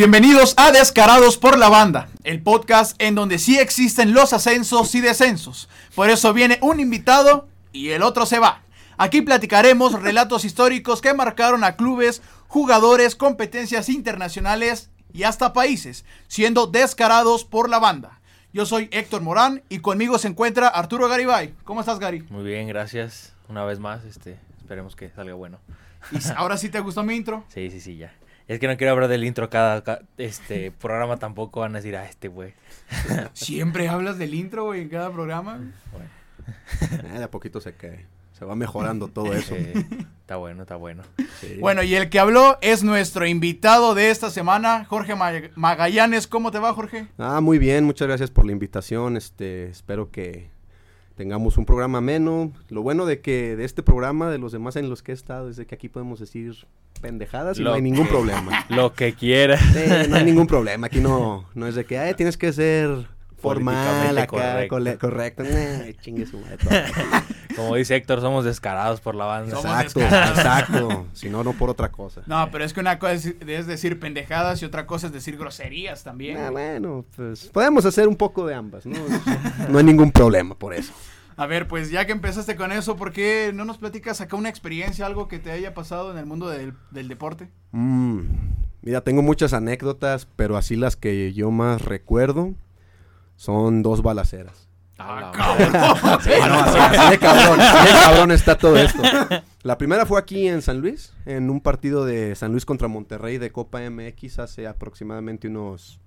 Bienvenidos 0.00 0.54
a 0.56 0.72
Descarados 0.72 1.36
por 1.36 1.58
la 1.58 1.68
Banda, 1.68 2.08
el 2.24 2.42
podcast 2.42 2.96
en 3.02 3.14
donde 3.14 3.38
sí 3.38 3.58
existen 3.58 4.14
los 4.14 4.32
ascensos 4.32 4.94
y 4.94 5.02
descensos. 5.02 5.68
Por 5.94 6.08
eso 6.08 6.32
viene 6.32 6.58
un 6.62 6.80
invitado 6.80 7.48
y 7.70 7.90
el 7.90 8.02
otro 8.02 8.24
se 8.24 8.38
va. 8.38 8.62
Aquí 8.96 9.20
platicaremos 9.20 10.00
relatos 10.00 10.46
históricos 10.46 11.02
que 11.02 11.12
marcaron 11.12 11.64
a 11.64 11.76
clubes, 11.76 12.22
jugadores, 12.48 13.14
competencias 13.14 13.90
internacionales 13.90 14.88
y 15.12 15.24
hasta 15.24 15.52
países, 15.52 16.06
siendo 16.28 16.66
descarados 16.66 17.44
por 17.44 17.68
la 17.68 17.78
banda. 17.78 18.22
Yo 18.54 18.64
soy 18.64 18.88
Héctor 18.92 19.20
Morán 19.20 19.62
y 19.68 19.80
conmigo 19.80 20.16
se 20.16 20.28
encuentra 20.28 20.68
Arturo 20.68 21.08
Garibay. 21.08 21.52
¿Cómo 21.64 21.80
estás, 21.80 21.98
Gary? 21.98 22.24
Muy 22.30 22.44
bien, 22.44 22.68
gracias. 22.68 23.34
Una 23.50 23.66
vez 23.66 23.78
más, 23.78 24.02
este, 24.06 24.38
esperemos 24.62 24.96
que 24.96 25.10
salga 25.10 25.34
bueno. 25.34 25.58
¿Y 26.10 26.16
ahora 26.36 26.56
sí 26.56 26.70
te 26.70 26.80
gustó 26.80 27.02
mi 27.02 27.16
intro? 27.16 27.44
Sí, 27.52 27.68
sí, 27.70 27.82
sí, 27.82 27.98
ya. 27.98 28.14
Es 28.50 28.58
que 28.58 28.66
no 28.66 28.76
quiero 28.76 28.92
hablar 28.94 29.08
del 29.08 29.22
intro 29.22 29.48
cada, 29.48 29.84
ca- 29.84 30.00
este 30.18 30.72
programa 30.72 31.18
tampoco 31.18 31.60
van 31.60 31.74
a 31.74 31.78
decir, 31.78 31.94
ah, 31.96 32.04
este 32.04 32.26
güey. 32.26 32.52
Siempre 33.32 33.88
hablas 33.88 34.18
del 34.18 34.34
intro, 34.34 34.64
güey, 34.64 34.82
en 34.82 34.88
cada 34.88 35.12
programa. 35.12 35.60
Bueno, 35.92 36.10
Eh, 37.14 37.18
de 37.18 37.24
a 37.24 37.30
poquito 37.30 37.60
se 37.60 37.74
cae. 37.74 38.06
Se 38.36 38.44
va 38.44 38.56
mejorando 38.56 39.06
todo 39.06 39.32
eso. 39.34 39.54
eh, 39.54 39.72
está 40.20 40.34
bueno, 40.36 40.62
está 40.62 40.74
bueno. 40.74 41.04
Sí. 41.40 41.58
Bueno, 41.60 41.82
y 41.84 41.94
el 41.94 42.08
que 42.10 42.18
habló 42.18 42.58
es 42.60 42.82
nuestro 42.82 43.24
invitado 43.26 43.94
de 43.94 44.10
esta 44.10 44.30
semana, 44.30 44.84
Jorge 44.86 45.14
Ma- 45.14 45.30
Magallanes. 45.54 46.26
¿Cómo 46.26 46.50
te 46.50 46.58
va, 46.58 46.72
Jorge? 46.74 47.06
Ah, 47.18 47.40
muy 47.40 47.58
bien, 47.60 47.84
muchas 47.84 48.08
gracias 48.08 48.30
por 48.32 48.46
la 48.46 48.52
invitación. 48.52 49.16
Este, 49.16 49.68
espero 49.68 50.10
que 50.10 50.50
tengamos 51.16 51.56
un 51.58 51.64
programa 51.66 51.98
ameno. 51.98 52.52
Lo 52.68 52.82
bueno 52.82 53.06
de 53.06 53.20
que 53.20 53.56
de 53.56 53.64
este 53.64 53.82
programa, 53.82 54.30
de 54.30 54.38
los 54.38 54.52
demás 54.52 54.76
en 54.76 54.88
los 54.88 55.02
que 55.02 55.12
he 55.12 55.14
estado, 55.14 55.48
es 55.50 55.56
de 55.56 55.66
que 55.66 55.74
aquí 55.74 55.88
podemos 55.88 56.20
decir 56.20 56.54
pendejadas 57.00 57.58
y 57.58 57.62
Lo 57.62 57.70
no 57.70 57.76
hay 57.76 57.82
ningún 57.82 58.04
que- 58.06 58.10
problema. 58.10 58.66
Lo 58.70 58.92
que 58.94 59.14
quiera. 59.14 59.56
Sí, 59.58 60.08
no 60.08 60.16
hay 60.16 60.24
ningún 60.24 60.46
problema. 60.46 60.86
Aquí 60.86 61.00
no, 61.00 61.44
no 61.54 61.66
es 61.66 61.74
de 61.74 61.84
que 61.84 61.98
"Ay, 61.98 62.14
tienes 62.14 62.36
que 62.36 62.52
ser 62.52 63.06
formal 63.40 64.18
acá, 64.18 64.68
correcto. 64.68 64.98
correcto. 64.98 65.42
Nah, 65.50 65.92
chingue 66.00 66.26
su 66.26 66.38
madre, 66.38 66.58
todo. 66.58 66.70
Como 67.56 67.74
dice 67.76 67.96
Héctor, 67.96 68.20
somos 68.20 68.44
descarados 68.44 69.00
por 69.00 69.14
la 69.14 69.24
banda. 69.24 69.56
Exacto, 69.56 70.00
exacto. 70.00 71.06
Si 71.12 71.28
no, 71.28 71.42
no 71.42 71.52
por 71.52 71.68
otra 71.70 71.90
cosa. 71.90 72.22
No, 72.26 72.48
pero 72.50 72.64
es 72.64 72.72
que 72.72 72.80
una 72.80 72.98
cosa 72.98 73.14
es, 73.14 73.34
es 73.46 73.66
decir 73.66 73.98
pendejadas 73.98 74.62
y 74.62 74.64
otra 74.64 74.86
cosa 74.86 75.08
es 75.08 75.12
decir 75.12 75.36
groserías 75.36 76.04
también. 76.04 76.38
Ah, 76.38 76.50
bueno, 76.50 77.04
pues 77.16 77.46
podemos 77.48 77.84
hacer 77.84 78.06
un 78.08 78.16
poco 78.16 78.46
de 78.46 78.54
ambas, 78.54 78.86
¿no? 78.86 78.96
No 79.68 79.78
hay 79.78 79.84
ningún 79.84 80.12
problema 80.12 80.54
por 80.54 80.74
eso. 80.74 80.92
A 81.36 81.46
ver, 81.46 81.66
pues 81.68 81.90
ya 81.90 82.04
que 82.06 82.12
empezaste 82.12 82.54
con 82.54 82.70
eso, 82.70 82.96
¿por 82.96 83.12
qué 83.12 83.50
no 83.54 83.64
nos 83.64 83.78
platicas 83.78 84.20
acá 84.20 84.36
una 84.36 84.50
experiencia, 84.50 85.06
algo 85.06 85.26
que 85.26 85.38
te 85.38 85.50
haya 85.50 85.72
pasado 85.72 86.10
en 86.12 86.18
el 86.18 86.26
mundo 86.26 86.50
del, 86.50 86.74
del 86.90 87.08
deporte? 87.08 87.48
Mm, 87.72 88.20
mira, 88.82 89.00
tengo 89.00 89.22
muchas 89.22 89.54
anécdotas, 89.54 90.26
pero 90.36 90.58
así 90.58 90.76
las 90.76 90.96
que 90.96 91.32
yo 91.32 91.50
más 91.50 91.82
recuerdo 91.82 92.54
son 93.40 93.82
dos 93.82 94.02
balaceras. 94.02 94.68
A 94.98 95.18
la 95.18 95.30
cabrón. 95.30 95.72
Sí, 96.20 96.30
no, 96.46 96.54
así, 96.60 96.78
así 96.78 97.10
de 97.12 97.18
cabrón, 97.18 97.58
así 97.58 97.86
de 97.86 97.92
cabrón 98.04 98.32
está 98.32 98.58
todo 98.58 98.76
esto. 98.76 99.02
La 99.62 99.78
primera 99.78 100.04
fue 100.04 100.20
aquí 100.20 100.46
en 100.46 100.60
San 100.60 100.82
Luis, 100.82 101.14
en 101.24 101.48
un 101.48 101.62
partido 101.62 102.04
de 102.04 102.34
San 102.34 102.52
Luis 102.52 102.66
contra 102.66 102.86
Monterrey 102.86 103.38
de 103.38 103.50
Copa 103.50 103.80
MX 103.80 104.40
hace 104.40 104.66
aproximadamente 104.66 105.48
unos, 105.48 106.00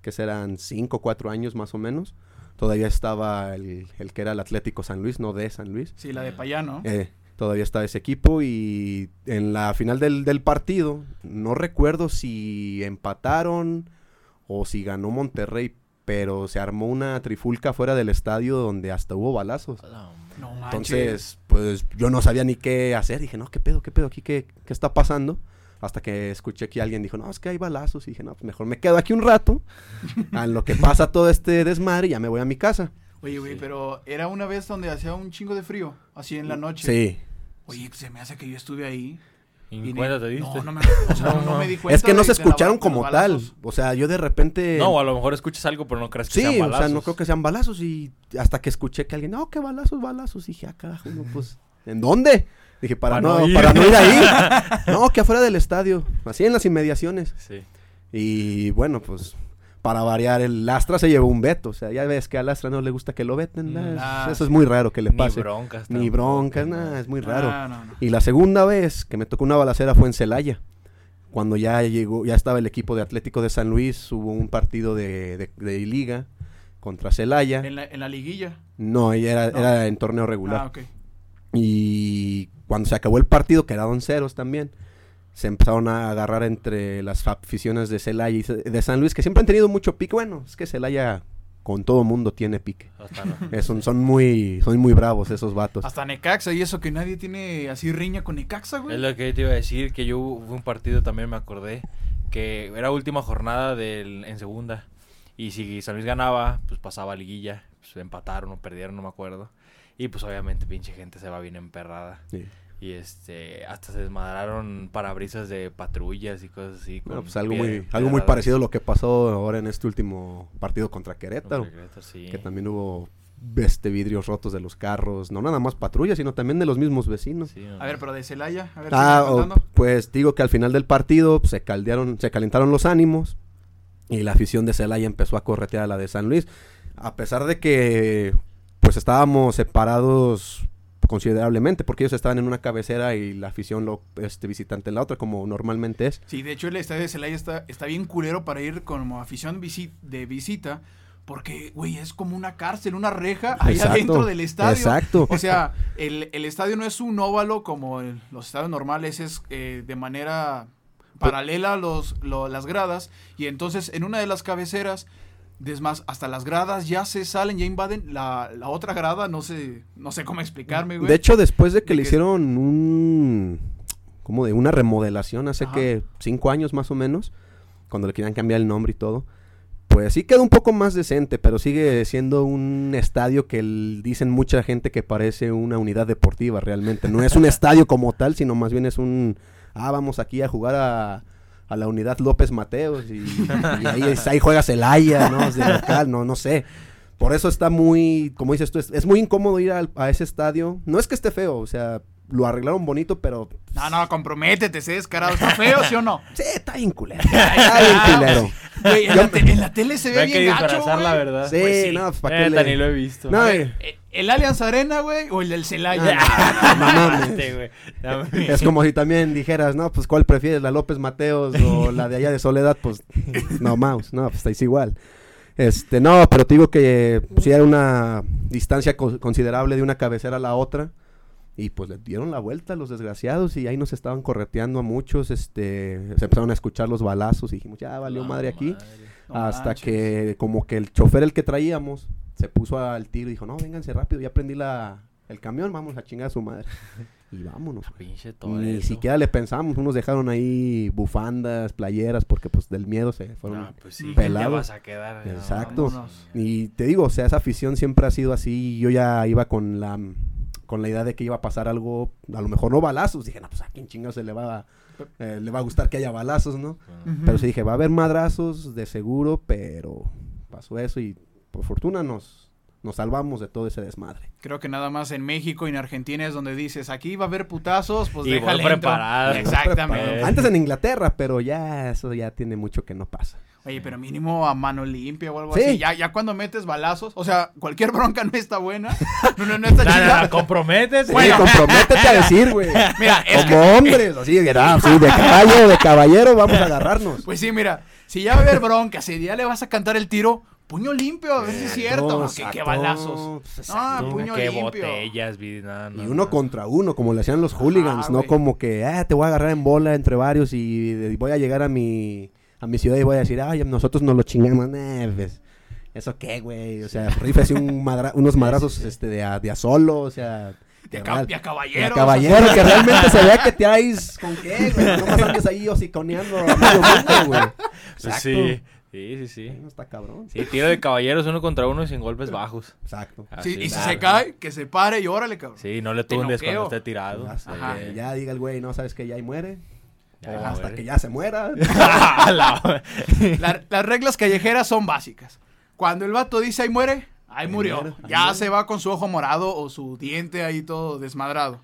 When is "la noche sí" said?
36.48-37.18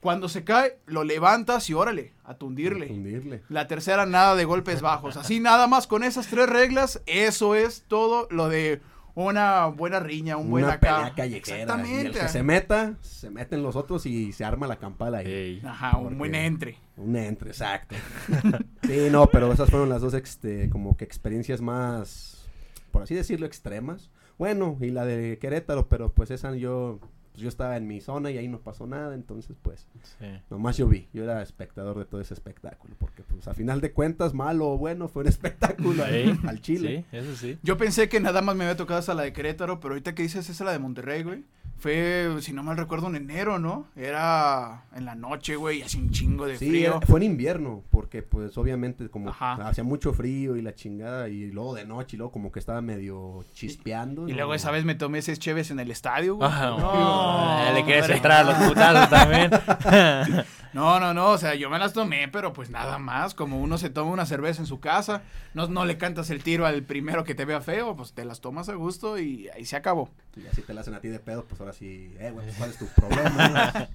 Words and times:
Cuando 0.00 0.28
se 0.28 0.42
cae, 0.42 0.78
lo 0.86 1.04
levantas 1.04 1.70
y 1.70 1.74
órale, 1.74 2.12
a 2.24 2.34
tundirle. 2.34 2.88
Hundirle. 2.90 3.42
La 3.48 3.68
tercera, 3.68 4.04
nada 4.04 4.34
de 4.34 4.44
golpes 4.44 4.80
bajos. 4.80 5.16
Así 5.16 5.38
nada 5.38 5.68
más 5.68 5.86
con 5.86 6.02
esas 6.02 6.26
tres 6.26 6.48
reglas, 6.48 7.00
eso 7.06 7.54
es 7.54 7.84
todo 7.86 8.26
lo 8.30 8.48
de 8.48 8.80
una 9.14 9.66
buena 9.66 10.00
riña, 10.00 10.36
un 10.36 10.50
buen 10.50 10.64
Una 10.64 10.74
acá. 10.74 10.96
pelea 10.96 11.14
callejera. 11.14 11.56
Y 11.58 11.60
el 11.60 11.62
Exactamente. 11.68 12.20
que 12.20 12.28
se 12.28 12.42
meta, 12.42 12.94
se 13.00 13.30
meten 13.30 13.62
los 13.62 13.76
otros 13.76 14.06
y 14.06 14.32
se 14.32 14.44
arma 14.44 14.66
la 14.66 14.76
campala 14.76 15.18
ahí. 15.18 15.26
Ey. 15.26 15.62
Ajá, 15.64 15.98
un 15.98 16.16
buen 16.18 16.34
entre. 16.34 16.76
Un 16.96 17.16
entre, 17.16 17.50
exacto. 17.50 17.94
sí, 18.82 19.08
no, 19.10 19.26
pero 19.26 19.52
esas 19.52 19.70
fueron 19.70 19.88
las 19.88 20.00
dos, 20.02 20.14
este, 20.14 20.70
como 20.70 20.96
que 20.96 21.04
experiencias 21.04 21.60
más, 21.60 22.48
por 22.90 23.02
así 23.02 23.14
decirlo, 23.14 23.46
extremas. 23.46 24.10
Bueno, 24.38 24.76
y 24.80 24.90
la 24.90 25.04
de 25.04 25.38
Querétaro, 25.38 25.88
pero 25.88 26.12
pues 26.12 26.30
esa 26.30 26.54
yo, 26.56 26.98
pues 27.32 27.42
yo 27.42 27.48
estaba 27.48 27.76
en 27.76 27.86
mi 27.86 28.00
zona 28.00 28.30
y 28.30 28.38
ahí 28.38 28.46
no 28.48 28.60
pasó 28.60 28.86
nada, 28.86 29.14
entonces 29.14 29.56
pues, 29.62 29.86
Sí. 30.18 30.26
nomás 30.50 30.76
yo 30.76 30.86
vi, 30.86 31.08
yo 31.12 31.24
era 31.24 31.42
espectador 31.42 31.98
de 31.98 32.04
todo 32.04 32.20
ese 32.20 32.34
espectáculo, 32.34 32.94
porque 32.98 33.22
pues 33.22 33.48
a 33.48 33.54
final 33.54 33.80
de 33.80 33.92
cuentas, 33.92 34.34
malo 34.34 34.70
o 34.72 34.78
bueno, 34.78 35.08
fue 35.08 35.22
un 35.22 35.28
espectáculo 35.88 36.04
ahí, 36.04 36.38
al 36.46 36.60
Chile. 36.60 37.04
Sí, 37.10 37.16
eso 37.16 37.34
sí. 37.36 37.58
Yo 37.62 37.76
pensé 37.78 38.08
que 38.08 38.20
nada 38.20 38.42
más 38.42 38.54
me 38.54 38.64
había 38.64 38.76
tocado 38.76 39.00
esa 39.00 39.14
la 39.14 39.22
de 39.22 39.32
Querétaro, 39.32 39.80
pero 39.80 39.94
ahorita 39.94 40.14
que 40.14 40.22
dices 40.22 40.48
esa 40.50 40.64
la 40.64 40.72
de 40.72 40.78
Monterrey, 40.78 41.22
güey. 41.22 41.44
Fue, 41.82 42.28
si 42.42 42.52
no 42.52 42.62
mal 42.62 42.76
recuerdo, 42.76 43.08
en 43.08 43.16
enero, 43.16 43.58
¿no? 43.58 43.86
Era 43.96 44.84
en 44.94 45.04
la 45.04 45.16
noche, 45.16 45.56
güey, 45.56 45.82
así 45.82 45.98
un 45.98 46.10
chingo 46.12 46.46
de 46.46 46.56
Sí, 46.56 46.68
frío. 46.68 46.96
era- 46.98 47.00
fue 47.00 47.18
en 47.18 47.24
invierno, 47.24 47.82
porque 47.90 48.22
pues 48.22 48.56
obviamente 48.56 49.08
como 49.08 49.30
Ajá. 49.30 49.54
hacía 49.66 49.82
mucho 49.82 50.12
frío 50.14 50.54
y 50.54 50.62
la 50.62 50.76
chingada, 50.76 51.28
y 51.28 51.50
luego 51.50 51.74
de 51.74 51.84
noche, 51.84 52.14
y 52.14 52.18
luego 52.18 52.30
como 52.30 52.52
que 52.52 52.60
estaba 52.60 52.80
medio 52.82 53.44
chispeando. 53.52 54.28
Y 54.28 54.30
¿no? 54.30 54.36
luego 54.36 54.54
esa 54.54 54.70
vez 54.70 54.84
me 54.84 54.94
tomé 54.94 55.18
ese 55.18 55.36
cheves 55.36 55.72
en 55.72 55.80
el 55.80 55.90
estadio, 55.90 56.36
güey. 56.36 56.48
Ah, 56.52 56.76
No, 56.78 57.64
no, 57.68 57.74
le 57.74 57.84
quieres 57.84 58.08
entrar 58.10 58.46
a 58.46 58.52
los 58.52 58.68
putazos 58.68 59.10
también. 59.10 59.50
No, 60.72 60.98
no, 60.98 61.12
no, 61.12 61.28
o 61.32 61.36
sea, 61.36 61.54
yo 61.54 61.68
me 61.68 61.78
las 61.78 61.92
tomé, 61.92 62.28
pero 62.28 62.54
pues 62.54 62.70
nada 62.70 62.96
más, 62.98 63.34
como 63.34 63.60
uno 63.60 63.76
se 63.76 63.90
toma 63.90 64.10
una 64.10 64.24
cerveza 64.24 64.62
en 64.62 64.66
su 64.66 64.80
casa, 64.80 65.20
no, 65.52 65.68
no 65.68 65.84
le 65.84 65.98
cantas 65.98 66.30
el 66.30 66.42
tiro 66.42 66.64
al 66.64 66.82
primero 66.82 67.24
que 67.24 67.34
te 67.34 67.44
vea 67.44 67.60
feo, 67.60 67.94
pues 67.94 68.14
te 68.14 68.24
las 68.24 68.40
tomas 68.40 68.70
a 68.70 68.74
gusto 68.74 69.18
y 69.18 69.50
ahí 69.50 69.66
se 69.66 69.76
acabó. 69.76 70.08
Y 70.34 70.46
así 70.46 70.62
te 70.62 70.72
la 70.72 70.80
hacen 70.80 70.94
a 70.94 71.00
ti 71.00 71.08
de 71.08 71.18
pedo, 71.18 71.44
pues 71.44 71.60
ahora 71.60 71.71
sí, 71.72 72.14
eh, 72.18 72.30
güey, 72.32 72.46
pues, 72.46 72.56
¿cuál 72.58 72.70
es 72.70 72.76
tu 72.78 72.86
problema? 72.96 73.88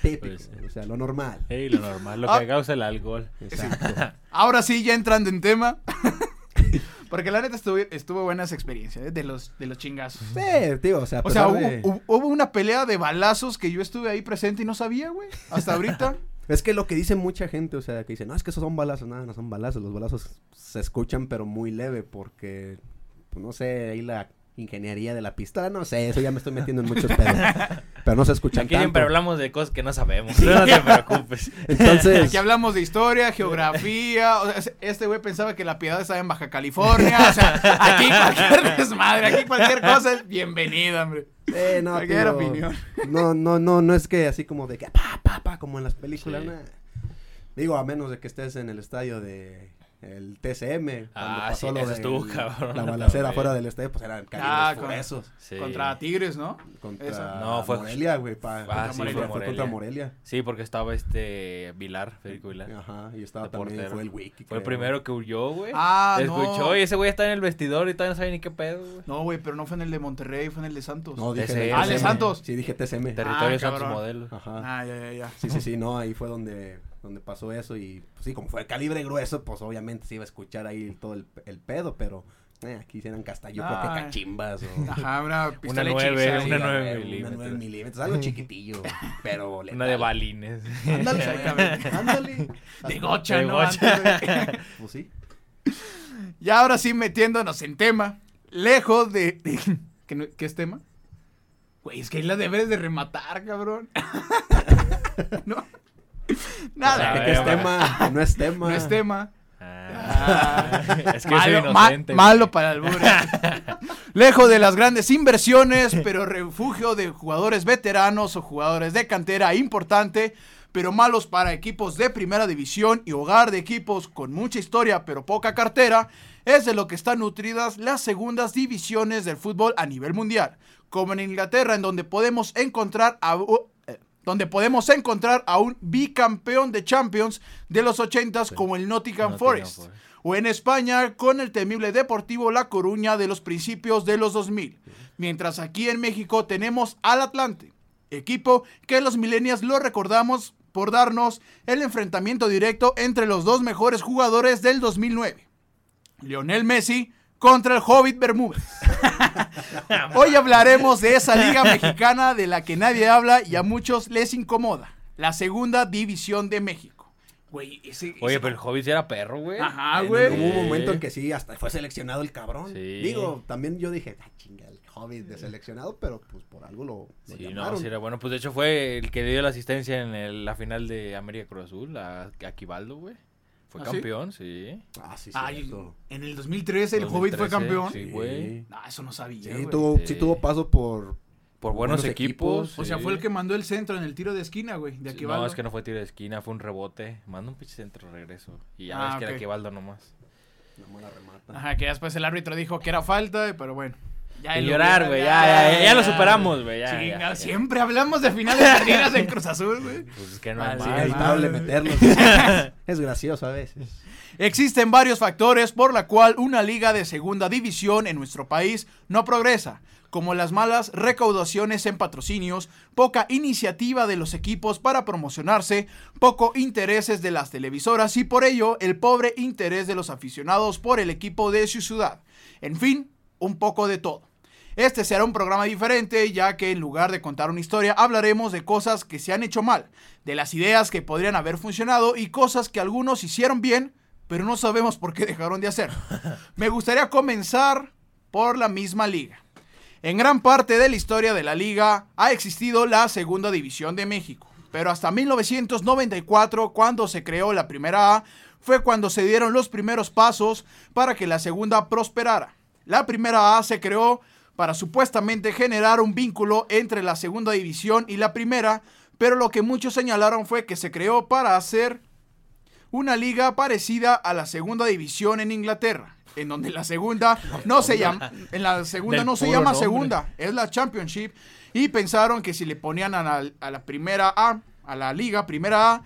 Típico, 0.00 0.26
Pues, 0.26 0.50
o 0.66 0.70
sea, 0.70 0.86
lo 0.86 0.96
normal. 0.96 1.38
Ey, 1.50 1.68
lo 1.68 1.80
normal, 1.80 2.20
lo 2.22 2.30
Ah. 2.30 2.40
que 2.40 2.46
causa 2.46 2.72
el 2.72 2.82
alcohol. 2.82 3.28
Exacto. 3.40 3.86
Ahora 4.30 4.62
sí, 4.62 4.82
ya 4.82 4.94
entrando 4.94 5.28
en 5.28 5.40
tema, 5.42 5.78
porque 7.10 7.30
la 7.30 7.42
neta 7.42 7.56
estuvo, 7.56 7.76
estuvo 7.76 8.22
buena 8.22 8.44
esa 8.44 8.54
experiencia, 8.54 9.02
¿eh? 9.02 9.10
de 9.10 9.22
los, 9.22 9.52
de 9.58 9.66
los 9.66 9.76
chingazos. 9.78 10.22
sí, 10.34 10.40
tío, 10.80 10.98
o 11.00 11.06
sea, 11.06 11.18
a 11.18 11.22
O 11.24 11.30
sea, 11.30 11.48
hubo, 11.48 11.58
de- 11.58 11.82
hubo- 11.84 12.00
hubo 12.06 12.26
una 12.26 12.52
pelea 12.52 12.86
de 12.86 12.96
balazos 12.96 13.58
que 13.58 13.70
yo 13.70 13.82
estuve 13.82 14.08
ahí 14.08 14.22
presente 14.22 14.62
y 14.62 14.64
no 14.64 14.74
sabía, 14.74 15.10
güey, 15.10 15.28
hasta 15.50 15.74
ahorita. 15.74 16.16
Es 16.48 16.62
que 16.62 16.72
lo 16.74 16.86
que 16.86 16.94
dice 16.94 17.14
mucha 17.14 17.46
gente, 17.48 17.76
o 17.76 17.82
sea, 17.82 18.04
que 18.04 18.14
dice, 18.14 18.26
no, 18.26 18.34
es 18.34 18.42
que 18.42 18.50
esos 18.50 18.62
son 18.62 18.74
balazos, 18.76 19.06
nada, 19.08 19.24
no 19.26 19.32
son 19.34 19.48
balazos, 19.50 19.82
los 19.82 19.92
balazos 19.92 20.30
se 20.54 20.80
escuchan 20.80 21.26
pero 21.28 21.44
muy 21.46 21.70
leve 21.70 22.02
porque, 22.02 22.78
pues 23.30 23.44
no 23.44 23.52
sé, 23.52 23.90
ahí 23.90 24.02
la 24.02 24.28
ingeniería 24.56 25.14
de 25.14 25.22
la 25.22 25.34
pistola, 25.34 25.70
no 25.70 25.84
sé, 25.86 26.08
eso 26.10 26.20
ya 26.20 26.30
me 26.30 26.36
estoy 26.38 26.52
metiendo 26.52 26.82
en 26.82 26.88
muchos 26.88 27.06
pedos, 27.10 27.36
pero 28.04 28.16
no 28.16 28.24
se 28.26 28.32
escuchan 28.32 28.64
Aquí 28.66 28.74
tanto. 28.74 28.82
siempre 28.82 29.02
hablamos 29.02 29.38
de 29.38 29.50
cosas 29.50 29.70
que 29.72 29.82
no 29.82 29.92
sabemos. 29.94 30.38
No 30.40 30.64
te 30.66 30.78
preocupes. 30.80 31.50
Entonces, 31.68 32.26
Aquí 32.26 32.36
hablamos 32.36 32.74
de 32.74 32.82
historia, 32.82 33.32
geografía. 33.32 34.40
O 34.42 34.52
sea, 34.60 34.72
este 34.82 35.06
güey 35.06 35.22
pensaba 35.22 35.56
que 35.56 35.64
la 35.64 35.78
piedad 35.78 36.00
estaba 36.00 36.20
en 36.20 36.28
Baja 36.28 36.50
California. 36.50 37.18
O 37.30 37.32
sea, 37.32 37.54
aquí 37.80 38.08
cualquier 38.08 38.76
desmadre, 38.76 39.26
aquí 39.26 39.44
cualquier 39.46 39.80
cosa 39.80 40.12
es 40.14 40.28
bienvenida, 40.28 41.04
hombre. 41.04 41.26
eh, 41.54 41.80
no, 41.82 41.92
Cualquier 41.92 42.22
tío, 42.24 42.32
opinión. 42.36 42.76
no, 43.08 43.32
no, 43.34 43.58
no, 43.58 43.80
no 43.80 43.94
es 43.94 44.06
que 44.06 44.26
así 44.28 44.44
como 44.44 44.66
de 44.66 44.76
que 44.78 44.90
pa, 44.90 45.20
pa, 45.22 45.42
pa, 45.42 45.58
como 45.58 45.78
en 45.78 45.84
las 45.84 45.94
películas, 45.94 46.42
Sí. 46.42 46.50
Digo, 47.56 47.76
a 47.76 47.84
menos 47.84 48.10
de 48.10 48.18
que 48.18 48.26
estés 48.28 48.56
en 48.56 48.68
el 48.70 48.78
estadio 48.78 49.20
de 49.20 49.70
el 50.02 50.38
TCM. 50.40 50.86
Cuando 50.86 51.10
Ah, 51.14 51.46
pasó 51.50 51.68
sí, 51.68 51.74
lo 51.74 51.86
de 51.86 51.94
estuvo 51.94 52.26
cabrón 52.26 52.76
La 52.76 52.82
balacera 52.82 53.22
también. 53.24 53.34
fuera 53.34 53.54
del 53.54 53.66
estadio, 53.66 53.92
pues 53.92 54.04
eran 54.04 54.24
calibres 54.26 54.52
Ah, 54.54 54.72
con- 54.76 54.84
gruesos. 54.86 55.30
Sí. 55.38 55.56
Contra 55.56 55.98
Tigres, 55.98 56.36
¿no? 56.36 56.58
Contra 56.80 57.06
Esa. 57.08 57.40
No, 57.40 57.62
fue- 57.64 57.78
Morelia, 57.78 58.16
güey. 58.16 58.34
pa- 58.34 58.62
Ah, 58.62 58.66
contra 58.66 58.92
sí, 58.92 58.98
Morelia, 58.98 59.18
fue 59.28 59.28
fue 59.38 59.46
contra 59.46 59.66
Morelia. 59.66 60.12
Sí, 60.22 60.42
porque 60.42 60.62
estaba 60.62 60.92
este 60.94 61.72
Vilar, 61.76 62.12
Federico 62.22 62.48
Vilar. 62.48 62.70
Ajá, 62.72 63.10
y 63.16 63.22
estaba 63.22 63.48
también, 63.50 63.76
portero. 63.76 63.90
fue 63.94 64.02
el 64.02 64.10
Wiki. 64.10 64.44
Fue 64.44 64.58
el 64.58 64.62
primero 64.62 65.02
que 65.04 65.12
huyó, 65.12 65.50
güey. 65.50 65.72
Ah, 65.74 66.18
Escuchó 66.20 66.58
no. 66.58 66.76
y 66.76 66.80
ese 66.82 66.96
güey 66.96 67.08
está 67.08 67.24
en 67.24 67.30
el 67.30 67.40
vestidor 67.40 67.88
y 67.88 67.94
todavía 67.94 68.14
no 68.14 68.16
sabe 68.16 68.30
ni 68.32 68.40
qué 68.40 68.50
pedo, 68.50 68.80
güey. 68.80 69.02
No, 69.06 69.22
güey, 69.22 69.38
pero 69.38 69.54
no 69.56 69.66
fue 69.66 69.76
en 69.76 69.82
el 69.82 69.90
de 69.90 69.98
Monterrey, 69.98 70.50
fue 70.50 70.60
en 70.62 70.66
el 70.66 70.74
de 70.74 70.82
Santos. 70.82 71.16
No, 71.16 71.32
dije 71.32 71.46
TCM. 71.46 71.72
Ah, 71.74 71.82
el 71.84 71.88
de. 71.90 71.98
Santos. 71.98 72.42
Sí, 72.44 72.56
dije 72.56 72.74
TCM. 72.74 73.12
Territorio 73.14 73.56
Ah, 73.56 73.58
Santos 73.58 73.80
cabrón. 73.80 73.92
Modelo. 73.92 74.28
Ajá. 74.30 74.62
Ah, 74.80 74.84
ya, 74.84 74.96
ya, 74.98 75.12
ya. 75.12 75.30
Sí, 75.36 75.48
sí, 75.48 75.60
sí, 75.60 75.76
no, 75.76 75.96
ahí 75.98 76.14
fue 76.14 76.28
donde, 76.28 76.78
donde 77.02 77.20
pasó 77.20 77.52
eso 77.52 77.76
y 77.76 78.02
pues, 78.14 78.24
sí, 78.24 78.32
como 78.34 78.48
fue 78.48 78.66
calibre 78.66 79.02
grueso, 79.04 79.44
pues 79.44 79.60
obviamente 79.62 80.06
se 80.06 80.14
iba 80.16 80.22
a 80.22 80.26
escuchar 80.26 80.66
ahí 80.66 80.96
todo 81.00 81.14
el, 81.14 81.26
el 81.46 81.58
pedo, 81.58 81.96
pero 81.96 82.24
eh, 82.62 82.78
aquí 82.80 83.00
sí 83.02 83.08
eran 83.08 83.24
hasta 83.26 83.50
yo 83.50 83.64
creo 83.66 83.80
que 83.82 83.88
cachimbas 83.88 84.62
o... 84.62 84.90
Ajá, 84.92 85.22
una 85.22 85.50
pistola 85.60 85.90
hechiza, 85.90 86.12
una 86.12 86.40
sí. 86.42 86.48
nueve 86.48 86.90
Una 86.92 87.04
milímetros. 87.04 87.36
nueve 87.38 87.58
milímetros, 87.58 88.04
algo 88.04 88.16
chiquitillo, 88.20 88.82
pero 89.24 89.58
Una 89.58 89.72
letal. 89.72 89.88
de 89.88 89.96
balines. 89.96 90.62
Ándale, 90.86 91.18
Exactamente. 91.24 91.88
ándale. 91.88 92.48
De 92.86 92.98
gocha, 93.00 93.36
De 93.38 93.46
¿no? 93.46 93.54
gocha. 93.54 94.52
Pues 94.78 94.90
sí. 94.92 95.10
Y 96.40 96.50
ahora 96.50 96.78
sí, 96.78 96.94
metiéndonos 96.94 97.62
en 97.62 97.76
tema, 97.76 98.20
lejos 98.50 99.12
de... 99.12 99.32
de- 99.32 99.78
¿Qué, 100.06 100.14
no- 100.14 100.26
qué 100.36 100.44
es 100.44 100.54
tema? 100.54 100.80
Güey, 101.82 101.98
es 102.00 102.10
que 102.10 102.18
ahí 102.18 102.22
la 102.22 102.36
debes 102.36 102.68
de 102.68 102.76
rematar, 102.76 103.44
cabrón. 103.44 103.88
no. 105.46 105.64
Nada, 106.74 107.12
ver, 107.14 107.24
que 107.24 107.32
es 107.32 107.44
tema, 107.44 107.96
que 107.98 108.10
no 108.10 108.20
es 108.20 108.36
tema. 108.36 108.68
no 108.68 108.74
es 108.74 108.88
tema. 108.88 109.30
Ah. 109.60 110.82
es 111.14 111.24
que 111.24 111.34
malo, 111.34 111.62
soy 111.62 111.72
ma- 111.72 111.86
inocente. 111.86 112.14
malo 112.14 112.50
para 112.50 112.72
el 112.72 112.80
burro. 112.80 112.98
Lejos 114.14 114.48
de 114.48 114.58
las 114.58 114.76
grandes 114.76 115.10
inversiones, 115.10 115.96
pero 116.02 116.26
refugio 116.26 116.94
de 116.94 117.10
jugadores 117.10 117.64
veteranos 117.64 118.36
o 118.36 118.42
jugadores 118.42 118.92
de 118.92 119.06
cantera 119.06 119.54
importante, 119.54 120.34
pero 120.72 120.90
malos 120.92 121.26
para 121.26 121.52
equipos 121.52 121.96
de 121.96 122.10
primera 122.10 122.46
división 122.46 123.02
y 123.04 123.12
hogar 123.12 123.50
de 123.50 123.58
equipos 123.58 124.08
con 124.08 124.32
mucha 124.32 124.58
historia 124.58 125.04
pero 125.04 125.24
poca 125.24 125.54
cartera, 125.54 126.08
es 126.44 126.64
de 126.64 126.74
lo 126.74 126.86
que 126.88 126.94
están 126.94 127.20
nutridas 127.20 127.78
las 127.78 128.00
segundas 128.00 128.52
divisiones 128.52 129.24
del 129.24 129.36
fútbol 129.36 129.74
a 129.76 129.86
nivel 129.86 130.12
mundial, 130.12 130.56
como 130.90 131.12
en 131.12 131.20
Inglaterra, 131.20 131.74
en 131.74 131.82
donde 131.82 132.04
podemos 132.04 132.52
encontrar 132.56 133.18
a, 133.22 133.38
donde 134.24 134.46
podemos 134.46 134.88
encontrar 134.88 135.44
a 135.46 135.58
un 135.58 135.76
bicampeón 135.80 136.72
de 136.72 136.84
Champions 136.84 137.40
de 137.68 137.82
los 137.82 137.98
80s 137.98 138.54
como 138.54 138.76
el 138.76 138.88
Nottingham, 138.88 139.32
Nottingham 139.32 139.38
Forest 139.38 139.76
Forest. 139.76 139.96
o 140.22 140.36
en 140.36 140.46
España 140.46 141.14
con 141.16 141.40
el 141.40 141.52
temible 141.52 141.92
Deportivo 141.92 142.50
La 142.50 142.68
Coruña 142.68 143.16
de 143.16 143.28
los 143.28 143.40
principios 143.40 144.04
de 144.04 144.16
los 144.16 144.32
2000. 144.32 144.78
Mientras 145.16 145.58
aquí 145.58 145.88
en 145.88 146.00
México 146.00 146.46
tenemos 146.46 146.96
al 147.02 147.22
Atlante, 147.22 147.72
equipo 148.10 148.64
que 148.86 149.00
los 149.00 149.16
millennials 149.16 149.62
lo 149.62 149.78
recordamos 149.78 150.54
por 150.72 150.90
darnos 150.90 151.40
el 151.66 151.82
enfrentamiento 151.82 152.48
directo 152.48 152.94
entre 152.96 153.26
los 153.26 153.44
dos 153.44 153.60
mejores 153.60 154.02
jugadores 154.02 154.62
del 154.62 154.80
2009. 154.80 155.46
Lionel 156.22 156.64
Messi 156.64 157.12
contra 157.42 157.74
el 157.76 157.82
Hobbit 157.84 158.18
Bermúdez. 158.20 158.62
Hoy 160.14 160.34
hablaremos 160.36 161.00
de 161.00 161.16
esa 161.16 161.34
liga 161.34 161.64
mexicana 161.64 162.34
de 162.34 162.46
la 162.46 162.62
que 162.62 162.76
nadie 162.76 163.08
habla 163.08 163.42
y 163.44 163.56
a 163.56 163.64
muchos 163.64 164.08
les 164.08 164.32
incomoda. 164.32 164.94
La 165.16 165.32
segunda 165.32 165.84
división 165.84 166.48
de 166.48 166.60
México. 166.60 167.12
Güey, 167.50 167.82
ese, 167.84 168.14
Oye, 168.22 168.36
ese- 168.36 168.40
pero 168.40 168.54
el 168.54 168.60
Hobbit 168.62 168.84
sí 168.84 168.90
era 168.92 169.08
perro, 169.08 169.38
güey. 169.40 169.58
Ajá, 169.58 170.00
En- 170.02 170.06
güey. 170.08 170.28
Hubo 170.28 170.44
un 170.60 170.64
momento 170.66 170.92
en 170.92 171.00
que 171.00 171.10
sí, 171.10 171.32
hasta 171.32 171.56
fue 171.58 171.68
seleccionado 171.68 172.22
el 172.22 172.30
cabrón. 172.32 172.68
Sí. 172.72 173.02
Digo, 173.02 173.42
también 173.46 173.78
yo 173.78 173.90
dije, 173.90 174.16
ah, 174.20 174.30
chinga, 174.38 174.66
el 174.68 174.78
Hobbit 174.94 175.26
de 175.26 175.36
seleccionado, 175.36 175.98
pero 176.00 176.20
pues 176.30 176.44
por 176.44 176.64
algo 176.64 176.84
lo, 176.84 177.08
lo 177.26 177.36
Sí, 177.36 177.42
no, 177.44 177.50
llamaron. 177.50 177.78
sí 177.80 177.86
era 177.88 177.98
bueno. 177.98 178.18
Pues 178.20 178.30
de 178.30 178.36
hecho 178.38 178.52
fue 178.52 178.98
el 178.98 179.10
que 179.10 179.24
dio 179.24 179.42
la 179.42 179.48
asistencia 179.48 180.00
en 180.00 180.14
el- 180.14 180.44
la 180.44 180.54
final 180.54 180.86
de 180.88 181.16
América 181.16 181.46
Cruz 181.48 181.64
Azul, 181.64 181.96
a, 181.98 182.30
a 182.46 182.52
Quivaldo, 182.52 182.96
güey. 182.96 183.16
Fue 183.72 183.80
¿Ah, 183.80 183.84
campeón, 183.84 184.32
sí. 184.32 184.78
Ah, 185.02 185.16
sí, 185.16 185.30
Ay, 185.32 185.70
en 186.10 186.22
el 186.24 186.36
2013 186.36 186.98
el 186.98 187.04
Hobbit 187.04 187.34
fue 187.36 187.48
2013, 187.48 187.50
campeón. 187.50 187.90
Sí, 187.92 188.10
güey. 188.10 188.66
No, 188.68 188.76
eso 188.86 189.02
no 189.02 189.12
sabía. 189.12 189.42
Sí, 189.44 189.50
güey. 189.50 189.70
tuvo, 189.70 189.98
sí 189.98 190.06
Sí. 190.08 190.14
tuvo 190.16 190.38
paso 190.40 190.68
por... 190.70 191.16
Por 191.58 191.74
buenos, 191.74 192.00
Buenos 192.02 192.04
equipos. 192.04 192.66
equipos. 192.70 192.78
O 192.80 192.84
sea, 192.84 192.96
sí. 192.98 193.02
fue 193.04 193.12
el 193.12 193.18
que 193.20 193.28
mandó 193.28 193.54
el 193.54 193.62
centro 193.64 193.96
en 193.96 194.02
el 194.02 194.14
tiro 194.16 194.34
de 194.34 194.40
esquina, 194.42 194.76
güey, 194.76 194.98
de 194.98 195.10
Sí, 195.10 195.16
Aquivaldo. 195.16 195.42
No, 195.42 195.46
es 195.46 195.54
que 195.54 195.62
no 195.62 195.70
fue 195.70 195.82
tiro 195.82 195.96
de 195.98 196.02
esquina, 196.02 196.42
fue 196.42 196.52
un 196.54 196.58
rebote. 196.60 197.20
Manda 197.26 197.50
un 197.52 197.56
pinche 197.56 197.76
centro 197.76 198.10
regreso. 198.10 198.58
Y 198.76 198.88
ya 198.88 198.98
Ah, 199.00 199.06
ves 199.06 199.18
que 199.20 199.24
ok. 199.24 199.30
era 199.30 199.38
Quivaldo 199.38 199.70
nomás. 199.70 200.14
No 200.76 200.88
me 200.94 201.00
la 201.00 201.08
remata. 201.10 201.56
Ajá, 201.56 201.76
que 201.76 201.86
después 201.86 202.14
el 202.16 202.24
árbitro 202.24 202.56
dijo 202.56 202.78
que 202.80 202.90
era 202.90 203.00
falta, 203.00 203.54
pero 203.56 203.74
bueno. 203.74 203.94
Ya 204.42 204.58
llorar, 204.58 205.06
güey. 205.06 205.22
Ya, 205.22 205.46
ya, 205.46 205.72
ya, 205.72 205.84
ya 205.84 205.94
lo 205.94 206.02
superamos, 206.02 206.62
güey. 206.64 206.80
Ya, 206.80 206.90
Chinga, 206.90 207.18
ya, 207.18 207.18
ya. 207.18 207.36
siempre 207.36 207.80
hablamos 207.80 208.22
de 208.22 208.32
finales 208.32 208.78
perdidas 208.78 209.14
en 209.14 209.26
Cruz 209.26 209.46
Azul, 209.46 209.80
güey. 209.80 210.02
Pues 210.16 210.32
es 210.32 210.38
que 210.40 210.54
no 210.54 210.62
hay 210.62 210.78
Es 210.78 210.86
inevitable 210.86 211.48
meterlos. 211.50 211.94
es 212.86 213.00
gracioso 213.00 213.46
a 213.46 213.52
veces. 213.52 214.02
Existen 214.38 214.90
varios 214.90 215.18
factores 215.18 215.72
por 215.72 215.92
la 215.92 216.06
cual 216.06 216.34
una 216.38 216.62
liga 216.62 216.92
de 216.92 217.04
segunda 217.04 217.48
división 217.48 218.06
en 218.06 218.16
nuestro 218.16 218.48
país 218.48 218.86
no 219.08 219.24
progresa, 219.24 219.82
como 220.10 220.34
las 220.34 220.52
malas 220.52 220.90
recaudaciones 220.94 221.86
en 221.86 221.98
patrocinios, 221.98 222.68
poca 222.94 223.26
iniciativa 223.28 224.06
de 224.06 224.16
los 224.16 224.34
equipos 224.34 224.78
para 224.78 225.04
promocionarse, 225.04 225.86
poco 226.18 226.52
intereses 226.54 227.22
de 227.22 227.30
las 227.30 227.50
televisoras 227.50 228.16
y 228.16 228.24
por 228.24 228.44
ello 228.44 228.78
el 228.80 228.98
pobre 228.98 229.34
interés 229.36 229.86
de 229.86 229.94
los 229.94 230.10
aficionados 230.10 230.78
por 230.78 230.98
el 230.98 231.10
equipo 231.10 231.50
de 231.50 231.66
su 231.66 231.80
ciudad. 231.80 232.20
En 232.60 232.76
fin, 232.76 233.10
un 233.38 233.58
poco 233.58 233.86
de 233.86 233.98
todo. 233.98 234.31
Este 234.76 235.04
será 235.04 235.24
un 235.24 235.34
programa 235.34 235.64
diferente, 235.64 236.32
ya 236.32 236.56
que 236.56 236.70
en 236.70 236.80
lugar 236.80 237.12
de 237.12 237.20
contar 237.20 237.50
una 237.50 237.60
historia, 237.60 237.92
hablaremos 237.92 238.52
de 238.52 238.64
cosas 238.64 239.04
que 239.04 239.18
se 239.18 239.32
han 239.32 239.42
hecho 239.42 239.62
mal, 239.62 239.90
de 240.24 240.34
las 240.34 240.54
ideas 240.54 240.90
que 240.90 241.02
podrían 241.02 241.36
haber 241.36 241.58
funcionado 241.58 242.16
y 242.16 242.28
cosas 242.28 242.70
que 242.70 242.80
algunos 242.80 243.22
hicieron 243.22 243.60
bien, 243.60 243.94
pero 244.28 244.44
no 244.44 244.56
sabemos 244.56 244.96
por 244.96 245.12
qué 245.12 245.26
dejaron 245.26 245.60
de 245.60 245.68
hacer. 245.68 245.90
Me 246.56 246.70
gustaría 246.70 247.10
comenzar 247.10 247.92
por 248.30 248.56
la 248.56 248.68
misma 248.68 249.06
liga. 249.06 249.44
En 250.00 250.16
gran 250.16 250.40
parte 250.40 250.78
de 250.78 250.88
la 250.88 250.96
historia 250.96 251.34
de 251.34 251.42
la 251.42 251.54
liga 251.54 252.06
ha 252.16 252.32
existido 252.32 252.86
la 252.86 253.08
Segunda 253.08 253.50
División 253.50 253.94
de 253.94 254.06
México, 254.06 254.48
pero 254.70 254.90
hasta 254.90 255.10
1994, 255.10 256.72
cuando 256.72 257.08
se 257.08 257.22
creó 257.22 257.52
la 257.52 257.68
Primera 257.68 258.16
A, 258.16 258.24
fue 258.58 258.82
cuando 258.82 259.10
se 259.10 259.24
dieron 259.24 259.52
los 259.52 259.68
primeros 259.68 260.10
pasos 260.10 260.64
para 260.94 261.14
que 261.14 261.26
la 261.26 261.38
segunda 261.38 261.90
prosperara. 261.90 262.56
La 262.86 263.04
Primera 263.06 263.58
A 263.58 263.62
se 263.62 263.80
creó 263.80 264.22
para 264.56 264.74
supuestamente 264.74 265.52
generar 265.52 266.00
un 266.00 266.14
vínculo 266.14 266.66
entre 266.68 267.02
la 267.02 267.16
Segunda 267.16 267.52
División 267.52 268.04
y 268.08 268.16
la 268.16 268.32
Primera, 268.32 268.82
pero 269.18 269.36
lo 269.36 269.48
que 269.50 269.62
muchos 269.62 269.94
señalaron 269.94 270.46
fue 270.46 270.66
que 270.66 270.76
se 270.76 270.90
creó 270.90 271.28
para 271.28 271.56
hacer 271.56 272.00
una 272.90 273.16
liga 273.16 273.56
parecida 273.56 274.14
a 274.14 274.34
la 274.34 274.46
segunda 274.46 274.84
división 274.86 275.40
en 275.40 275.50
Inglaterra, 275.50 276.16
en 276.36 276.48
donde 276.48 276.70
la 276.70 276.84
segunda 276.84 277.38
no 277.64 277.82
se 277.82 277.98
llama, 277.98 278.30
en 278.52 278.62
la 278.62 278.84
segunda 278.84 279.24
no 279.24 279.36
se 279.36 279.50
llama 279.50 279.74
segunda, 279.74 280.34
es 280.36 280.52
la 280.52 280.68
Championship 280.68 281.32
y 281.72 281.88
pensaron 281.88 282.42
que 282.42 282.52
si 282.52 282.66
le 282.66 282.76
ponían 282.76 283.14
a 283.14 283.22
la, 283.22 283.50
a 283.60 283.70
la 283.70 283.84
primera 283.84 284.32
A, 284.36 284.60
a 284.84 284.96
la 284.96 285.14
liga 285.14 285.46
primera 285.46 285.94
A, 285.94 286.02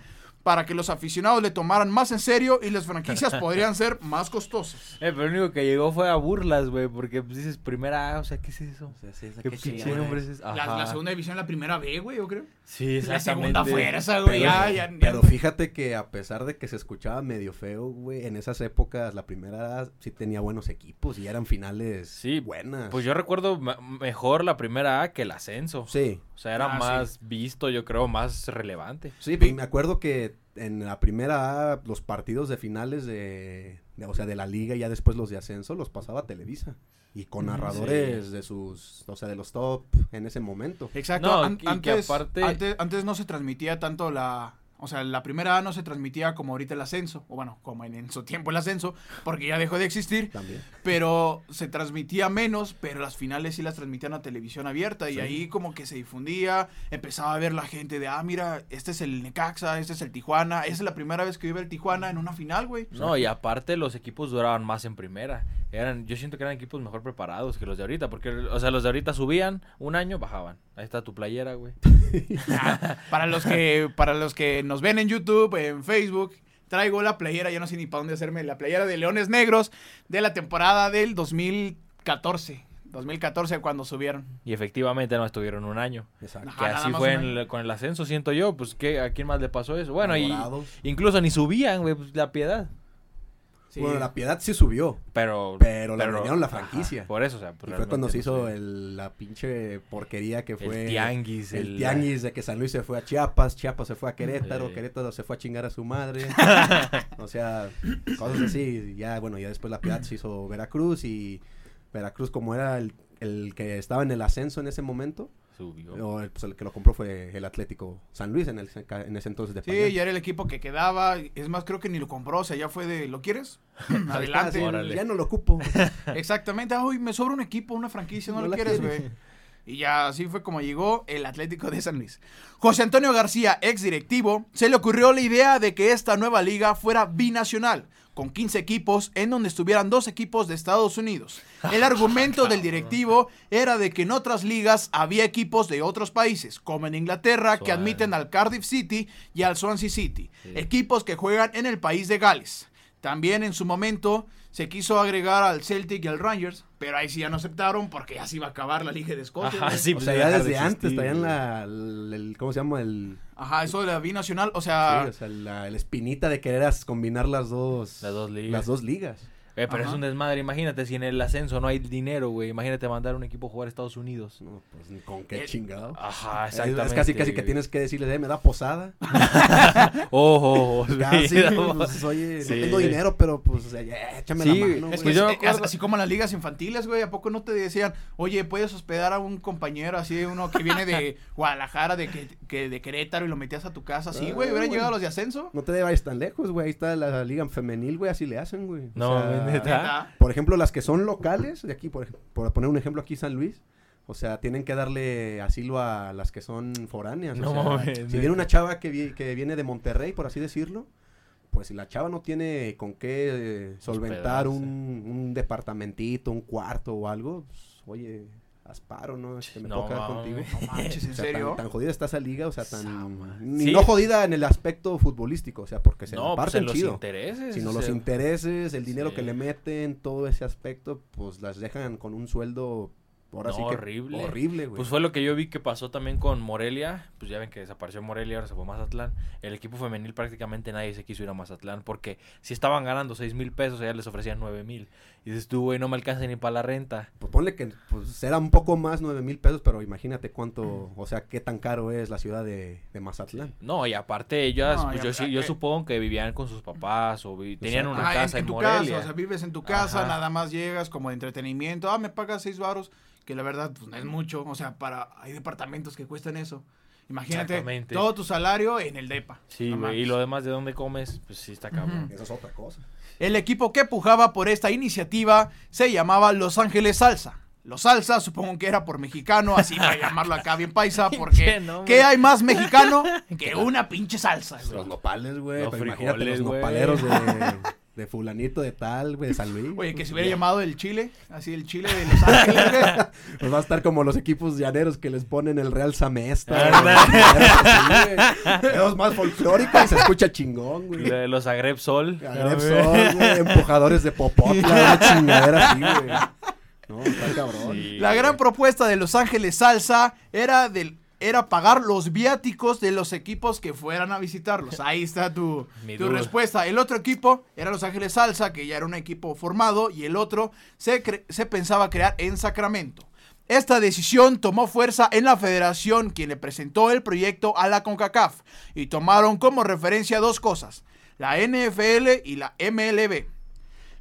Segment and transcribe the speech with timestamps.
[0.47, 4.29] para que los aficionados le tomaran más en serio y las franquicias podrían ser más
[4.29, 4.93] costosas.
[5.01, 8.19] Eh, pero lo único que llegó fue a burlas, güey, porque pues, dices primera A,
[8.21, 8.93] o sea, ¿qué es eso?
[8.95, 10.41] O sea, sí, esa ¿Qué es ese?
[10.41, 12.45] La, la segunda división, la primera B, güey, yo creo.
[12.63, 13.59] Sí, La exactamente.
[13.59, 14.39] segunda fuerza, güey.
[14.39, 14.97] Pero, Ya, ya, ya.
[15.01, 19.13] pero fíjate que a pesar de que se escuchaba medio feo, güey, en esas épocas
[19.15, 22.89] la primera sí tenía buenos equipos y eran finales Sí, buenas.
[22.89, 23.59] Pues yo recuerdo
[23.99, 25.85] mejor la primera A que el ascenso.
[25.89, 26.79] sí, O sea, era Ah, sí.
[26.79, 29.11] más visto, yo creo, más relevante.
[29.19, 34.13] sí, pues me acuerdo que en la primera los partidos de finales de, de- o
[34.13, 36.75] sea, de la liga y ya después los de ascenso los pasaba Televisa
[37.15, 40.91] y con narradores de sus, o sea, de los top en ese momento.
[40.93, 41.27] Exacto.
[41.27, 45.03] No, an- y que antes, aparte- antes, antes no se transmitía tanto la, O sea,
[45.03, 48.11] la primera A no se transmitía como ahorita el ascenso, o bueno, como en, en
[48.11, 48.93] su tiempo el ascenso,
[49.23, 50.31] porque ya dejó de existir.
[50.31, 50.61] También.
[50.83, 55.09] Pero se transmitía menos, pero las finales sí las transmitían a televisión abierta.
[55.09, 58.91] Y ahí como que se difundía, empezaba a ver la gente de, ah, mira, este
[58.91, 60.61] es el Necaxa, este es el Tijuana.
[60.61, 62.87] Esa es la primera vez que vive el Tijuana en una final, güey.
[62.91, 65.45] No, y aparte los equipos duraban más en primera.
[65.71, 68.71] Eran, yo siento que eran equipos mejor preparados que los de ahorita, porque, o sea,
[68.71, 70.57] los de ahorita subían un año, bajaban.
[70.77, 71.73] Ahí está tu playera, güey.
[73.09, 76.35] para los que para los que nos ven en YouTube, en Facebook,
[76.69, 79.71] traigo la playera, ya no sé ni para dónde hacerme, la playera de Leones Negros
[80.07, 82.65] de la temporada del 2014.
[82.85, 84.25] 2014 cuando subieron.
[84.45, 86.07] Y efectivamente no estuvieron un año.
[86.21, 86.49] Exacto.
[86.49, 86.59] Ajá.
[86.59, 88.55] Que así fue en el- con el ascenso, siento yo.
[88.55, 89.91] Pues, ¿qué, ¿a quién más le pasó eso?
[89.91, 90.33] Bueno, y
[90.83, 92.69] incluso ni subían, güey, pues, la piedad.
[93.77, 93.81] Sí.
[93.83, 94.97] Bueno, la piedad sí subió.
[95.13, 97.05] Pero, Pero le vendieron la franquicia.
[97.07, 97.53] por eso, o sea.
[97.53, 98.53] pues, Y fue cuando se no hizo sé.
[98.55, 100.83] el- la pinche porquería que fue.
[100.83, 101.53] el tianguis.
[101.53, 104.69] El tianguis de que San Luis se fue a Chiapas, Chiapas se fue a Querétaro,
[104.69, 104.73] Sí.
[104.73, 106.25] Querétaro se fue a chingar a su madre.
[107.17, 107.69] o sea,
[108.17, 108.95] cosas así.
[108.97, 111.41] Ya, bueno, ya después la Piedad se hizo Veracruz y
[111.93, 115.93] Veracruz como era el, el que estaba en el ascenso en ese momento, Subió.
[115.93, 119.17] o el, pues el que lo compró fue el Atlético San Luis en, el, en
[119.17, 121.17] ese entonces de Sí, ya era el equipo que quedaba.
[121.33, 122.39] Es más, creo que ni lo compró.
[122.39, 123.59] O sea, ya fue de, ¿lo quieres?
[124.09, 124.63] Adelante.
[124.63, 124.95] Órale.
[124.95, 125.59] ya no lo ocupo.
[126.15, 126.77] Exactamente.
[126.77, 128.79] Uy, me sobra un equipo, una franquicia, ¿no, No lo quieres.
[128.79, 129.09] güey?
[129.65, 132.21] Y ya así fue como llegó el Atlético de San Luis.
[132.59, 136.73] José Antonio García, ex directivo, se le ocurrió la idea de que esta nueva liga
[136.75, 141.39] fuera binacional, con 15 equipos, en donde estuvieran dos equipos de Estados Unidos.
[141.71, 146.59] El argumento del directivo era de que en otras ligas había equipos de otros países,
[146.59, 151.51] como en Inglaterra, que admiten al Cardiff City y al Swansea City, equipos que juegan
[151.53, 152.67] en el país de Gales.
[153.01, 154.25] También en su momento
[154.57, 158.15] se quiso agregar al Celtic y al Rangers, pero ahí sí ya no aceptaron porque
[158.15, 159.59] ya se iba a acabar la Liga de Escocia.
[159.63, 162.37] Ajá, sí, o pues, sea, ya dejar de desde antes existir, traían la, el, el-
[162.39, 162.81] ¿cómo se llama?
[162.81, 166.41] El, Ajá, eso de la binacional, o sí, sea, o sea, la, la espinita de
[166.41, 168.51] querer combinar las dos, Las dos ligas.
[168.51, 169.29] las dos ligas.
[169.57, 169.89] Eh, pero Ajá.
[169.89, 172.49] es un desmadre, imagínate, si en el ascenso no hay dinero, güey.
[172.49, 174.39] Imagínate mandar un equipo a jugar a Estados Unidos.
[174.41, 175.93] No, pues ni con qué Eh, chingado.
[175.99, 176.85] Ajá, exactamente.
[176.85, 178.93] Es casi casi que tienes que decirle, eh, me da posada.
[180.11, 182.53] Ojo, ojo, Ya, sí, sí, no, pues, oye, Sí.
[182.55, 184.75] no tengo dinero, pero pues, o sea, ya, échame Sí, la mano.
[184.75, 184.91] es güey.
[184.91, 185.27] que Pues yo
[185.59, 188.73] me así como en las ligas infantiles, güey, ¿a poco no te decían, oye, puedes
[188.73, 193.25] hospedar a un compañero así, uno que viene de Guadalajara, de, que, que de Querétaro
[193.25, 194.13] y lo metías a tu casa?
[194.13, 195.49] Sí, Ah, güey, hubieran llegado los de ascenso.
[195.53, 196.65] No te vayas tan lejos, güey.
[196.65, 198.11] Ahí está la liga femenil, güey.
[198.11, 198.85] Así le hacen, güey.
[198.87, 199.65] O No, sea, neta.
[200.17, 203.33] Por ejemplo, las que son locales, de aquí, por, por poner un ejemplo aquí, San
[203.33, 203.61] Luis.
[204.09, 207.37] O sea, tienen que darle asilo a las que son foráneas.
[207.39, 210.87] o sea, si viene una chava que, vi- que viene de Monterrey, por así decirlo,
[211.51, 214.63] pues si la chava no tiene con qué eh, solventar un,
[215.05, 218.27] un departamentito, un cuarto o algo, pues, oye,
[218.67, 219.39] haz paro, ¿no?
[219.39, 219.97] Este, me No mames.
[220.07, 220.39] contigo.
[220.61, 221.47] No manches, ¿en O sea, serio?
[221.49, 222.83] Tan, tan jodida está esa liga, o sea, tan...
[222.83, 223.37] Sama.
[223.39, 223.71] Ni Sí.
[223.71, 226.75] no jodida en el aspecto futbolístico, o sea, porque se No, pues parten en los
[226.75, 226.93] chido.
[226.93, 227.55] intereses.
[227.55, 229.15] Sino o los sea, intereses, el dinero sí.
[229.15, 232.91] que le meten, todo ese aspecto, pues las dejan con un sueldo,
[233.33, 234.23] ahora sí No, que horrible.
[234.23, 234.77] horrible, güey.
[234.77, 237.11] Pues fue lo que yo vi que pasó también con Morelia.
[237.19, 239.13] Pues ya ven que desapareció Morelia, ahora se fue a Mazatlán.
[239.41, 243.33] El equipo femenil prácticamente nadie se quiso ir a Mazatlán porque si estaban ganando 6
[243.33, 244.87] mil pesos, allá les ofrecían 9 mil.
[245.27, 247.09] Y dices tú, güey, no me alcanza ni para la renta.
[247.19, 251.05] Pues ponle que pues, era un poco más, nueve mil pesos, pero imagínate cuánto, o
[251.05, 253.53] sea, qué tan caro es la ciudad de, de Mazatlán.
[253.59, 256.47] No, y aparte ellas, No, pues y yo, aparte- sí, yo supongo que vivían con
[256.47, 257.99] sus papás o vi- tenían Exacto.
[257.99, 258.79] una Ah, casa en, tu Morelia.
[258.79, 260.07] casa, o sea, vives en tu casa, Ajá.
[260.07, 262.89] nada más llegas como de entretenimiento, ah, me pagas seis varos,
[263.25, 266.63] que la verdad pues no es mucho, o sea, para hay departamentos que cuestan eso.
[267.09, 267.61] Imagínate
[267.91, 269.39] todo tu salario en el depa.
[269.47, 272.05] sí, No güey, y lo demás de dónde comes, pues sí está cabrón.
[272.05, 272.13] Ujú.
[272.13, 272.81] Eso es otra cosa.
[273.19, 277.39] El equipo que pujaba por esta iniciativa se llamaba Los Ángeles Salsa.
[277.63, 281.61] Los Salsa, supongo que era por mexicano, así para llamarlo acá bien paisa, porque.
[281.85, 283.03] ¿qué hay más mexicano
[283.37, 284.57] que una pinche salsa?
[284.63, 284.71] güey?
[284.71, 285.63] Los nopales, güey.
[285.65, 286.61] Los imagínate frijoles, los güey.
[286.61, 287.09] nopaleros de,
[287.97, 289.73] de fulanito de tal, güey, de San Luis.
[289.75, 292.83] Oye, que se hubiera llamado el Chile, así el Chile de Los Ángeles, güey.
[293.39, 296.81] Pues va a estar como los equipos llaneros que les ponen el Real Samesta.
[296.81, 296.95] Güey.
[298.87, 301.09] Es más folclórico y se escucha chingón, güey.
[301.09, 302.21] De Los Agreb Sol.
[302.25, 306.17] Agreb Sol, güey, empujadores de popotla, una chingadera así, güey.
[306.87, 307.73] No, está cabrón.
[307.73, 312.91] Sí, La gran propuesta de Los Ángeles Salsa era del era pagar los viáticos de
[312.91, 314.79] los equipos que fueran a visitarlos.
[314.79, 316.67] Ahí está tu, tu respuesta.
[316.67, 320.15] El otro equipo era Los Ángeles Salsa, que ya era un equipo formado, y el
[320.15, 323.03] otro se, cre- se pensaba crear en Sacramento.
[323.47, 328.41] Esta decisión tomó fuerza en la federación, quien le presentó el proyecto a la CONCACAF,
[328.75, 330.83] y tomaron como referencia dos cosas,
[331.17, 333.25] la NFL y la MLB.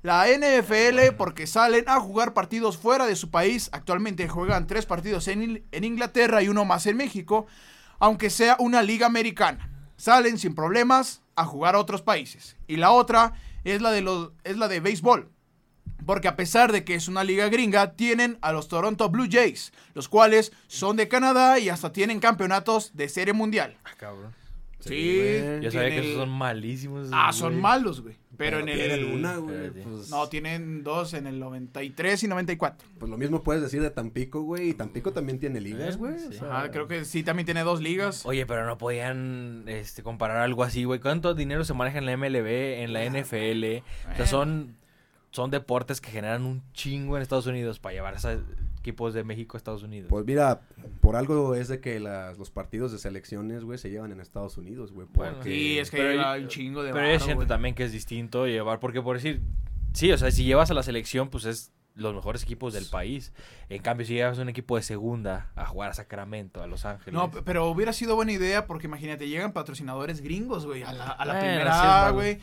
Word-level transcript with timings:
La 0.06 0.26
NFL 0.28 1.16
porque 1.16 1.48
salen 1.48 1.84
a 1.88 1.98
jugar 1.98 2.32
partidos 2.32 2.76
fuera 2.76 3.06
de 3.06 3.16
su 3.16 3.30
país. 3.30 3.68
Actualmente 3.72 4.28
juegan 4.28 4.68
tres 4.68 4.86
partidos 4.86 5.26
en, 5.26 5.42
Il- 5.42 5.62
en 5.72 5.82
Inglaterra 5.82 6.42
y 6.44 6.48
uno 6.48 6.64
más 6.64 6.86
en 6.86 6.96
México, 6.96 7.46
aunque 7.98 8.30
sea 8.30 8.56
una 8.60 8.82
liga 8.82 9.06
americana. 9.06 9.68
salen 9.96 10.38
sin 10.38 10.54
problemas 10.54 11.22
a 11.34 11.44
jugar 11.44 11.74
a 11.74 11.78
otros 11.80 12.02
países. 12.02 12.56
Y 12.68 12.76
la 12.76 12.92
otra 12.92 13.32
es 13.64 13.82
la 13.82 13.90
de 13.90 14.02
los 14.02 14.30
es 14.44 14.56
la 14.58 14.68
de 14.68 14.78
béisbol. 14.80 15.28
Porque 16.04 16.28
a 16.28 16.36
pesar 16.36 16.70
de 16.70 16.84
que 16.84 16.94
es 16.94 17.08
una 17.08 17.24
liga 17.24 17.48
gringa, 17.48 17.94
tienen 17.96 18.38
a 18.42 18.52
los 18.52 18.68
Toronto 18.68 19.08
Blue 19.08 19.26
Jays, 19.28 19.72
los 19.94 20.08
cuales 20.08 20.52
son 20.68 20.96
de 20.96 21.08
Canadá 21.08 21.58
y 21.58 21.68
hasta 21.68 21.92
tienen 21.92 22.20
campeonatos 22.20 22.94
de 22.94 23.08
serie 23.08 23.32
mundial. 23.32 23.76
Ah, 23.84 23.90
cabrón. 23.96 24.32
Sí, 24.78 25.16
güey. 25.16 25.62
Yo 25.62 25.70
sabía 25.72 25.88
que 25.88 25.98
esos 26.10 26.20
son 26.20 26.28
malísimos. 26.30 27.06
esos 27.06 27.14
Ah, 27.16 27.32
son 27.32 27.60
malos, 27.60 28.02
güey. 28.02 28.16
Pero, 28.36 28.60
en 28.60 28.66
tienen 28.66 28.90
el 28.90 29.04
una, 29.04 29.36
güey, 29.36 29.70
pues, 29.70 30.08
No, 30.10 30.28
tienen 30.28 30.82
dos 30.82 31.14
en 31.14 31.26
el 31.26 31.38
93 31.38 32.22
y 32.22 32.28
94. 32.28 32.88
pues 32.98 33.10
lo 33.10 33.16
mismo 33.16 33.42
puedes 33.42 33.62
decir 33.62 33.82
de 33.82 33.90
Tampico, 33.90 34.42
güey. 34.42 34.70
Y 34.70 34.74
Tampico 34.74 35.12
también 35.12 35.38
tiene 35.38 35.60
ligas, 35.60 35.96
güey. 35.96 36.18
sí. 36.18 36.26
o 36.28 36.32
sea, 36.32 36.58
Ajá, 36.58 36.70
creo 36.70 36.88
que 36.88 37.04
sí 37.04 37.22
también 37.22 37.46
tiene 37.46 37.62
dos 37.62 37.80
ligas. 37.80 38.24
Oye, 38.26 38.46
pero 38.46 38.66
no 38.66 38.78
podían 38.78 39.64
este, 39.66 40.02
comparar 40.02 40.38
algo 40.38 40.64
así, 40.64 40.84
güey. 40.84 41.00
¿Cuánto 41.00 41.34
dinero 41.34 41.64
se 41.64 41.74
maneja 41.74 41.98
en 41.98 42.06
la 42.06 42.16
MLB, 42.16 42.46
en 42.82 42.92
la 42.92 43.04
NFL? 43.04 43.82
O 44.12 44.16
sea, 44.16 44.26
son, 44.26 44.76
son 45.30 45.50
deportes 45.50 46.00
que 46.00 46.10
generan 46.10 46.44
un 46.44 46.62
chingo 46.72 47.16
en 47.16 47.22
Estados 47.22 47.46
Unidos 47.46 47.78
para 47.78 47.94
llevar 47.94 48.14
a 48.14 48.18
equipos 48.86 49.14
de 49.14 49.24
México 49.24 49.56
a 49.56 49.58
Estados 49.58 49.82
Unidos. 49.82 50.08
Pues 50.08 50.24
mira, 50.24 50.60
por 51.00 51.16
algo 51.16 51.54
es 51.54 51.68
de 51.68 51.80
que 51.80 51.98
las- 51.98 52.38
los 52.38 52.50
partidos 52.50 52.92
de 52.92 52.98
selecciones, 52.98 53.64
güey, 53.64 53.78
se 53.78 53.90
llevan 53.90 54.12
en 54.12 54.20
Estados 54.20 54.56
Unidos, 54.58 54.92
güey. 54.92 55.08
Bueno, 55.12 55.34
porque- 55.36 55.50
Sí, 55.50 55.78
es 55.78 55.90
que 55.90 55.96
Pero 55.96 56.10
lleva 56.12 56.34
un 56.36 56.48
chingo 56.48 56.82
de 56.82 56.92
Pero 56.92 57.12
yo 57.12 57.18
siento 57.18 57.36
güey. 57.36 57.48
también 57.48 57.74
que 57.74 57.84
es 57.84 57.92
distinto 57.92 58.46
llevar, 58.46 58.78
porque 58.80 59.02
por 59.02 59.16
decir, 59.16 59.40
sí, 59.92 60.12
o 60.12 60.18
sea, 60.18 60.30
si 60.30 60.44
llevas 60.44 60.70
a 60.70 60.74
la 60.74 60.82
selección, 60.82 61.28
pues 61.30 61.44
es 61.46 61.72
los 61.94 62.14
mejores 62.14 62.42
equipos 62.42 62.74
del 62.74 62.84
país. 62.84 63.32
En 63.70 63.80
cambio, 63.80 64.06
si 64.06 64.12
llevas 64.14 64.36
un 64.38 64.50
equipo 64.50 64.76
de 64.76 64.82
segunda 64.82 65.50
a 65.56 65.64
jugar 65.64 65.90
a 65.90 65.94
Sacramento, 65.94 66.62
a 66.62 66.66
Los 66.66 66.84
Ángeles. 66.84 67.14
No, 67.14 67.30
pero 67.30 67.66
hubiera 67.70 67.92
sido 67.94 68.14
buena 68.16 68.32
idea 68.32 68.66
porque 68.66 68.86
imagínate, 68.86 69.26
llegan 69.28 69.52
patrocinadores 69.54 70.20
gringos, 70.20 70.66
güey, 70.66 70.82
a 70.82 70.92
la, 70.92 71.06
a 71.06 71.24
la 71.24 71.32
Bueno, 71.32 71.48
es 71.48 71.54
primera 71.54 72.06
A, 72.06 72.10
güey. 72.10 72.38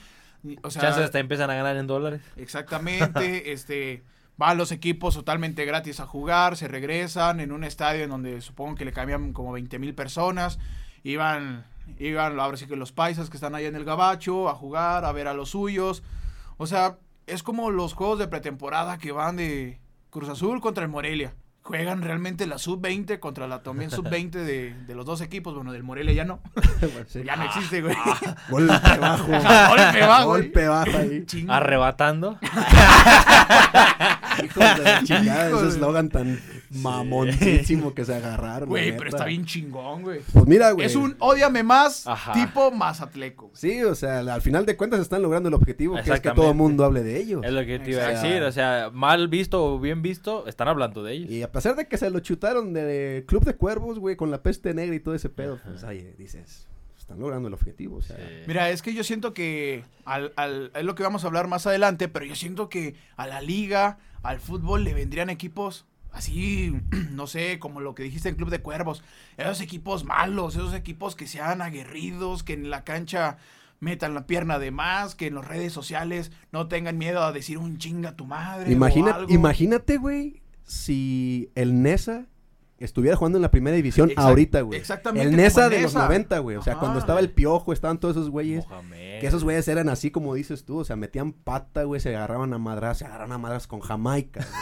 O 0.63 0.71
sea, 0.71 0.81
Chances 0.81 1.03
hasta 1.05 1.19
empiezan 1.19 1.49
a 1.51 1.55
ganar 1.55 1.77
en 1.77 1.85
dólares. 1.87 2.21
exactamente, 2.35 3.51
este, 3.53 4.01
van 4.37 4.57
los 4.57 4.71
equipos 4.71 5.13
totalmente 5.13 5.65
gratis 5.65 5.99
a 5.99 6.07
jugar, 6.07 6.57
se 6.57 6.67
regresan 6.67 7.39
en 7.39 7.51
un 7.51 7.63
estadio 7.63 8.03
en 8.03 8.09
donde 8.09 8.41
supongo 8.41 8.75
que 8.75 8.85
le 8.85 8.93
cambian 8.93 9.33
como 9.33 9.51
20 9.51 9.79
mil 9.79 9.93
personas, 9.93 10.59
iban, 11.03 11.65
iban, 11.99 12.39
ahora 12.39 12.57
sí 12.57 12.65
que 12.65 12.75
los 12.75 12.91
paisas 12.91 13.29
que 13.29 13.37
están 13.37 13.55
allá 13.55 13.67
en 13.67 13.75
el 13.75 13.85
gabacho 13.85 14.49
a 14.49 14.55
jugar, 14.55 15.05
a 15.05 15.11
ver 15.11 15.27
a 15.27 15.33
los 15.33 15.49
suyos, 15.49 16.03
o 16.57 16.67
sea, 16.67 16.97
es 17.27 17.43
como 17.43 17.71
los 17.71 17.93
juegos 17.93 18.19
de 18.19 18.27
pretemporada 18.27 18.97
que 18.97 19.11
van 19.11 19.37
de 19.37 19.79
Cruz 20.09 20.29
Azul 20.29 20.61
contra 20.61 20.83
el 20.83 20.89
Morelia. 20.89 21.33
Juegan 21.63 22.01
realmente 22.01 22.45
la 22.45 22.57
sub-20 22.57 23.19
contra 23.19 23.47
la 23.47 23.63
también 23.63 23.89
sub-20 23.91 24.31
de, 24.31 24.73
de 24.73 24.95
los 24.95 25.05
dos 25.05 25.21
equipos. 25.21 25.55
Bueno, 25.55 25.71
del 25.71 25.83
Morelia 25.83 26.13
ya 26.13 26.25
no. 26.25 26.41
Sí. 27.07 27.23
Ya 27.23 27.37
no 27.37 27.45
existe, 27.45 27.81
güey. 27.81 27.95
Golpe 28.49 28.97
bajo. 28.99 29.27
Golpe 29.27 30.01
bajo, 30.01 30.27
güey. 30.27 30.41
Golpe 30.41 30.67
bajo 30.67 30.97
ahí. 30.97 31.25
Arrebatando. 31.47 32.37
Hijos 34.43 34.77
de 34.77 34.83
la 34.83 35.03
chingada, 35.03 35.49
ese 35.49 35.67
eslogan 35.67 36.09
tan 36.09 36.39
mamoncísimo 36.71 37.93
que 37.93 38.05
se 38.05 38.15
agarraron. 38.15 38.69
Güey, 38.69 38.95
pero 38.97 39.09
está 39.09 39.25
bien 39.25 39.45
chingón, 39.45 40.01
güey. 40.03 40.21
Pues 40.31 40.45
mira, 40.47 40.71
güey. 40.71 40.85
Es 40.87 40.95
un 40.95 41.15
ódiame 41.19 41.63
más 41.63 42.07
Ajá. 42.07 42.33
tipo 42.33 42.71
Mazatleco. 42.71 43.51
Sí, 43.53 43.83
o 43.83 43.95
sea, 43.95 44.19
al 44.19 44.41
final 44.41 44.65
de 44.65 44.77
cuentas 44.77 44.99
están 44.99 45.21
logrando 45.21 45.49
el 45.49 45.55
objetivo, 45.55 45.95
que 46.03 46.11
es 46.11 46.21
que 46.21 46.31
todo 46.31 46.49
el 46.51 46.55
mundo 46.57 46.83
hable 46.85 47.03
de 47.03 47.17
ellos. 47.19 47.41
Es 47.43 47.51
lo 47.51 47.65
que 47.65 47.79
te 47.79 47.91
iba 47.91 48.03
a 48.03 48.09
decir. 48.09 48.41
O 48.43 48.51
sea, 48.51 48.89
mal 48.93 49.27
visto 49.27 49.63
o 49.63 49.79
bien 49.79 50.01
visto, 50.01 50.47
están 50.47 50.67
hablando 50.67 51.03
de 51.03 51.13
ellos. 51.13 51.29
Y 51.31 51.43
a 51.43 51.51
pesar 51.51 51.75
de 51.75 51.87
que 51.87 51.97
se 51.97 52.09
lo 52.09 52.19
chutaron 52.19 52.73
de 52.73 53.23
Club 53.27 53.43
de 53.45 53.55
Cuervos, 53.55 53.99
güey, 53.99 54.15
con 54.15 54.31
la 54.31 54.41
peste 54.41 54.73
negra 54.73 54.95
y 54.95 54.99
todo 54.99 55.15
ese 55.15 55.29
pedo, 55.29 55.59
pues, 55.65 55.83
oye, 55.83 56.13
dices, 56.17 56.67
están 56.97 57.19
logrando 57.19 57.47
el 57.47 57.53
objetivo, 57.53 57.97
o 57.97 58.01
sea. 58.01 58.15
Sí. 58.17 58.23
Mira, 58.47 58.69
es 58.69 58.81
que 58.81 58.93
yo 58.93 59.03
siento 59.03 59.33
que 59.33 59.83
al, 60.05 60.33
al- 60.35 60.71
es 60.75 60.83
lo 60.83 60.95
que 60.95 61.03
vamos 61.03 61.23
a 61.23 61.27
hablar 61.27 61.47
más 61.47 61.67
adelante, 61.67 62.07
pero 62.07 62.25
yo 62.25 62.35
siento 62.35 62.69
que 62.69 62.95
a 63.17 63.27
la 63.27 63.41
liga, 63.41 63.97
al 64.23 64.39
fútbol 64.39 64.83
le 64.83 64.93
vendrían 64.93 65.29
equipos 65.29 65.85
así, 66.11 66.73
no 67.11 67.27
sé, 67.27 67.59
como 67.59 67.79
lo 67.81 67.93
que 67.95 68.03
dijiste 68.03 68.29
en 68.29 68.35
Club 68.35 68.49
de 68.49 68.59
Cuervos, 68.61 69.03
esos 69.37 69.61
equipos 69.61 70.03
malos, 70.05 70.55
esos 70.55 70.73
equipos 70.73 71.15
que 71.15 71.27
sean 71.27 71.61
aguerridos, 71.61 72.43
que 72.43 72.53
en 72.53 72.69
la 72.69 72.83
cancha 72.83 73.37
metan 73.79 74.13
la 74.13 74.25
pierna 74.25 74.59
de 74.59 74.71
más, 74.71 75.13
que 75.15 75.27
en 75.27 75.35
las 75.35 75.45
redes 75.47 75.73
sociales 75.73 76.31
no 76.51 76.67
tengan 76.67 76.97
miedo 76.97 77.21
a 77.23 77.31
decir 77.33 77.57
un 77.57 77.77
chinga 77.77 78.09
a 78.09 78.15
tu 78.15 78.25
madre. 78.25 78.71
Imagina- 78.71 79.11
o 79.11 79.15
algo. 79.15 79.33
imagínate, 79.33 79.97
güey, 79.97 80.41
si 80.63 81.49
el 81.55 81.81
Nesa 81.81 82.27
estuviera 82.83 83.15
jugando 83.15 83.37
en 83.37 83.41
la 83.41 83.51
primera 83.51 83.75
división 83.75 84.09
Exact- 84.09 84.19
ahorita, 84.23 84.61
güey. 84.61 84.79
exactamente 84.79 85.27
El 85.29 85.35
Nesa 85.35 85.69
de 85.69 85.81
los 85.81 85.93
Nesa. 85.93 86.05
90, 86.05 86.39
güey. 86.39 86.57
O 86.57 86.61
sea, 86.61 86.73
Ajá. 86.73 86.79
cuando 86.81 86.99
estaba 86.99 87.19
el 87.19 87.29
Piojo, 87.29 87.73
estaban 87.73 87.99
todos 87.99 88.15
esos 88.17 88.29
güeyes. 88.29 88.65
Mohamed. 88.67 89.19
Que 89.21 89.27
esos 89.27 89.43
güeyes 89.43 89.67
eran 89.67 89.89
así 89.89 90.11
como 90.11 90.33
dices 90.33 90.65
tú, 90.65 90.79
o 90.79 90.83
sea, 90.85 90.95
metían 90.95 91.31
pata, 91.33 91.83
güey, 91.83 92.01
se 92.01 92.15
agarraron 92.15 92.53
a 92.53 92.57
madras, 92.57 92.97
se 92.97 93.05
agarraron 93.05 93.31
a 93.31 93.37
madras 93.37 93.67
con 93.67 93.79
Jamaica. 93.79 94.45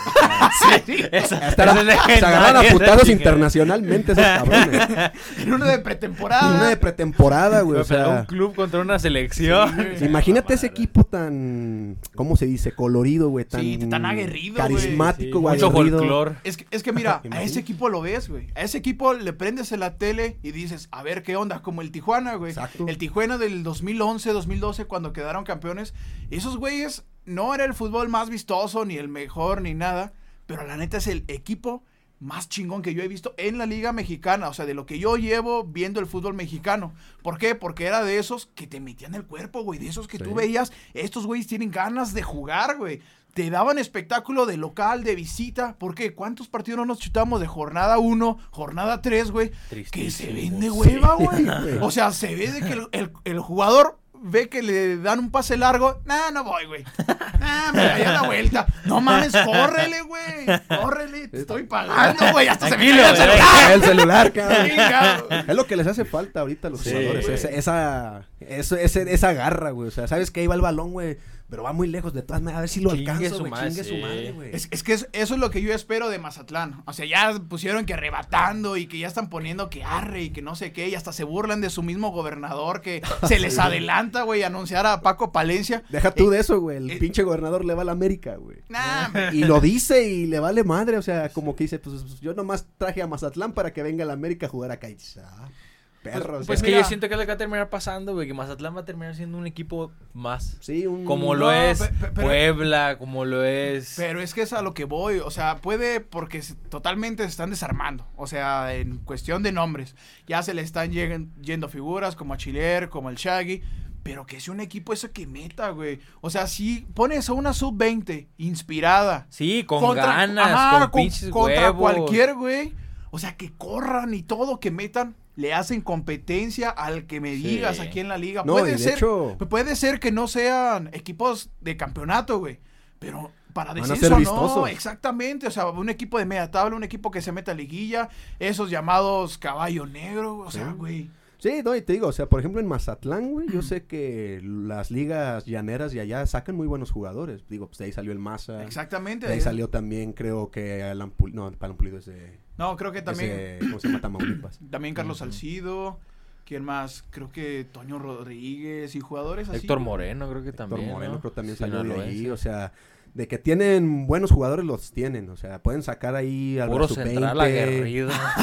Sí, 0.85 0.95
esa- 1.11 1.49
es 1.49 1.55
se 1.55 2.25
agarraron 2.25 2.65
a 2.65 2.69
putados 2.71 3.07
internacionalmente 3.09 4.13
esos 4.13 4.23
cabrones. 4.23 4.81
En 5.41 5.53
una 5.53 5.65
de 5.67 5.79
pretemporada. 5.79 6.55
una 6.55 6.69
de 6.69 6.77
pretemporada, 6.77 7.61
güey, 7.61 7.79
o 7.79 7.83
sea. 7.83 8.07
un 8.21 8.25
club 8.25 8.55
contra 8.55 8.79
una 8.81 8.97
selección. 8.99 9.69
Sí. 9.97 10.05
Imagínate 10.05 10.53
ese 10.55 10.67
equipo 10.67 11.03
tan, 11.03 11.97
¿cómo 12.15 12.35
se 12.35 12.45
dice? 12.45 12.71
Colorido, 12.73 13.29
güey, 13.29 13.45
tan, 13.45 13.61
Sí, 13.61 13.77
tan 13.89 14.05
aguerrido, 14.05 14.55
güey. 14.55 14.67
carismático, 14.75 15.37
Sí, 15.37 15.41
güey. 15.41 15.55
Mucho 15.55 15.71
folclor. 15.71 16.35
Es 16.43 16.57
que, 16.57 16.65
es 16.71 16.83
que 16.83 16.91
mira, 16.91 17.21
a 17.31 17.43
ese 17.43 17.59
equipo 17.59 17.89
lo 17.89 18.01
güey. 18.29 18.47
A 18.55 18.61
ese 18.61 18.77
equipo 18.77 19.13
le 19.13 19.33
prendes 19.33 19.71
en 19.71 19.79
la 19.79 19.97
tele 19.97 20.37
y 20.43 20.51
dices, 20.51 20.87
a 20.91 21.03
ver 21.03 21.23
qué 21.23 21.35
onda, 21.35 21.61
como 21.61 21.81
el 21.81 21.91
Tijuana, 21.91 22.35
güey. 22.35 22.51
Exacto. 22.51 22.85
El 22.87 22.97
Tijuana 22.97 23.37
del 23.37 23.63
2011, 23.63 24.31
2012, 24.33 24.85
cuando 24.85 25.13
quedaron 25.13 25.43
campeones. 25.43 25.93
Esos 26.29 26.57
güeyes 26.57 27.05
no 27.25 27.53
era 27.53 27.65
el 27.65 27.73
fútbol 27.73 28.09
más 28.09 28.29
vistoso, 28.29 28.85
ni 28.85 28.97
el 28.97 29.07
mejor, 29.07 29.61
ni 29.61 29.73
nada. 29.73 30.13
Pero 30.45 30.65
la 30.65 30.77
neta 30.77 30.97
es 30.97 31.07
el 31.07 31.23
equipo 31.27 31.83
más 32.21 32.47
chingón 32.47 32.81
que 32.81 32.93
yo 32.93 33.03
he 33.03 33.07
visto 33.09 33.33
en 33.37 33.57
la 33.57 33.65
liga 33.65 33.91
mexicana. 33.91 34.47
O 34.47 34.53
sea, 34.53 34.65
de 34.65 34.73
lo 34.73 34.85
que 34.85 34.97
yo 34.99 35.17
llevo 35.17 35.65
viendo 35.65 35.99
el 35.99 36.05
fútbol 36.05 36.33
mexicano. 36.35 36.93
¿Por 37.21 37.37
qué? 37.37 37.55
Porque 37.55 37.85
era 37.85 38.03
de 38.03 38.17
esos 38.19 38.45
que 38.55 38.67
te 38.67 38.79
metían 38.79 39.13
el 39.15 39.25
cuerpo, 39.25 39.63
güey. 39.63 39.79
De 39.79 39.87
esos 39.89 40.07
que 40.07 40.17
Sí. 40.17 40.23
tú 40.23 40.33
veías, 40.35 40.71
estos 40.93 41.25
güeyes 41.25 41.47
tienen 41.47 41.71
ganas 41.71 42.13
de 42.13 42.23
jugar, 42.23 42.77
güey. 42.77 43.01
Te 43.33 43.49
daban 43.49 43.77
espectáculo 43.77 44.45
de 44.45 44.57
local, 44.57 45.05
de 45.05 45.15
visita. 45.15 45.77
¿Por 45.77 45.95
qué? 45.95 46.13
¿Cuántos 46.13 46.49
partidos 46.49 46.77
no 46.79 46.85
nos 46.85 46.99
chutamos 46.99 47.39
de 47.39 47.47
jornada 47.47 47.97
1, 47.97 48.37
jornada 48.51 49.01
3, 49.01 49.31
güey? 49.31 49.51
Que 49.89 50.11
se 50.11 50.33
vende 50.33 50.69
hueva, 50.69 51.15
güey. 51.19 51.47
o 51.81 51.89
sea, 51.91 52.11
se 52.11 52.35
ve 52.35 52.51
de 52.51 52.59
que 52.59 52.73
el, 52.73 52.87
el- 52.91 53.11
el 53.23 53.39
jugador 53.39 54.00
ve 54.23 54.49
que 54.49 54.61
le 54.61 54.97
dan 54.97 55.19
un 55.19 55.31
pase 55.31 55.57
largo. 55.57 56.01
Nah, 56.05 56.31
no 56.31 56.43
voy, 56.43 56.65
güey. 56.65 56.83
Nah, 57.39 57.71
me 57.73 57.83
daría 57.83 58.11
la 58.13 58.21
vuelta. 58.23 58.65
No 58.85 59.01
mames, 59.01 59.31
córrele, 59.31 60.01
güey. 60.01 60.45
Córrele, 60.67 61.27
te 61.27 61.39
estoy 61.41 61.63
pagando, 61.63 62.31
güey. 62.31 62.47
Hasta 62.47 62.69
se 62.69 62.77
me 62.77 62.89
cae 62.89 63.09
el 63.11 63.17
celular. 63.17 63.71
El 63.73 63.83
celular, 63.83 64.31
cabrón. 64.33 65.45
Es 65.47 65.55
lo 65.55 65.65
que 65.65 65.75
les 65.75 65.87
hace 65.87 66.05
falta 66.05 66.41
ahorita 66.41 66.67
a 66.67 66.71
los 66.71 66.81
Sí, 66.81 66.91
jugadores. 66.91 67.27
Esa, 67.27 67.47
esa, 67.49 68.21
eso- 68.39 68.75
ese- 68.77 69.13
esa 69.13 69.33
garra, 69.33 69.71
güey. 69.71 69.87
O 69.87 69.91
sea, 69.91 70.07
sabes 70.07 70.31
que 70.31 70.41
ahí 70.41 70.47
va 70.47 70.55
el 70.55 70.61
balón, 70.61 70.91
güey. 70.91 71.17
Pero 71.51 71.63
va 71.63 71.73
muy 71.73 71.87
lejos 71.89 72.13
de 72.13 72.21
todas 72.23 72.41
maneras. 72.41 72.57
A 72.57 72.61
ver 72.61 72.69
si 72.69 72.79
lo 72.79 72.91
Chingue 72.95 73.11
alcanza, 73.11 73.35
su 73.35 73.39
güey. 73.41 73.51
madre, 73.51 73.69
Chingue 73.69 73.83
su 73.83 73.89
sí. 73.95 74.01
madre, 74.01 74.31
güey. 74.31 74.55
Es, 74.55 74.67
es 74.71 74.81
que 74.83 74.93
es- 74.93 75.09
eso 75.11 75.33
es 75.33 75.39
lo 75.39 75.51
que 75.51 75.61
yo 75.61 75.73
espero 75.73 76.09
de 76.09 76.17
Mazatlán. 76.17 76.81
O 76.87 76.93
sea, 76.93 77.05
ya 77.05 77.37
pusieron 77.47 77.85
que 77.85 77.93
arrebatando 77.93 78.77
y 78.77 78.87
que 78.87 78.97
ya 78.97 79.07
están 79.07 79.29
poniendo 79.29 79.69
que 79.69 79.83
arre 79.83 80.23
y 80.23 80.29
que 80.31 80.41
no 80.41 80.55
sé 80.55 80.71
qué. 80.71 80.87
Y 80.87 80.95
hasta 80.95 81.11
se 81.11 81.25
burlan 81.25 81.59
de 81.61 81.69
su 81.69 81.83
mismo 81.83 82.11
gobernador 82.11 82.79
que 82.81 83.01
se 83.27 83.37
les 83.37 83.59
adelanta, 83.59 84.23
güey, 84.23 84.43
a 84.43 84.47
anunciar 84.47 84.85
a 84.87 85.01
Paco 85.01 85.31
Palencia. 85.33 85.83
Deja 85.89 86.11
tú 86.11 86.31
Eh, 86.31 86.35
de 86.35 86.39
eso, 86.39 86.59
güey. 86.61 86.77
El 86.77 86.89
eh, 86.89 86.97
pinche 86.97 87.21
gobernador 87.23 87.65
le 87.65 87.73
va 87.75 87.81
a 87.81 87.85
la 87.85 87.91
América, 87.91 88.37
güey. 88.37 88.59
Nah. 88.69 89.31
Y 89.33 89.43
lo 89.43 89.59
dice 89.59 90.07
y 90.07 90.27
le 90.27 90.39
vale 90.39 90.63
madre. 90.63 90.97
O 90.97 91.01
sea, 91.01 91.27
como 91.29 91.55
que 91.57 91.65
dice, 91.65 91.79
pues 91.79 92.21
yo 92.21 92.33
nomás 92.33 92.65
traje 92.77 93.01
a 93.01 93.07
Mazatlán 93.07 93.51
para 93.51 93.73
que 93.73 93.83
venga 93.83 94.05
la 94.05 94.13
América 94.13 94.45
a 94.45 94.49
jugar 94.49 94.71
acá. 94.71 94.89
Y 94.89 94.95
dices, 96.09 96.21
perro. 96.21 96.35
o 96.35 96.39
sea, 96.39 96.47
Pues 96.47 96.61
que 96.61 96.67
mira. 96.69 96.81
yo 96.81 96.87
siento 96.87 97.07
que 97.07 97.13
es 97.13 97.17
lo 97.19 97.23
que 97.25 97.27
va 97.29 97.33
a 97.35 97.37
terminar 97.37 97.69
pasando, 97.69 98.13
güey. 98.13 98.27
Que 98.27 98.33
Mazatlán 98.33 98.75
va 98.75 98.81
a 98.81 98.85
terminar 98.85 99.15
siendo 99.15 99.37
un 99.37 99.45
equipo 99.47 99.91
más. 100.13 100.57
sí, 100.61 100.87
un... 100.87 101.05
Como 101.05 101.27
No, 101.35 101.39
lo 101.41 101.51
es 101.51 101.79
pe- 101.79 101.87
pe- 101.89 102.07
pero- 102.15 102.27
Puebla, 102.27 102.97
como 102.97 103.25
lo 103.25 103.43
es. 103.43 103.93
Pero 103.97 104.19
es 104.21 104.33
que 104.33 104.41
es 104.41 104.53
a 104.53 104.61
lo 104.61 104.73
que 104.73 104.85
voy, 104.85 105.19
o 105.19 105.29
sea, 105.31 105.57
puede 105.57 105.99
porque 106.01 106.41
totalmente 106.69 107.23
se 107.23 107.29
están 107.29 107.49
desarmando, 107.49 108.07
o 108.15 108.27
sea, 108.27 108.73
en 108.75 108.97
cuestión 108.99 109.43
de 109.43 109.51
nombres. 109.51 109.95
Ya 110.27 110.41
se 110.43 110.53
le 110.53 110.61
están 110.61 110.91
lleguen- 110.91 111.31
yendo 111.41 111.69
figuras 111.69 112.15
como 112.15 112.33
a 112.33 112.37
Chiler, 112.37 112.89
como 112.89 113.09
el 113.09 113.15
Shaggy, 113.15 113.61
pero 114.03 114.25
que 114.25 114.39
sea 114.39 114.51
un 114.53 114.59
equipo 114.61 114.93
eso 114.93 115.11
que 115.11 115.27
meta, 115.27 115.69
güey. 115.69 115.99
O 116.21 116.31
sea, 116.31 116.47
si 116.47 116.87
pones 116.95 117.29
a 117.29 117.33
una 117.33 117.53
sub-20 117.53 118.27
inspirada 118.37 119.27
Sí, 119.29 119.63
con 119.63 119.79
contra- 119.79 120.05
ganas, 120.07 120.47
ajá, 120.47 120.89
con 120.89 121.01
pinches 121.03 121.29
contra 121.29 121.71
huevos. 121.71 121.79
cualquier 121.93 122.33
güey, 122.35 122.73
o 123.11 123.19
sea, 123.19 123.37
que 123.37 123.53
corran 123.57 124.13
y 124.15 124.23
todo, 124.23 124.59
que 124.59 124.71
metan, 124.71 125.15
le 125.35 125.53
hacen 125.53 125.81
competencia 125.81 126.69
al 126.69 127.05
que 127.07 127.21
me 127.21 127.35
Sí. 127.35 127.43
digas 127.43 127.79
aquí 127.79 127.99
en 127.99 128.07
la 128.09 128.17
liga. 128.17 128.43
No, 128.45 128.53
puede 128.53 128.69
y 128.69 128.71
de 128.73 128.77
ser 128.79 128.93
hecho- 128.95 129.37
puede 129.49 129.75
ser 129.75 129.99
que 129.99 130.11
no 130.11 130.27
sean 130.27 130.89
equipos 130.93 131.49
de 131.61 131.77
campeonato, 131.77 132.39
güey. 132.39 132.59
Pero 132.99 133.31
para 133.53 133.73
descenso 133.73 134.19
no, 134.19 134.67
exactamente. 134.67 135.47
O 135.47 135.51
sea, 135.51 135.67
un 135.69 135.89
equipo 135.89 136.19
de 136.19 136.25
media 136.25 136.51
tabla, 136.51 136.75
un 136.75 136.83
equipo 136.83 137.09
que 137.11 137.21
se 137.21 137.31
meta 137.31 137.51
a 137.51 137.55
liguilla, 137.55 138.09
esos 138.39 138.69
llamados 138.69 139.37
caballo 139.37 139.85
negro, 139.85 140.37
o 140.37 140.51
sea, 140.51 140.67
Sí. 140.69 140.73
güey. 140.77 141.09
Sí, 141.39 141.61
no, 141.65 141.75
y 141.75 141.81
te 141.81 141.93
digo, 141.93 142.05
o 142.05 142.11
sea, 142.11 142.27
por 142.29 142.39
ejemplo 142.39 142.61
en 142.61 142.67
Mazatlán, 142.67 143.31
güey, 143.31 143.47
yo 143.51 143.63
sé 143.63 143.85
que 143.87 144.39
las 144.43 144.91
ligas 144.91 145.45
llaneras 145.47 145.91
de 145.91 145.99
allá 146.01 146.23
sacan 146.27 146.55
muy 146.55 146.67
buenos 146.67 146.91
jugadores. 146.91 147.43
Digo, 147.49 147.65
pues 147.65 147.79
de 147.79 147.85
ahí 147.85 147.91
salió 147.91 148.11
el 148.11 148.19
Maza. 148.19 148.63
Exactamente. 148.63 149.25
De 149.25 149.33
ahí 149.33 149.41
salió 149.41 149.67
también, 149.67 150.13
creo 150.13 150.51
que 150.51 150.83
Alan 150.83 151.09
Pulido. 151.09 151.49
No, 151.49 151.55
Alan 151.59 151.75
Pulido 151.77 151.97
es 151.97 152.05
de... 152.05 152.37
No, 152.61 152.75
creo 152.77 152.91
que 152.91 153.01
también. 153.01 153.57
¿Cómo 153.59 153.79
se 153.79 153.87
llama? 153.87 154.01
Tamaulipas. 154.01 154.59
También 154.69 154.93
Carlos. 154.93 155.17
Salcido. 155.17 155.99
¿Quién 156.45 156.63
más? 156.63 157.03
Creo 157.11 157.31
que 157.31 157.65
Toño 157.71 157.97
Rodríguez 157.97 158.93
y 158.95 158.99
jugadores 158.99 159.49
así. 159.49 159.57
Héctor. 159.59 159.79
Moreno 159.79 160.29
creo 160.29 160.43
que 160.43 160.49
Héctor 160.49 160.69
también. 160.69 160.91
Moreno 160.91 161.13
¿no? 161.13 161.19
creo 161.21 161.31
también 161.31 161.57
salió 161.57 161.77
de 161.77 161.83
Sinaloense. 161.83 162.19
ahí, 162.19 162.29
o 162.29 162.37
sea, 162.37 162.71
de 163.13 163.27
que 163.27 163.37
tienen 163.37 164.05
buenos 164.05 164.31
jugadores 164.31 164.63
los 164.65 164.91
tienen, 164.91 165.29
o 165.29 165.37
sea, 165.37 165.63
pueden 165.63 165.81
sacar 165.81 166.13
ahí 166.15 166.59
al 166.59 166.69
Puro 166.69 166.87
sub-20. 166.87 167.03
central 167.07 167.39
aguerrido. 167.41 168.09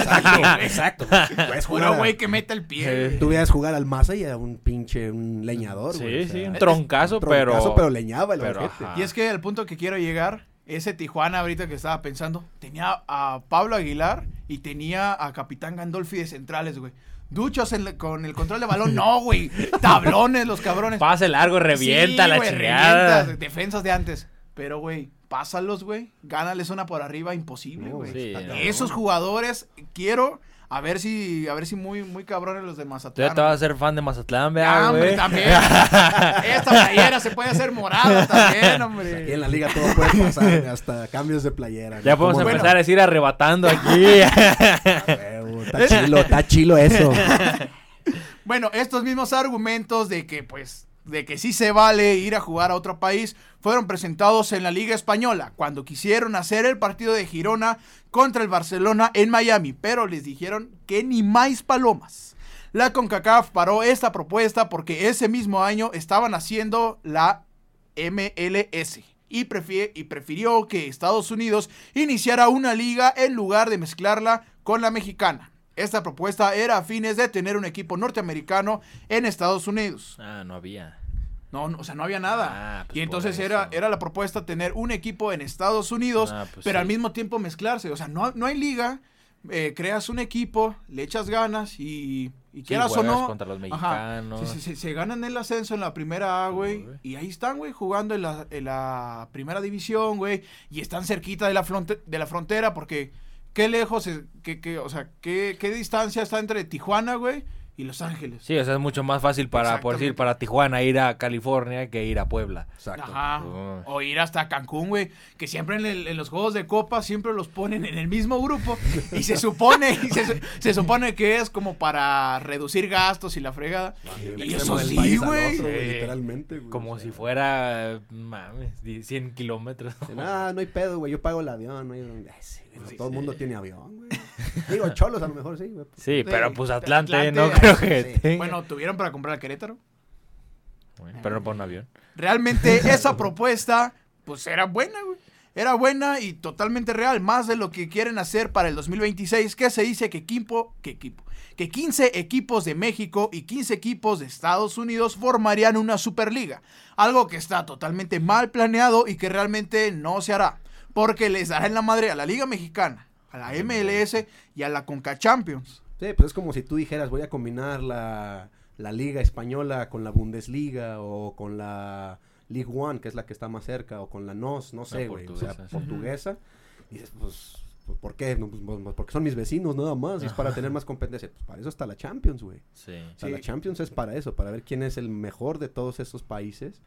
Exacto, 0.56 1.04
exacto. 1.04 1.06
Puro 1.48 1.62
jugar 1.66 1.92
a- 1.92 1.96
güey 1.98 2.16
que 2.16 2.28
mete 2.28 2.52
el 2.54 2.64
pie. 2.66 2.84
Sí. 2.84 3.06
güey. 3.08 3.18
Tú 3.18 3.28
veías 3.28 3.50
jugar 3.50 3.74
al 3.74 3.86
Maza 3.86 4.14
y 4.16 4.24
era 4.24 4.36
un 4.36 4.56
pinche, 4.58 5.10
un 5.12 5.44
leñador, 5.46 5.94
Sí, 5.94 6.04
o 6.04 6.08
sí, 6.24 6.28
sea, 6.28 6.48
un 6.50 6.56
troncazo, 6.56 7.20
pero- 7.20 7.52
troncazo, 7.52 7.74
pero 7.74 7.90
leñaba 7.90 8.34
el 8.34 8.40
pero. 8.40 8.70
Y 8.96 9.02
es 9.02 9.12
que 9.14 9.28
el 9.30 9.40
punto 9.40 9.64
que 9.66 9.76
quiero 9.76 9.96
llegar, 9.98 10.46
ese 10.68 10.92
Tijuana 10.94 11.40
ahorita 11.40 11.66
que 11.66 11.74
estaba 11.74 12.00
pensando, 12.02 12.44
tenía 12.60 13.02
a 13.08 13.40
Pablo 13.48 13.74
Aguilar 13.74 14.26
y 14.46 14.58
tenía 14.58 15.16
a 15.18 15.32
Capitán 15.32 15.74
Gandolfi 15.76 16.18
de 16.18 16.26
centrales, 16.26 16.78
güey. 16.78 16.92
Duchos 17.30 17.72
en 17.72 17.84
la- 17.84 17.98
con 17.98 18.24
el 18.24 18.32
control 18.34 18.60
de 18.60 18.66
balón, 18.66 18.94
no, 18.94 19.20
güey. 19.20 19.50
Tablones 19.82 20.46
los 20.46 20.60
cabrones. 20.60 20.98
Pase 21.00 21.28
largo, 21.28 21.58
revienta 21.58 22.24
Sí, 22.24 22.28
la 22.30 22.36
güey, 22.36 22.50
revientas, 22.50 23.38
defensas 23.38 23.82
de 23.82 23.90
antes. 23.92 24.28
Pero, 24.54 24.78
güey, 24.78 25.10
pásalos, 25.28 25.84
güey. 25.84 26.12
Gánales 26.22 26.70
una 26.70 26.86
por 26.86 27.02
arriba, 27.02 27.34
imposible, 27.34 27.90
No, 27.90 27.96
güey. 27.96 28.12
Sí, 28.12 28.32
no. 28.46 28.54
Esos 28.54 28.90
jugadores, 28.92 29.68
quiero 29.92 30.40
a 30.70 30.80
ver 30.82 31.00
si, 31.00 31.48
a 31.48 31.54
ver 31.54 31.66
si 31.66 31.76
muy, 31.76 32.04
muy 32.04 32.24
cabrones 32.24 32.62
los 32.62 32.76
de 32.76 32.84
Tú 32.84 32.90
Mazatlán. 32.90 33.28
ya 33.28 33.34
te 33.34 33.40
vas 33.40 33.50
a 33.52 33.54
hacer 33.54 33.74
fan 33.76 33.94
de 33.94 34.02
Mazatlán, 34.02 34.52
vea, 34.52 34.88
hombre, 34.90 35.04
güey. 35.04 35.16
también. 35.16 35.48
Esta 36.44 36.70
playera 36.70 37.20
se 37.20 37.30
puede 37.30 37.48
hacer 37.48 37.72
morada 37.72 38.26
también, 38.26 38.82
hombre. 38.82 39.22
Aquí 39.22 39.32
en 39.32 39.40
la 39.40 39.48
liga 39.48 39.68
todo 39.72 39.94
puede 39.94 40.24
pasar, 40.24 40.66
hasta 40.66 41.08
cambios 41.08 41.42
de 41.42 41.52
playera. 41.52 42.00
Ya 42.00 42.12
¿no? 42.12 42.18
podemos 42.18 42.42
empezar 42.42 42.76
a 42.76 42.78
decir 42.78 43.00
arrebatando 43.00 43.68
aquí. 43.70 44.04
Está 45.64 45.86
chilo, 45.86 46.18
está 46.18 46.46
chilo 46.46 46.76
eso. 46.76 47.12
Bueno, 48.44 48.70
estos 48.72 49.02
mismos 49.04 49.32
argumentos 49.32 50.08
de 50.08 50.26
que, 50.26 50.42
pues, 50.42 50.86
de 51.08 51.24
que 51.24 51.38
sí 51.38 51.52
se 51.52 51.72
vale 51.72 52.16
ir 52.16 52.36
a 52.36 52.40
jugar 52.40 52.70
a 52.70 52.74
otro 52.74 53.00
país, 53.00 53.36
fueron 53.60 53.86
presentados 53.86 54.52
en 54.52 54.62
la 54.62 54.70
Liga 54.70 54.94
Española, 54.94 55.52
cuando 55.56 55.84
quisieron 55.84 56.36
hacer 56.36 56.66
el 56.66 56.78
partido 56.78 57.12
de 57.12 57.26
Girona 57.26 57.78
contra 58.10 58.42
el 58.42 58.48
Barcelona 58.48 59.10
en 59.14 59.30
Miami, 59.30 59.72
pero 59.72 60.06
les 60.06 60.24
dijeron 60.24 60.70
que 60.86 61.02
ni 61.02 61.22
más 61.22 61.62
palomas. 61.62 62.36
La 62.72 62.92
CONCACAF 62.92 63.50
paró 63.50 63.82
esta 63.82 64.12
propuesta 64.12 64.68
porque 64.68 65.08
ese 65.08 65.28
mismo 65.28 65.64
año 65.64 65.90
estaban 65.94 66.34
haciendo 66.34 67.00
la 67.02 67.44
MLS 67.96 69.00
y, 69.28 69.44
prefirió 69.44 70.68
que 70.68 70.86
Estados 70.86 71.30
Unidos 71.30 71.70
iniciara 71.94 72.48
una 72.48 72.74
liga 72.74 73.12
en 73.16 73.34
lugar 73.34 73.70
de 73.70 73.78
mezclarla 73.78 74.44
con 74.62 74.80
la 74.80 74.90
mexicana. 74.90 75.50
Esta 75.78 76.02
propuesta 76.02 76.54
era 76.54 76.76
a 76.78 76.82
fines 76.82 77.16
de 77.16 77.28
tener 77.28 77.56
un 77.56 77.64
equipo 77.64 77.96
norteamericano 77.96 78.80
en 79.08 79.24
Estados 79.26 79.66
Unidos. 79.66 80.16
ah, 80.18 80.42
no 80.46 80.54
había. 80.54 80.98
No, 81.50 81.68
no, 81.68 81.78
o 81.78 81.84
sea, 81.84 81.94
no 81.94 82.04
había 82.04 82.20
nada. 82.20 82.48
Ah, 82.80 82.84
pues 82.86 82.98
y 82.98 83.00
entonces 83.00 83.38
era, 83.38 83.68
era 83.72 83.88
la 83.88 83.98
propuesta 83.98 84.44
tener 84.44 84.72
un 84.74 84.90
equipo 84.90 85.32
en 85.32 85.40
Estados 85.40 85.92
Unidos, 85.92 86.30
Ah, 86.32 86.46
pues 86.52 86.62
pero 86.64 86.78
sí. 86.78 86.80
al 86.82 86.86
mismo 86.86 87.12
tiempo 87.12 87.38
mezclarse. 87.38 87.90
O 87.90 87.96
sea, 87.96 88.06
no, 88.06 88.32
no 88.32 88.44
hay 88.44 88.58
liga, 88.58 89.00
eh, 89.48 89.72
creas 89.74 90.10
un 90.10 90.18
equipo, 90.18 90.76
le 90.88 91.04
echas 91.04 91.30
ganas 91.30 91.80
y, 91.80 92.32
y 92.52 92.58
Sí, 92.58 92.62
quieras 92.64 92.92
o 92.94 93.02
no. 93.02 93.26
contra 93.26 93.46
los 93.46 93.58
mexicanos. 93.60 94.46
Se, 94.50 94.60
se- 94.60 94.76
se 94.76 94.92
ganan 94.92 95.24
el 95.24 95.34
ascenso 95.38 95.72
en 95.74 95.80
la 95.80 95.94
primera 95.94 96.44
A, 96.44 96.50
güey. 96.50 96.84
Y 97.02 97.14
ahí 97.16 97.28
están, 97.28 97.56
güey, 97.56 97.72
jugando 97.72 98.14
en 98.14 98.20
la, 98.22 98.46
en 98.50 98.64
la 98.64 99.28
primera 99.32 99.62
división, 99.62 100.18
güey. 100.18 100.42
Y 100.70 100.80
están 100.82 101.04
cerquita 101.04 101.48
de 101.48 101.54
la, 101.54 101.64
fronte- 101.64 102.02
de 102.04 102.18
la 102.18 102.26
frontera 102.26 102.74
porque 102.74 103.12
qué 103.58 103.68
lejos, 103.68 104.06
es- 104.06 104.20
qué, 104.44 104.60
qué- 104.60 104.78
o 104.78 104.88
sea, 104.88 105.10
qué, 105.20 105.56
qué 105.58 105.70
distancia 105.72 106.22
está 106.22 106.38
entre 106.38 106.62
Tijuana, 106.62 107.16
güey, 107.16 107.44
y 107.78 107.84
Los 107.84 108.02
Ángeles. 108.02 108.42
Sí, 108.42 108.58
o 108.58 108.64
sea, 108.64 108.74
es 108.74 108.80
mucho 108.80 109.02
más 109.04 109.22
fácil 109.22 109.48
para, 109.48 109.80
por 109.80 109.94
decir, 109.96 110.14
para 110.14 110.36
Tijuana 110.36 110.82
ir 110.82 110.98
a 110.98 111.16
California 111.16 111.88
que 111.88 112.04
ir 112.04 112.18
a 112.18 112.28
Puebla. 112.28 112.66
Exacto. 112.74 113.04
Ajá. 113.04 113.42
O 113.86 114.02
ir 114.02 114.18
hasta 114.18 114.48
Cancún, 114.48 114.88
güey. 114.88 115.10
Que 115.36 115.46
siempre 115.46 115.76
en, 115.76 115.86
el- 115.86 116.08
en 116.08 116.16
los 116.16 116.28
juegos 116.28 116.54
de 116.54 116.66
copa 116.66 117.02
siempre 117.02 117.32
los 117.32 117.46
ponen 117.48 117.84
en 117.84 117.96
el 117.96 118.08
mismo 118.08 118.42
grupo. 118.42 118.76
Y 119.12 119.22
se 119.22 119.36
supone, 119.36 119.92
y 120.02 120.08
se, 120.10 120.40
se 120.58 120.74
supone 120.74 121.14
que 121.14 121.36
es 121.36 121.50
como 121.50 121.74
para 121.74 122.40
reducir 122.40 122.88
gastos 122.88 123.36
y 123.36 123.40
la 123.40 123.52
fregada. 123.52 123.94
Del 124.24 124.44
Y 124.44 124.54
eso 124.54 124.76
del 124.76 124.88
sí, 124.88 125.16
güey. 125.18 125.54
otro. 125.60 125.68
Literalmente, 125.70 126.58
güey. 126.58 126.70
Como 126.70 126.92
o 126.92 126.98
sea. 126.98 127.04
si 127.06 127.12
fuera, 127.12 128.00
mames, 128.10 128.82
di- 128.82 129.04
100 129.04 129.34
kilómetros. 129.34 129.94
Ah, 130.18 130.50
no 130.52 130.58
hay 130.58 130.66
pedo, 130.66 130.98
güey. 130.98 131.12
Yo 131.12 131.22
pago 131.22 131.40
el 131.42 131.48
avión. 131.48 131.86
No 131.86 131.94
hay... 131.94 132.00
Ay, 132.00 132.24
sí, 132.40 132.60
güey, 132.74 132.90
no, 132.90 132.96
todo 132.96 133.08
el 133.08 133.14
mundo 133.14 133.34
tiene 133.34 133.54
avión, 133.54 133.96
güey. 133.98 134.08
Digo, 134.68 134.88
cholos 134.90 135.22
a 135.22 135.28
lo 135.28 135.34
mejor 135.34 135.58
sí, 135.58 135.68
güey. 135.68 135.86
Sí, 135.96 136.22
pero 136.24 136.52
pues 136.52 136.70
Atlante, 136.70 137.14
Atlante, 137.14 137.40
no 137.40 137.50
creo 137.50 137.76
sí. 137.76 137.86
que 137.86 138.18
tenga. 138.20 138.36
Bueno, 138.38 138.62
tuvieron 138.64 138.96
para 138.96 139.12
comprar 139.12 139.36
a 139.36 139.38
Querétaro. 139.38 139.78
Bueno, 140.98 141.18
pero 141.22 141.36
no 141.36 141.44
para 141.44 141.54
un 141.54 141.60
avión. 141.60 141.88
Realmente 142.16 142.76
esa 142.92 143.16
propuesta, 143.16 143.94
pues 144.24 144.46
era 144.46 144.66
buena, 144.66 145.00
güey. 145.02 145.18
Era 145.54 145.74
buena 145.74 146.20
y 146.20 146.34
totalmente 146.34 146.92
real, 146.92 147.20
más 147.20 147.48
de 147.48 147.56
lo 147.56 147.72
que 147.72 147.88
quieren 147.88 148.18
hacer 148.18 148.52
para 148.52 148.68
el 148.68 148.76
2026, 148.76 149.56
que 149.56 149.70
se 149.70 149.82
dice 149.82 150.08
que 150.08 150.18
equipo, 150.18 150.76
que 150.82 150.90
equipo, 150.90 151.24
que 151.56 151.68
15 151.68 152.16
equipos 152.16 152.64
de 152.64 152.76
México 152.76 153.28
y 153.32 153.42
15 153.42 153.74
equipos 153.74 154.20
de 154.20 154.26
Estados 154.26 154.78
Unidos 154.78 155.16
formarían 155.16 155.76
una 155.76 155.98
Superliga, 155.98 156.62
algo 156.96 157.26
que 157.26 157.38
está 157.38 157.66
totalmente 157.66 158.20
mal 158.20 158.52
planeado 158.52 159.08
y 159.08 159.16
que 159.16 159.28
realmente 159.28 159.90
no 159.90 160.20
se 160.20 160.32
hará, 160.32 160.60
porque 160.92 161.28
les 161.28 161.48
dará 161.48 161.66
en 161.66 161.74
la 161.74 161.82
madre 161.82 162.12
a 162.12 162.14
la 162.14 162.26
Liga 162.26 162.46
Mexicana, 162.46 163.07
a 163.30 163.38
la 163.38 163.52
MLS 163.64 164.24
y 164.54 164.62
a 164.62 164.68
la 164.68 164.84
Conca 164.86 165.18
Champions. 165.18 165.82
Sí, 166.00 166.06
pues 166.16 166.28
es 166.28 166.32
como 166.32 166.52
si 166.52 166.62
tú 166.62 166.76
dijeras, 166.76 167.10
voy 167.10 167.22
a 167.22 167.28
combinar 167.28 167.82
la, 167.82 168.50
la 168.76 168.92
liga 168.92 169.20
española 169.20 169.88
con 169.88 170.04
la 170.04 170.10
Bundesliga 170.10 171.00
o 171.00 171.34
con 171.34 171.58
la 171.58 172.20
League 172.48 172.70
One, 172.72 173.00
que 173.00 173.08
es 173.08 173.14
la 173.14 173.26
que 173.26 173.32
está 173.32 173.48
más 173.48 173.64
cerca, 173.64 174.00
o 174.00 174.08
con 174.08 174.24
la 174.26 174.34
NOS, 174.34 174.72
no 174.74 174.84
sé, 174.84 175.08
güey, 175.08 175.26
o 175.26 175.36
sea, 175.36 175.48
portuguesa, 175.48 175.68
sí. 175.68 175.74
portuguesa. 175.76 176.38
Y 176.90 176.94
dices, 176.94 177.12
pues, 177.18 177.56
pues, 177.84 177.98
¿por 177.98 178.14
qué? 178.14 178.36
No, 178.36 178.48
pues, 178.48 178.62
pues, 178.64 178.94
porque 178.94 179.12
son 179.12 179.22
mis 179.24 179.34
vecinos 179.34 179.74
nada 179.76 179.94
más, 179.94 180.22
y 180.22 180.26
es 180.26 180.32
para 180.32 180.54
tener 180.54 180.70
más 180.70 180.84
competencia. 180.84 181.30
Pues 181.30 181.42
para 181.44 181.60
eso 181.60 181.68
está 181.68 181.86
la 181.86 181.96
Champions, 181.96 182.42
güey. 182.42 182.60
Sí. 182.72 182.92
O 182.92 183.18
sea, 183.18 183.28
Sí. 183.28 183.30
la 183.30 183.40
Champions 183.40 183.80
es 183.80 183.90
para 183.90 184.14
eso, 184.14 184.34
para 184.34 184.50
ver 184.50 184.62
quién 184.62 184.82
es 184.82 184.96
el 184.96 185.08
mejor 185.10 185.58
de 185.58 185.68
todos 185.68 186.00
estos 186.00 186.22
países 186.22 186.80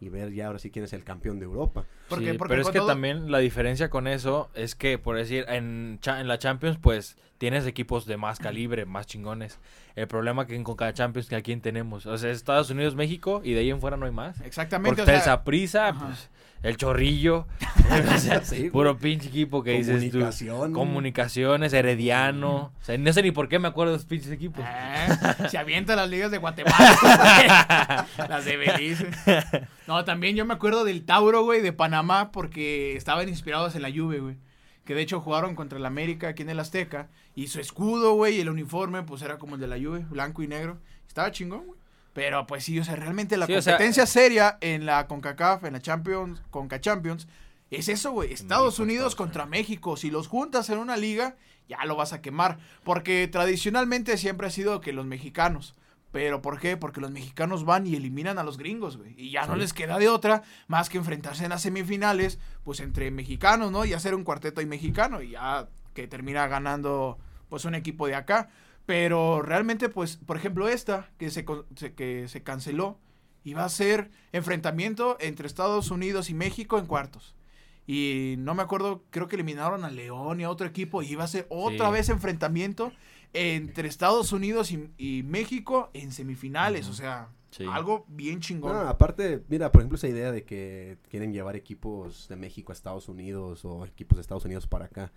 y 0.00 0.08
ver 0.08 0.32
ya 0.32 0.46
ahora 0.46 0.58
sí 0.58 0.70
quién 0.70 0.84
es 0.84 0.92
el 0.92 1.04
campeón 1.04 1.38
de 1.38 1.44
Europa. 1.46 1.82
Sí, 1.82 1.88
porque 2.08 2.34
pero 2.54 2.62
es 2.62 2.68
que 2.70 2.78
todo- 2.78 2.88
también 2.88 3.30
la 3.32 3.38
diferencia 3.38 3.90
con 3.90 4.06
eso 4.06 4.50
es 4.54 4.74
que, 4.74 4.98
por 4.98 5.16
decir, 5.16 5.44
en, 5.48 5.98
cha- 6.00 6.20
en 6.20 6.28
la 6.28 6.38
Champions, 6.38 6.78
pues 6.80 7.16
tienes 7.38 7.66
equipos 7.66 8.04
de 8.04 8.16
más 8.16 8.38
calibre, 8.38 8.84
más 8.84 9.06
chingones. 9.06 9.58
El 9.94 10.06
problema 10.06 10.46
que 10.46 10.54
en 10.54 10.64
con 10.64 10.76
cada 10.76 10.92
Champions, 10.92 11.28
que 11.28 11.36
a 11.36 11.42
quién 11.42 11.60
tenemos. 11.60 12.06
O 12.06 12.18
sea, 12.18 12.30
Estados 12.30 12.70
Unidos, 12.70 12.94
México, 12.94 13.40
y 13.44 13.52
de 13.52 13.60
ahí 13.60 13.70
en 13.70 13.80
fuera 13.80 13.96
no 13.96 14.06
hay 14.06 14.12
más. 14.12 14.40
Exactamente. 14.42 15.02
Porque 15.02 15.16
o 15.16 15.20
sea, 15.20 15.34
ajá. 15.88 16.06
pues, 16.06 16.30
el 16.62 16.76
Chorrillo, 16.76 17.46
o 18.14 18.18
sea, 18.18 18.44
Sí, 18.44 18.58
güey. 18.58 18.70
puro 18.70 18.98
pinche 18.98 19.28
equipo 19.28 19.62
que 19.62 19.72
dices 19.72 20.10
tú. 20.10 20.20
Comunicaciones, 20.72 21.72
Herediano. 21.72 22.72
O 22.80 22.84
sea, 22.84 22.98
no 22.98 23.12
sé 23.12 23.22
ni 23.22 23.30
por 23.30 23.48
qué 23.48 23.58
me 23.58 23.68
acuerdo 23.68 23.92
de 23.92 23.98
esos 23.98 24.08
pinches 24.08 24.32
equipos. 24.32 24.64
Eh, 24.66 25.48
se 25.48 25.58
avienta 25.58 25.94
las 25.96 26.08
ligas 26.10 26.30
de 26.30 26.38
Guatemala, 26.38 28.06
las 28.28 28.44
de 28.44 28.56
Belice. 28.56 29.08
No, 29.86 30.04
también 30.04 30.36
yo 30.36 30.44
me 30.44 30.54
acuerdo 30.54 30.84
del 30.84 31.04
Tauro, 31.04 31.42
güey, 31.44 31.60
de 31.62 31.72
Panamá, 31.72 32.32
porque 32.32 32.96
estaban 32.96 33.28
inspirados 33.28 33.74
en 33.76 33.82
la 33.82 33.90
Juve, 33.90 34.18
güey. 34.20 34.36
Que 34.88 34.94
de 34.94 35.02
hecho 35.02 35.20
jugaron 35.20 35.54
contra 35.54 35.78
el 35.78 35.84
América 35.84 36.28
aquí 36.28 36.44
en 36.44 36.48
el 36.48 36.58
Azteca. 36.58 37.10
Y 37.34 37.48
su 37.48 37.60
escudo, 37.60 38.14
güey, 38.14 38.36
y 38.36 38.40
el 38.40 38.48
uniforme, 38.48 39.02
pues 39.02 39.20
era 39.20 39.36
como 39.36 39.56
el 39.56 39.60
de 39.60 39.66
la 39.66 39.76
Juve, 39.76 40.06
blanco 40.08 40.42
y 40.42 40.48
negro. 40.48 40.78
Estaba 41.06 41.30
chingón, 41.30 41.66
güey. 41.66 41.78
Pero 42.14 42.46
pues 42.46 42.64
sí, 42.64 42.80
o 42.80 42.84
sea, 42.84 42.96
realmente 42.96 43.36
la 43.36 43.44
Sí, 43.44 43.54
o 43.54 43.60
sea, 43.60 43.74
competencia 43.74 44.06
seria 44.06 44.56
en 44.62 44.86
la 44.86 45.06
CONCACAF, 45.06 45.64
en 45.64 45.74
la 45.74 45.82
Champions, 45.82 46.40
CONCA 46.50 46.80
Champions, 46.80 47.28
es 47.70 47.90
eso, 47.90 48.12
güey. 48.12 48.32
Estados 48.32 48.78
México, 48.78 48.82
Unidos 48.82 49.12
Estados 49.12 49.14
contra 49.14 49.44
México. 49.44 49.98
Si 49.98 50.10
los 50.10 50.26
juntas 50.26 50.70
en 50.70 50.78
una 50.78 50.96
liga, 50.96 51.36
ya 51.68 51.84
lo 51.84 51.94
vas 51.94 52.14
a 52.14 52.22
quemar. 52.22 52.58
Porque 52.82 53.28
tradicionalmente 53.28 54.16
siempre 54.16 54.46
ha 54.46 54.50
sido 54.50 54.80
que 54.80 54.94
los 54.94 55.04
mexicanos. 55.04 55.74
Pero 56.10 56.40
¿por 56.40 56.58
qué? 56.58 56.76
Porque 56.78 57.00
los 57.02 57.10
mexicanos 57.10 57.64
van 57.64 57.86
y 57.86 57.94
eliminan 57.94 58.38
a 58.38 58.42
los 58.42 58.56
gringos, 58.56 58.96
güey. 58.96 59.14
Y 59.16 59.30
ya 59.30 59.46
no 59.46 59.56
les 59.56 59.72
queda 59.74 59.98
de 59.98 60.08
otra 60.08 60.42
más 60.66 60.88
que 60.88 60.96
enfrentarse 60.98 61.44
en 61.44 61.50
las 61.50 61.62
semifinales, 61.62 62.38
pues 62.64 62.80
entre 62.80 63.10
mexicanos, 63.10 63.70
¿no? 63.70 63.84
Y 63.84 63.92
hacer 63.92 64.14
un 64.14 64.24
cuarteto 64.24 64.60
y 64.62 64.66
mexicano. 64.66 65.20
Y 65.22 65.30
ya 65.32 65.68
que 65.92 66.06
termina 66.08 66.46
ganando, 66.46 67.18
pues 67.50 67.64
un 67.66 67.74
equipo 67.74 68.06
de 68.06 68.14
acá. 68.14 68.48
Pero 68.86 69.42
realmente, 69.42 69.90
pues, 69.90 70.16
por 70.16 70.38
ejemplo, 70.38 70.66
esta, 70.68 71.10
que 71.18 71.28
se, 71.30 71.44
se- 71.76 71.92
que 71.92 72.26
se 72.28 72.42
canceló, 72.42 72.98
iba 73.44 73.64
a 73.64 73.68
ser 73.68 74.10
enfrentamiento 74.32 75.18
entre 75.20 75.46
Estados 75.46 75.90
Unidos 75.90 76.30
y 76.30 76.34
México 76.34 76.78
en 76.78 76.86
cuartos. 76.86 77.34
Y 77.86 78.34
no 78.38 78.54
me 78.54 78.62
acuerdo, 78.62 79.02
creo 79.10 79.28
que 79.28 79.36
eliminaron 79.36 79.84
a 79.84 79.90
León 79.90 80.40
y 80.40 80.44
a 80.44 80.50
otro 80.50 80.66
equipo 80.66 81.02
y 81.02 81.12
iba 81.12 81.24
a 81.24 81.28
ser 81.28 81.46
otra 81.50 81.86
Sí. 81.88 81.92
vez 81.92 82.08
enfrentamiento 82.10 82.92
entre 83.32 83.88
Estados 83.88 84.32
Unidos 84.32 84.70
y, 84.72 84.90
y 84.98 85.22
México 85.22 85.90
en 85.94 86.12
semifinales. 86.12 86.88
O 86.88 86.92
sea, 86.94 87.28
Sí. 87.50 87.64
algo 87.72 88.04
bien 88.08 88.40
chingón. 88.40 88.74
No, 88.74 88.80
aparte, 88.80 89.42
mira, 89.48 89.72
por 89.72 89.80
ejemplo, 89.80 89.96
esa 89.96 90.06
idea 90.06 90.30
de 90.30 90.44
que 90.44 90.98
quieren 91.08 91.32
llevar 91.32 91.56
equipos 91.56 92.28
de 92.28 92.36
México 92.36 92.72
a 92.72 92.74
Estados 92.74 93.08
Unidos 93.08 93.64
o 93.64 93.86
equipos 93.86 94.16
de 94.18 94.20
Estados 94.20 94.44
Unidos 94.44 94.66
para 94.66 94.84
acá, 94.84 95.12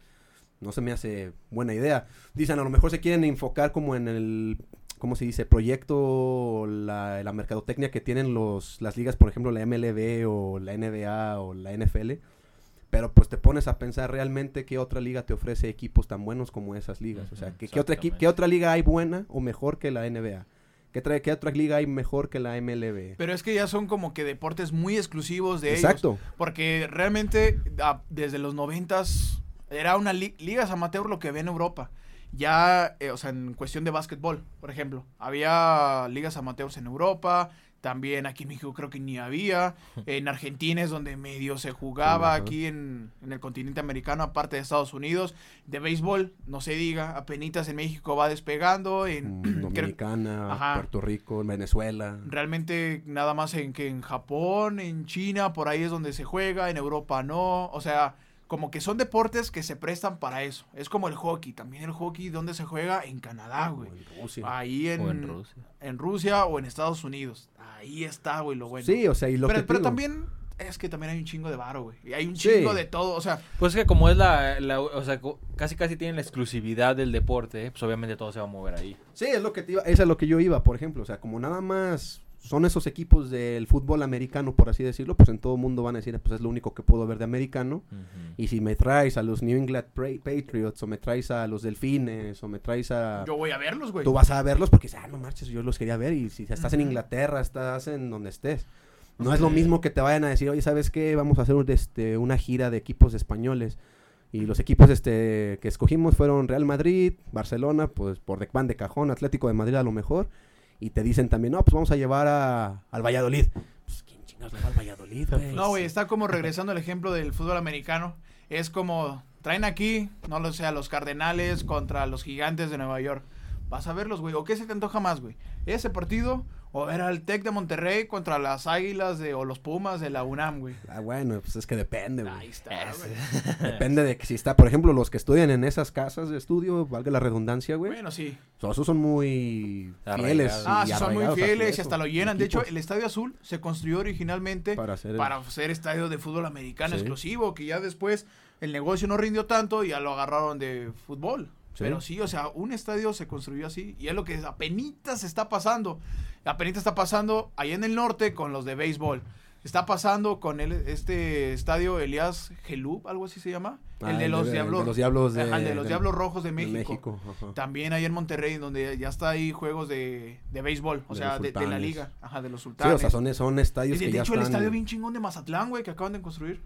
no 0.61 0.71
se 0.71 0.79
me 0.79 0.93
hace 0.93 1.33
buena 1.49 1.73
idea. 1.73 2.07
Dicen, 2.33 2.57
a 2.57 2.63
lo 2.63 2.69
mejor 2.69 2.89
se 2.89 3.01
quieren 3.01 3.25
enfocar 3.25 3.73
como 3.73 3.97
en 3.97 4.07
el, 4.07 4.57
¿cómo 4.97 5.17
se 5.17 5.25
dice? 5.25 5.45
Proyecto, 5.45 6.65
la, 6.67 7.21
la 7.21 7.33
mercadotecnia 7.33 7.91
que 7.91 7.99
tienen 7.99 8.33
los, 8.33 8.79
las 8.81 8.95
ligas, 8.95 9.17
por 9.17 9.27
ejemplo, 9.29 9.51
la 9.51 9.65
MLB 9.65 10.25
o 10.29 10.59
la 10.59 10.77
NBA 10.77 11.39
o 11.41 11.53
la 11.53 11.73
NFL. 11.75 12.11
Pero 12.91 13.11
pues 13.13 13.27
te 13.29 13.37
pones 13.37 13.67
a 13.67 13.79
pensar 13.79 14.11
realmente 14.11 14.65
qué 14.65 14.77
otra 14.77 15.01
liga 15.01 15.25
te 15.25 15.33
ofrece 15.33 15.67
equipos 15.69 16.07
tan 16.07 16.23
buenos 16.23 16.51
como 16.51 16.75
esas 16.75 17.01
ligas. 17.01 17.31
o 17.31 17.35
sea, 17.35 17.51
¿qué, 17.57 17.67
qué 17.67 17.79
otra, 17.79 17.95
qué 17.95 18.27
otra 18.27 18.47
liga 18.47 18.71
hay 18.71 18.83
buena 18.83 19.25
o 19.29 19.39
mejor 19.39 19.79
que 19.79 19.89
la 19.91 20.07
NBA? 20.09 20.45
¿Qué, 20.91 21.01
trae, 21.01 21.21
¿Qué 21.21 21.31
otra 21.31 21.51
liga 21.51 21.77
hay 21.77 21.87
mejor 21.87 22.29
que 22.29 22.39
la 22.39 22.59
MLB? 22.61 23.15
Pero 23.17 23.33
es 23.33 23.43
que 23.43 23.53
ya 23.53 23.65
son 23.67 23.87
como 23.87 24.13
que 24.13 24.25
deportes 24.25 24.73
muy 24.73 24.97
exclusivos 24.97 25.61
de 25.61 25.69
ellos. 25.69 25.83
Exacto. 25.85 26.17
Porque 26.37 26.85
realmente 26.91 27.57
desde 28.09 28.37
los 28.39 28.53
noventas 28.55 29.41
era 29.69 29.95
una 29.95 30.11
li- 30.11 30.35
ligas 30.37 30.69
amateur 30.69 31.05
lo 31.09 31.17
que 31.17 31.29
había 31.29 31.39
en 31.41 31.47
Europa. 31.47 31.91
Ya, 32.33 32.97
eh, 32.99 33.11
o 33.11 33.17
sea, 33.17 33.29
en 33.29 33.53
cuestión 33.53 33.83
de 33.85 33.91
básquetbol, 33.91 34.43
por 34.59 34.69
ejemplo. 34.69 35.05
Había 35.17 36.07
ligas 36.09 36.35
amateurs 36.37 36.75
en 36.77 36.87
Europa. 36.87 37.51
También 37.81 38.25
aquí 38.27 38.43
en 38.43 38.49
México 38.49 38.73
creo 38.73 38.89
que 38.89 38.99
ni 38.99 39.17
había. 39.17 39.75
En 40.05 40.27
Argentina 40.27 40.81
es 40.81 40.89
donde 40.89 41.17
medio 41.17 41.57
se 41.57 41.71
jugaba. 41.71 42.33
Aquí 42.35 42.65
en, 42.67 43.11
en 43.23 43.33
el 43.33 43.39
continente 43.39 43.79
americano, 43.79 44.23
aparte 44.23 44.55
de 44.55 44.61
Estados 44.61 44.93
Unidos. 44.93 45.35
De 45.67 45.79
béisbol, 45.79 46.33
no 46.47 46.61
se 46.61 46.75
diga. 46.75 47.17
Apenitas 47.17 47.67
en 47.69 47.75
México 47.77 48.15
va 48.15 48.29
despegando. 48.29 49.07
En, 49.07 49.41
Mm, 49.41 49.41
creo- 49.73 49.81
Dominicana, 49.81 50.53
Ajá. 50.53 50.73
Puerto 50.75 51.01
Rico, 51.01 51.43
Venezuela. 51.43 52.19
Realmente 52.27 53.01
nada 53.05 53.33
más 53.33 53.53
en 53.55 53.73
que 53.73 53.87
en 53.87 54.01
Japón, 54.01 54.79
en 54.79 55.05
China, 55.05 55.53
por 55.53 55.67
ahí 55.67 55.81
es 55.83 55.89
donde 55.91 56.13
se 56.13 56.23
juega, 56.23 56.69
en 56.69 56.77
Europa 56.77 57.23
no, 57.23 57.67
o 57.67 57.81
sea, 57.81 58.15
como 58.51 58.69
que 58.69 58.81
son 58.81 58.97
deportes 58.97 59.49
que 59.49 59.63
se 59.63 59.77
prestan 59.77 60.17
para 60.19 60.43
eso. 60.43 60.65
Es 60.73 60.89
como 60.89 61.07
el 61.07 61.15
hockey, 61.15 61.53
también 61.53 61.85
el 61.85 61.91
hockey 61.93 62.27
donde 62.27 62.53
se 62.53 62.65
juega 62.65 63.01
en 63.05 63.21
Canadá, 63.21 63.69
güey. 63.69 63.89
o 63.89 63.93
en 63.95 64.21
Rusia. 64.21 64.43
Ahí 64.45 64.89
en, 64.89 64.99
O 64.99 65.09
en 65.09 65.25
Rusia. 65.25 65.63
en 65.79 65.97
Rusia 65.97 66.43
o 66.45 66.59
en 66.59 66.65
Estados 66.65 67.05
Unidos. 67.05 67.49
Ahí 67.57 68.03
está, 68.03 68.41
güey, 68.41 68.57
lo 68.57 68.67
bueno. 68.67 68.85
Sí, 68.85 69.07
o 69.07 69.15
sea, 69.15 69.29
y 69.29 69.37
lo 69.37 69.47
pero 69.47 69.61
que 69.61 69.65
pero 69.67 69.79
digo, 69.79 69.87
también 69.87 70.25
es 70.59 70.77
que 70.77 70.89
también 70.89 71.13
hay 71.13 71.19
un 71.19 71.23
chingo 71.23 71.49
de 71.49 71.55
varo, 71.55 71.83
güey. 71.83 71.97
Y 72.03 72.11
hay 72.11 72.27
un 72.27 72.35
Sí. 72.35 72.49
chingo 72.49 72.73
de 72.73 72.83
todo, 72.83 73.13
o 73.15 73.21
sea, 73.21 73.41
Pues 73.57 73.73
es 73.73 73.79
que 73.83 73.87
como 73.87 74.09
es 74.09 74.17
la, 74.17 74.59
la- 74.59 74.81
o 74.81 75.01
sea, 75.01 75.21
casi 75.55 75.77
casi 75.77 75.95
tienen 75.95 76.17
la 76.17 76.21
exclusividad 76.21 76.93
del 76.97 77.13
deporte, 77.13 77.71
pues 77.71 77.81
obviamente 77.83 78.17
todo 78.17 78.33
se 78.33 78.39
va 78.39 78.45
a 78.45 78.49
mover 78.49 78.75
ahí. 78.75 78.97
Sí, 79.13 79.27
es 79.27 79.41
lo 79.41 79.53
que 79.53 79.63
te 79.63 79.71
iba, 79.71 79.83
eso 79.83 80.01
es 80.01 80.07
lo 80.09 80.17
que 80.17 80.27
yo 80.27 80.41
iba, 80.41 80.61
por 80.61 80.75
ejemplo, 80.75 81.03
o 81.03 81.05
sea, 81.05 81.21
como 81.21 81.39
nada 81.39 81.61
más 81.61 82.21
son 82.41 82.65
esos 82.65 82.87
equipos 82.87 83.29
del 83.29 83.67
fútbol 83.67 84.01
americano, 84.01 84.55
por 84.55 84.67
así 84.67 84.83
decirlo, 84.83 85.15
pues 85.15 85.29
en 85.29 85.37
todo 85.37 85.55
el 85.55 85.61
mundo 85.61 85.83
van 85.83 85.95
a 85.95 85.99
decir, 85.99 86.19
pues 86.19 86.35
es 86.35 86.41
lo 86.41 86.49
único 86.49 86.73
que 86.73 86.81
puedo 86.81 87.05
ver 87.05 87.19
de 87.19 87.23
americano. 87.23 87.83
Y 88.35 88.47
si 88.47 88.61
me 88.61 88.75
traes 88.75 89.15
a 89.17 89.23
los 89.23 89.43
New 89.43 89.57
England 89.57 89.85
Patriots, 89.93 90.81
o 90.81 90.87
me 90.87 90.97
traes 90.97 91.29
a 91.29 91.47
los 91.47 91.61
Delfines, 91.61 92.41
o 92.43 92.47
me 92.47 92.59
traes 92.59 92.89
a... 92.91 93.23
yo 93.25 93.37
voy 93.37 93.51
a 93.51 93.57
verlos, 93.57 93.91
güey. 93.91 94.03
Tú 94.03 94.11
vas 94.11 94.31
a 94.31 94.41
verlos 94.41 94.71
porque 94.71 94.87
dices, 94.87 94.99
ah, 95.03 95.07
no 95.07 95.17
marches, 95.17 95.49
yo 95.49 95.61
los 95.61 95.77
quería 95.77 95.97
ver. 95.97 96.13
Y 96.13 96.29
si 96.29 96.43
estás 96.43 96.73
en. 96.73 96.81
Inglaterra, 96.81 97.41
estás 97.41 97.87
en 97.87 98.09
donde 98.09 98.29
estés. 98.29 98.65
No 99.19 99.33
es 99.33 99.39
lo 99.39 99.51
mismo 99.51 99.81
que 99.81 99.91
te 99.91 100.01
vayan 100.01 100.23
a 100.23 100.29
decir, 100.29 100.49
oye, 100.49 100.63
¿sabes 100.63 100.89
qué? 100.89 101.15
Vamos 101.15 101.37
a 101.37 101.43
hacer 101.43 101.53
un, 101.53 101.69
este, 101.69 102.17
una 102.17 102.37
gira 102.37 102.71
de 102.71 102.77
equipos 102.77 103.13
españoles. 103.13 103.77
Y 104.31 104.47
los 104.47 104.59
equipos 104.59 104.89
este, 104.89 105.59
que 105.61 105.67
escogimos 105.67 106.15
fueron 106.15 106.47
Real 106.47 106.65
Madrid, 106.65 107.13
Barcelona, 107.31 107.87
pues 107.87 108.19
por 108.19 108.39
de, 108.39 108.49
van 108.51 108.65
de 108.65 108.75
cajón, 108.75 109.11
Atlético 109.11 109.47
de 109.47 109.53
Madrid 109.53 109.75
a 109.75 109.83
lo 109.83 109.91
mejor. 109.91 110.29
Y 110.81 110.89
te 110.89 111.03
dicen 111.03 111.29
también, 111.29 111.53
no, 111.53 111.63
pues 111.63 111.73
vamos 111.73 111.91
a 111.91 111.95
llevar 111.95 112.27
a, 112.27 112.81
al 112.89 113.05
Valladolid. 113.05 113.45
Pues, 113.85 114.03
¿quién 114.03 114.25
chingados 114.25 114.51
le 114.51 114.61
va 114.61 114.67
al 114.69 114.73
Valladolid, 114.73 115.29
güey? 115.29 115.53
No, 115.53 115.69
güey, 115.69 115.85
está 115.85 116.07
como 116.07 116.27
regresando 116.27 116.71
al 116.71 116.79
ejemplo 116.79 117.13
del 117.13 117.33
fútbol 117.33 117.55
americano. 117.55 118.15
Es 118.49 118.71
como 118.71 119.23
traen 119.43 119.63
aquí, 119.63 120.09
no 120.27 120.39
lo 120.39 120.51
sé, 120.53 120.65
a 120.65 120.71
los 120.71 120.89
Cardenales 120.89 121.63
contra 121.63 122.07
los 122.07 122.23
Gigantes 122.23 122.71
de 122.71 122.79
Nueva 122.79 122.99
York. 122.99 123.23
Vas 123.69 123.85
a 123.85 123.93
verlos, 123.93 124.21
güey. 124.21 124.33
¿O 124.33 124.43
qué 124.43 124.55
se 124.55 124.65
te 124.65 124.71
antoja 124.71 124.99
más, 124.99 125.21
güey? 125.21 125.37
¿Ese 125.67 125.91
partido 125.91 126.45
o 126.73 126.85
ver 126.85 127.01
al 127.01 127.21
Tec 127.23 127.43
de 127.43 127.51
Monterrey 127.51 128.07
contra 128.07 128.39
las 128.39 128.65
Águilas 128.67 129.19
de, 129.19 129.33
o 129.33 129.43
los 129.45 129.59
Pumas 129.59 129.99
de 129.99 130.09
la 130.09 130.23
UNAM, 130.23 130.59
güey? 130.61 130.75
Ah, 130.87 131.01
bueno, 131.01 131.41
pues 131.41 131.55
es 131.57 131.67
que 131.67 131.75
depende, 131.75 132.23
güey. 132.23 132.33
Ahí 132.35 132.47
está, 132.47 132.71
güey. 132.97 133.11
Depende 133.73 134.03
de 134.03 134.15
que 134.17 134.25
si 134.25 134.35
está, 134.35 134.55
por 134.55 134.67
ejemplo, 134.67 134.93
los 134.93 135.09
que 135.09 135.17
estudian 135.17 135.49
en 135.49 135.63
esas 135.63 135.91
casas 135.91 136.29
de 136.29 136.37
estudio, 136.37 136.85
valga 136.85 137.11
la 137.11 137.19
redundancia, 137.19 137.75
güey. 137.75 137.91
Bueno, 137.91 138.09
sí. 138.11 138.37
So, 138.59 138.71
esos 138.71 138.85
son 138.85 138.97
muy 138.97 139.93
fieles. 140.15 140.63
Ah, 140.65 140.83
y 140.87 140.91
sí, 140.91 140.97
son 140.97 141.13
muy 141.13 141.25
fieles 141.35 141.77
y 141.77 141.81
hasta 141.81 141.97
lo 141.97 142.05
llenan. 142.07 142.37
De 142.37 142.45
hecho, 142.45 142.63
el 142.65 142.77
Estadio 142.77 143.05
Azul 143.05 143.35
se 143.41 143.59
construyó 143.59 143.99
originalmente 143.99 144.75
para 144.75 144.93
hacer 144.93 145.11
el- 145.11 145.17
para 145.17 145.43
ser 145.51 145.71
estadio 145.71 146.09
de 146.09 146.17
fútbol 146.17 146.45
americano 146.45 146.95
Sí. 146.95 147.01
exclusivo, 147.01 147.53
que 147.53 147.65
ya 147.65 147.79
después 147.79 148.25
el 148.61 148.71
negocio 148.71 149.07
no 149.07 149.17
rindió 149.17 149.45
tanto 149.45 149.83
y 149.83 149.89
ya 149.89 149.99
lo 149.99 150.13
agarraron 150.13 150.57
de 150.59 150.91
fútbol. 151.07 151.49
Sí. 151.73 151.85
Pero 151.85 152.01
sí, 152.01 152.19
o 152.19 152.27
sea, 152.27 152.49
un 152.49 152.73
estadio 152.73 153.13
se 153.13 153.27
construyó 153.27 153.65
así 153.67 153.95
y 153.97 154.07
es 154.09 154.13
lo 154.13 154.23
que 154.25 154.35
apenas 154.45 155.23
está 155.23 155.47
pasando. 155.49 155.99
Apenas 156.45 156.77
está 156.77 156.95
pasando 156.95 157.51
allá 157.55 157.75
en 157.75 157.83
el 157.83 157.95
norte 157.95 158.33
con 158.33 158.51
los 158.53 158.65
de 158.65 158.75
béisbol. 158.75 159.21
Está 159.63 159.85
pasando 159.85 160.39
con 160.39 160.59
el, 160.59 160.71
este 160.71 161.53
estadio 161.53 161.99
Elías 161.99 162.51
Gelub, 162.63 163.07
algo 163.07 163.25
así 163.25 163.39
se 163.39 163.51
llama. 163.51 163.77
Ah, 164.01 164.09
el 164.09 164.17
de 164.17 164.27
los 164.27 164.47
de- 164.47 164.53
Diablos. 164.53 164.79
de 164.79 164.85
los 164.87 164.95
Diablos 164.95 165.33
de, 165.35 165.41
el 165.43 165.63
de 165.63 165.75
los 165.75 165.83
de- 165.83 165.89
Diablos 165.89 166.15
Rojos 166.15 166.43
de 166.43 166.51
México. 166.51 167.19
ajá. 167.29 167.53
También 167.53 167.93
ahí 167.93 168.03
en 168.03 168.11
Monterrey, 168.11 168.57
donde 168.57 168.97
ya 168.97 169.09
está 169.09 169.29
ahí 169.29 169.51
juegos 169.51 169.87
de, 169.87 170.39
de 170.51 170.61
béisbol, 170.63 171.03
o 171.07 171.13
sea, 171.13 171.37
de, 171.37 171.51
la 171.51 171.77
liga, 171.77 172.09
ajá, 172.21 172.41
de 172.41 172.49
los 172.49 172.61
Sí, 172.61 172.63
sultanes. 172.63 172.95
o 172.95 172.97
sea, 172.97 173.11
son, 173.11 173.31
son 173.35 173.59
estadios 173.59 173.99
de, 173.99 174.05
que 174.05 174.11
de 174.11 174.17
ya 174.17 174.23
hecho, 174.23 174.33
el 174.33 174.39
están... 174.39 174.53
estadio 174.53 174.71
bien 174.71 174.87
chingón 174.87 175.13
de 175.13 175.19
Mazatlán, 175.19 175.69
güey, 175.69 175.83
que 175.83 175.91
acaban 175.91 176.13
de 176.13 176.21
construir. 176.23 176.59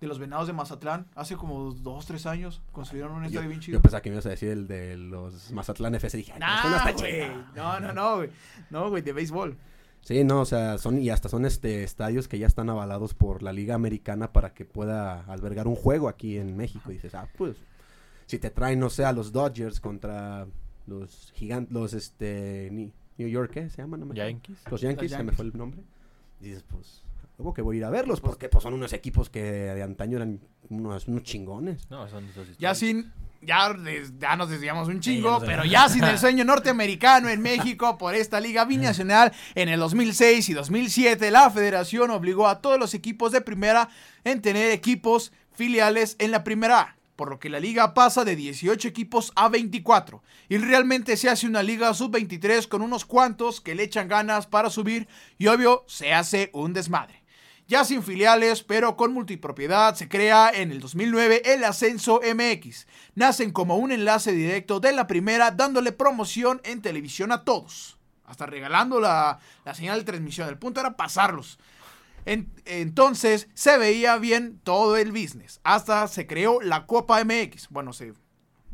De 0.00 0.06
los 0.08 0.18
venados 0.18 0.46
de 0.46 0.52
Mazatlán. 0.52 1.06
Hace 1.14 1.36
como 1.36 1.72
dos, 1.72 2.04
tres 2.06 2.26
años 2.26 2.60
construyeron 2.72 3.12
un 3.12 3.22
Yo, 3.22 3.28
estadio 3.28 3.48
bien 3.48 3.60
yo 3.60 3.64
chido. 3.64 3.80
pensaba 3.80 4.02
que 4.02 4.10
me 4.10 4.14
ibas 4.16 4.26
a 4.26 4.30
decir 4.30 4.50
el 4.50 4.66
de 4.66 4.96
los 4.96 5.50
Mazatlán 5.52 5.94
FC. 5.94 6.18
Dije, 6.18 6.34
Nah. 6.38 6.92
No, 7.54 7.80
no, 7.80 7.92
no, 7.92 8.16
güey. 8.16 8.30
No, 8.70 8.90
güey, 8.90 9.02
de 9.02 9.12
béisbol. 9.12 9.56
Sí, 10.02 10.22
no, 10.22 10.42
o 10.42 10.44
sea, 10.44 10.76
son 10.76 10.98
y 10.98 11.08
hasta 11.08 11.30
son 11.30 11.46
este 11.46 11.82
estadios 11.82 12.28
que 12.28 12.38
ya 12.38 12.46
están 12.46 12.68
avalados 12.68 13.14
por 13.14 13.42
la 13.42 13.52
Liga 13.54 13.74
Americana 13.74 14.32
para 14.32 14.52
que 14.52 14.66
pueda 14.66 15.20
albergar 15.22 15.66
un 15.66 15.76
juego 15.76 16.08
aquí 16.08 16.36
en 16.36 16.54
México. 16.56 16.90
Y 16.90 16.94
dices, 16.94 17.14
ah, 17.14 17.26
pues, 17.38 17.56
si 18.26 18.38
te 18.38 18.50
traen, 18.50 18.80
no 18.80 18.90
sé, 18.90 19.06
a 19.06 19.12
los 19.12 19.32
Dodgers 19.32 19.80
contra 19.80 20.46
los 20.86 21.32
gigantes, 21.34 21.72
los 21.72 21.94
este, 21.94 22.68
New 23.16 23.28
York, 23.28 23.52
¿qué 23.52 23.70
se 23.70 23.80
llaman? 23.80 24.00
No 24.00 24.06
me. 24.06 24.14
Yankees. 24.14 24.58
Los 24.70 24.82
Yankees, 24.82 25.10
se 25.12 25.16
me 25.16 25.22
Yankees. 25.22 25.36
fue 25.36 25.44
el 25.46 25.56
nombre. 25.56 25.80
Y 26.42 26.46
dices, 26.48 26.64
pues, 26.68 27.02
luego 27.38 27.52
que 27.54 27.62
voy 27.62 27.76
a 27.76 27.78
ir 27.78 27.84
a 27.84 27.90
verlos, 27.90 28.20
porque 28.20 28.48
pues 28.48 28.62
son 28.62 28.74
unos 28.74 28.92
equipos 28.92 29.28
que 29.30 29.42
de 29.42 29.82
antaño 29.82 30.16
eran 30.18 30.40
unos, 30.68 31.06
unos 31.08 31.22
chingones. 31.22 31.88
No, 31.90 32.08
son 32.08 32.24
esos 32.28 32.56
Ya 32.58 32.74
sin. 32.74 33.12
Ya, 33.42 33.70
des- 33.74 34.18
ya 34.18 34.36
nos 34.36 34.48
desviamos 34.48 34.88
un 34.88 35.00
chingo, 35.00 35.38
pero 35.44 35.66
ya 35.66 35.86
sin 35.90 36.02
el 36.04 36.18
sueño 36.18 36.44
norteamericano 36.44 37.28
en 37.28 37.42
México 37.42 37.98
por 37.98 38.14
esta 38.14 38.40
liga 38.40 38.64
binacional 38.64 39.32
en 39.54 39.68
el 39.68 39.78
2006 39.80 40.48
y 40.48 40.54
2007, 40.54 41.30
la 41.30 41.50
federación 41.50 42.10
obligó 42.10 42.48
a 42.48 42.62
todos 42.62 42.78
los 42.78 42.94
equipos 42.94 43.32
de 43.32 43.42
primera 43.42 43.90
en 44.24 44.40
tener 44.40 44.70
equipos 44.70 45.30
filiales 45.52 46.16
en 46.20 46.30
la 46.30 46.42
primera 46.42 46.80
A, 46.80 46.96
por 47.16 47.28
lo 47.28 47.38
que 47.38 47.50
la 47.50 47.60
liga 47.60 47.92
pasa 47.92 48.24
de 48.24 48.34
18 48.34 48.88
equipos 48.88 49.30
a 49.36 49.50
24 49.50 50.22
y 50.48 50.56
realmente 50.56 51.14
se 51.18 51.28
hace 51.28 51.46
una 51.46 51.62
liga 51.62 51.92
sub-23 51.92 52.66
con 52.66 52.80
unos 52.80 53.04
cuantos 53.04 53.60
que 53.60 53.74
le 53.74 53.82
echan 53.82 54.08
ganas 54.08 54.46
para 54.46 54.70
subir 54.70 55.06
y 55.36 55.48
obvio 55.48 55.84
se 55.86 56.14
hace 56.14 56.48
un 56.54 56.72
desmadre. 56.72 57.22
Ya 57.66 57.84
sin 57.84 58.02
filiales, 58.02 58.62
pero 58.62 58.96
con 58.96 59.12
multipropiedad, 59.14 59.94
se 59.94 60.08
crea 60.08 60.50
en 60.50 60.70
el 60.70 60.80
2009 60.80 61.42
el 61.54 61.64
Ascenso 61.64 62.20
MX. 62.22 62.86
Nacen 63.14 63.52
como 63.52 63.76
un 63.76 63.90
enlace 63.90 64.32
directo 64.32 64.80
de 64.80 64.92
la 64.92 65.06
primera, 65.06 65.50
dándole 65.50 65.92
promoción 65.92 66.60
en 66.64 66.82
televisión 66.82 67.32
a 67.32 67.44
todos. 67.44 67.96
Hasta 68.26 68.44
regalando 68.46 69.00
la, 69.00 69.38
la 69.64 69.74
señal 69.74 69.98
de 70.00 70.04
transmisión. 70.04 70.48
El 70.48 70.58
punto 70.58 70.80
era 70.80 70.96
pasarlos. 70.96 71.58
En- 72.26 72.50
entonces 72.66 73.48
se 73.54 73.78
veía 73.78 74.16
bien 74.18 74.60
todo 74.62 74.96
el 74.98 75.10
business. 75.12 75.60
Hasta 75.64 76.06
se 76.08 76.26
creó 76.26 76.60
la 76.60 76.86
Copa 76.86 77.22
MX. 77.24 77.68
Bueno, 77.70 77.92
se 77.94 78.12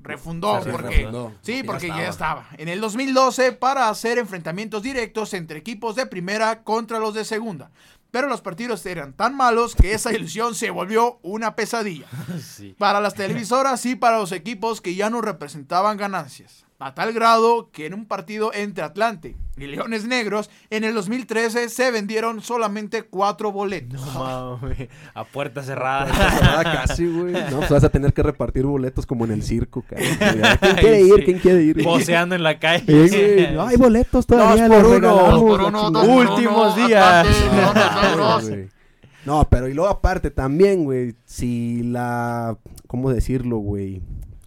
refundó 0.03 0.63
Se 0.63 0.71
porque... 0.71 0.89
refundó, 0.99 1.33
Sí, 1.43 1.63
porque 1.65 1.89
ya 1.89 2.09
estaba. 2.09 2.41
estaba. 2.43 2.47
En 2.59 2.69
el 2.69 2.81
2012 2.81 3.53
para 3.53 3.89
hacer 3.89 4.19
enfrentamientos 4.19 4.83
directos 4.83 5.35
entre 5.35 5.59
equipos 5.59 5.95
de 5.97 6.07
primera 6.07 6.63
contra 6.65 6.99
los 6.99 7.15
de 7.15 7.25
segunda. 7.25 7.71
Pero 8.11 8.29
los 8.29 8.41
partidos 8.41 8.85
eran 8.87 9.13
tan 9.13 9.37
malos 9.37 9.77
que 9.77 9.95
esa 9.95 10.13
ilusión 10.13 10.55
se 10.55 10.71
volvió 10.71 11.19
una 11.23 11.55
pesadilla. 11.57 12.07
Sí. 12.41 12.75
Para 12.79 13.01
las 13.01 13.15
televisoras 13.15 13.85
y 13.87 13.97
para 13.97 14.19
los 14.19 14.33
equipos 14.33 14.81
que 14.81 14.95
ya 14.95 15.11
no 15.11 15.21
representaban 15.21 15.97
ganancias. 15.97 16.65
A 16.81 16.95
tal 16.95 17.13
grado 17.13 17.71
que 17.71 17.85
en 17.85 17.93
un 17.93 18.07
partido 18.07 18.53
entre 18.55 18.83
Atlante 18.83 19.37
y 19.59 19.67
Leones 19.67 20.07
Negros, 20.07 20.49
en 20.71 20.85
el 20.85 20.95
2013 20.95 21.69
se 21.69 21.91
vendieron 21.91 22.41
solamente 22.41 23.03
cuatro 23.03 23.53
boletos. 23.53 24.01
No 24.01 24.59
mames, 24.59 24.89
a 25.13 25.25
puerta 25.25 25.63
cerrada. 25.63 26.09
Ah, 26.11 26.63
casi, 26.87 27.07
güey. 27.07 27.35
No, 27.35 27.59
pues 27.59 27.71
vas 27.71 27.85
a 27.85 27.91
tener 27.91 28.15
que 28.15 28.23
repartir 28.23 28.65
boletos 28.65 29.05
como 29.05 29.27
en 29.27 29.33
el 29.33 29.43
circo, 29.43 29.83
cabrón. 29.83 30.09
¿Quién 30.61 30.77
quiere 30.77 30.97
Ay, 30.97 31.09
ir? 31.09 31.15
sí. 31.17 31.23
¿Quién 31.25 31.39
quiere 31.39 31.63
ir? 31.63 31.85
Poseando 31.85 32.35
en 32.35 32.43
la 32.43 32.59
calle. 32.59 33.09
Sí, 33.09 33.17
güey. 33.19 33.53
No, 33.53 33.67
hay 33.67 33.77
boletos 33.77 34.27
todavía. 34.27 34.67
Dos 34.67 34.83
por 34.83 34.89
los 34.89 34.99
uno, 34.99 35.15
dos 35.15 35.41
por 35.43 35.61
uno, 35.63 35.91
dos 35.91 36.05
uno, 36.09 36.31
Últimos 36.33 36.79
Atlante, 36.79 38.49
días. 38.49 38.71
No, 39.27 39.47
pero 39.51 39.69
y 39.69 39.75
luego 39.75 39.91
aparte 39.91 40.31
también, 40.31 40.85
güey, 40.85 41.15
si 41.27 41.83
la, 41.83 42.57
¿cómo 42.87 43.13
decirlo, 43.13 43.59
güey? 43.59 44.01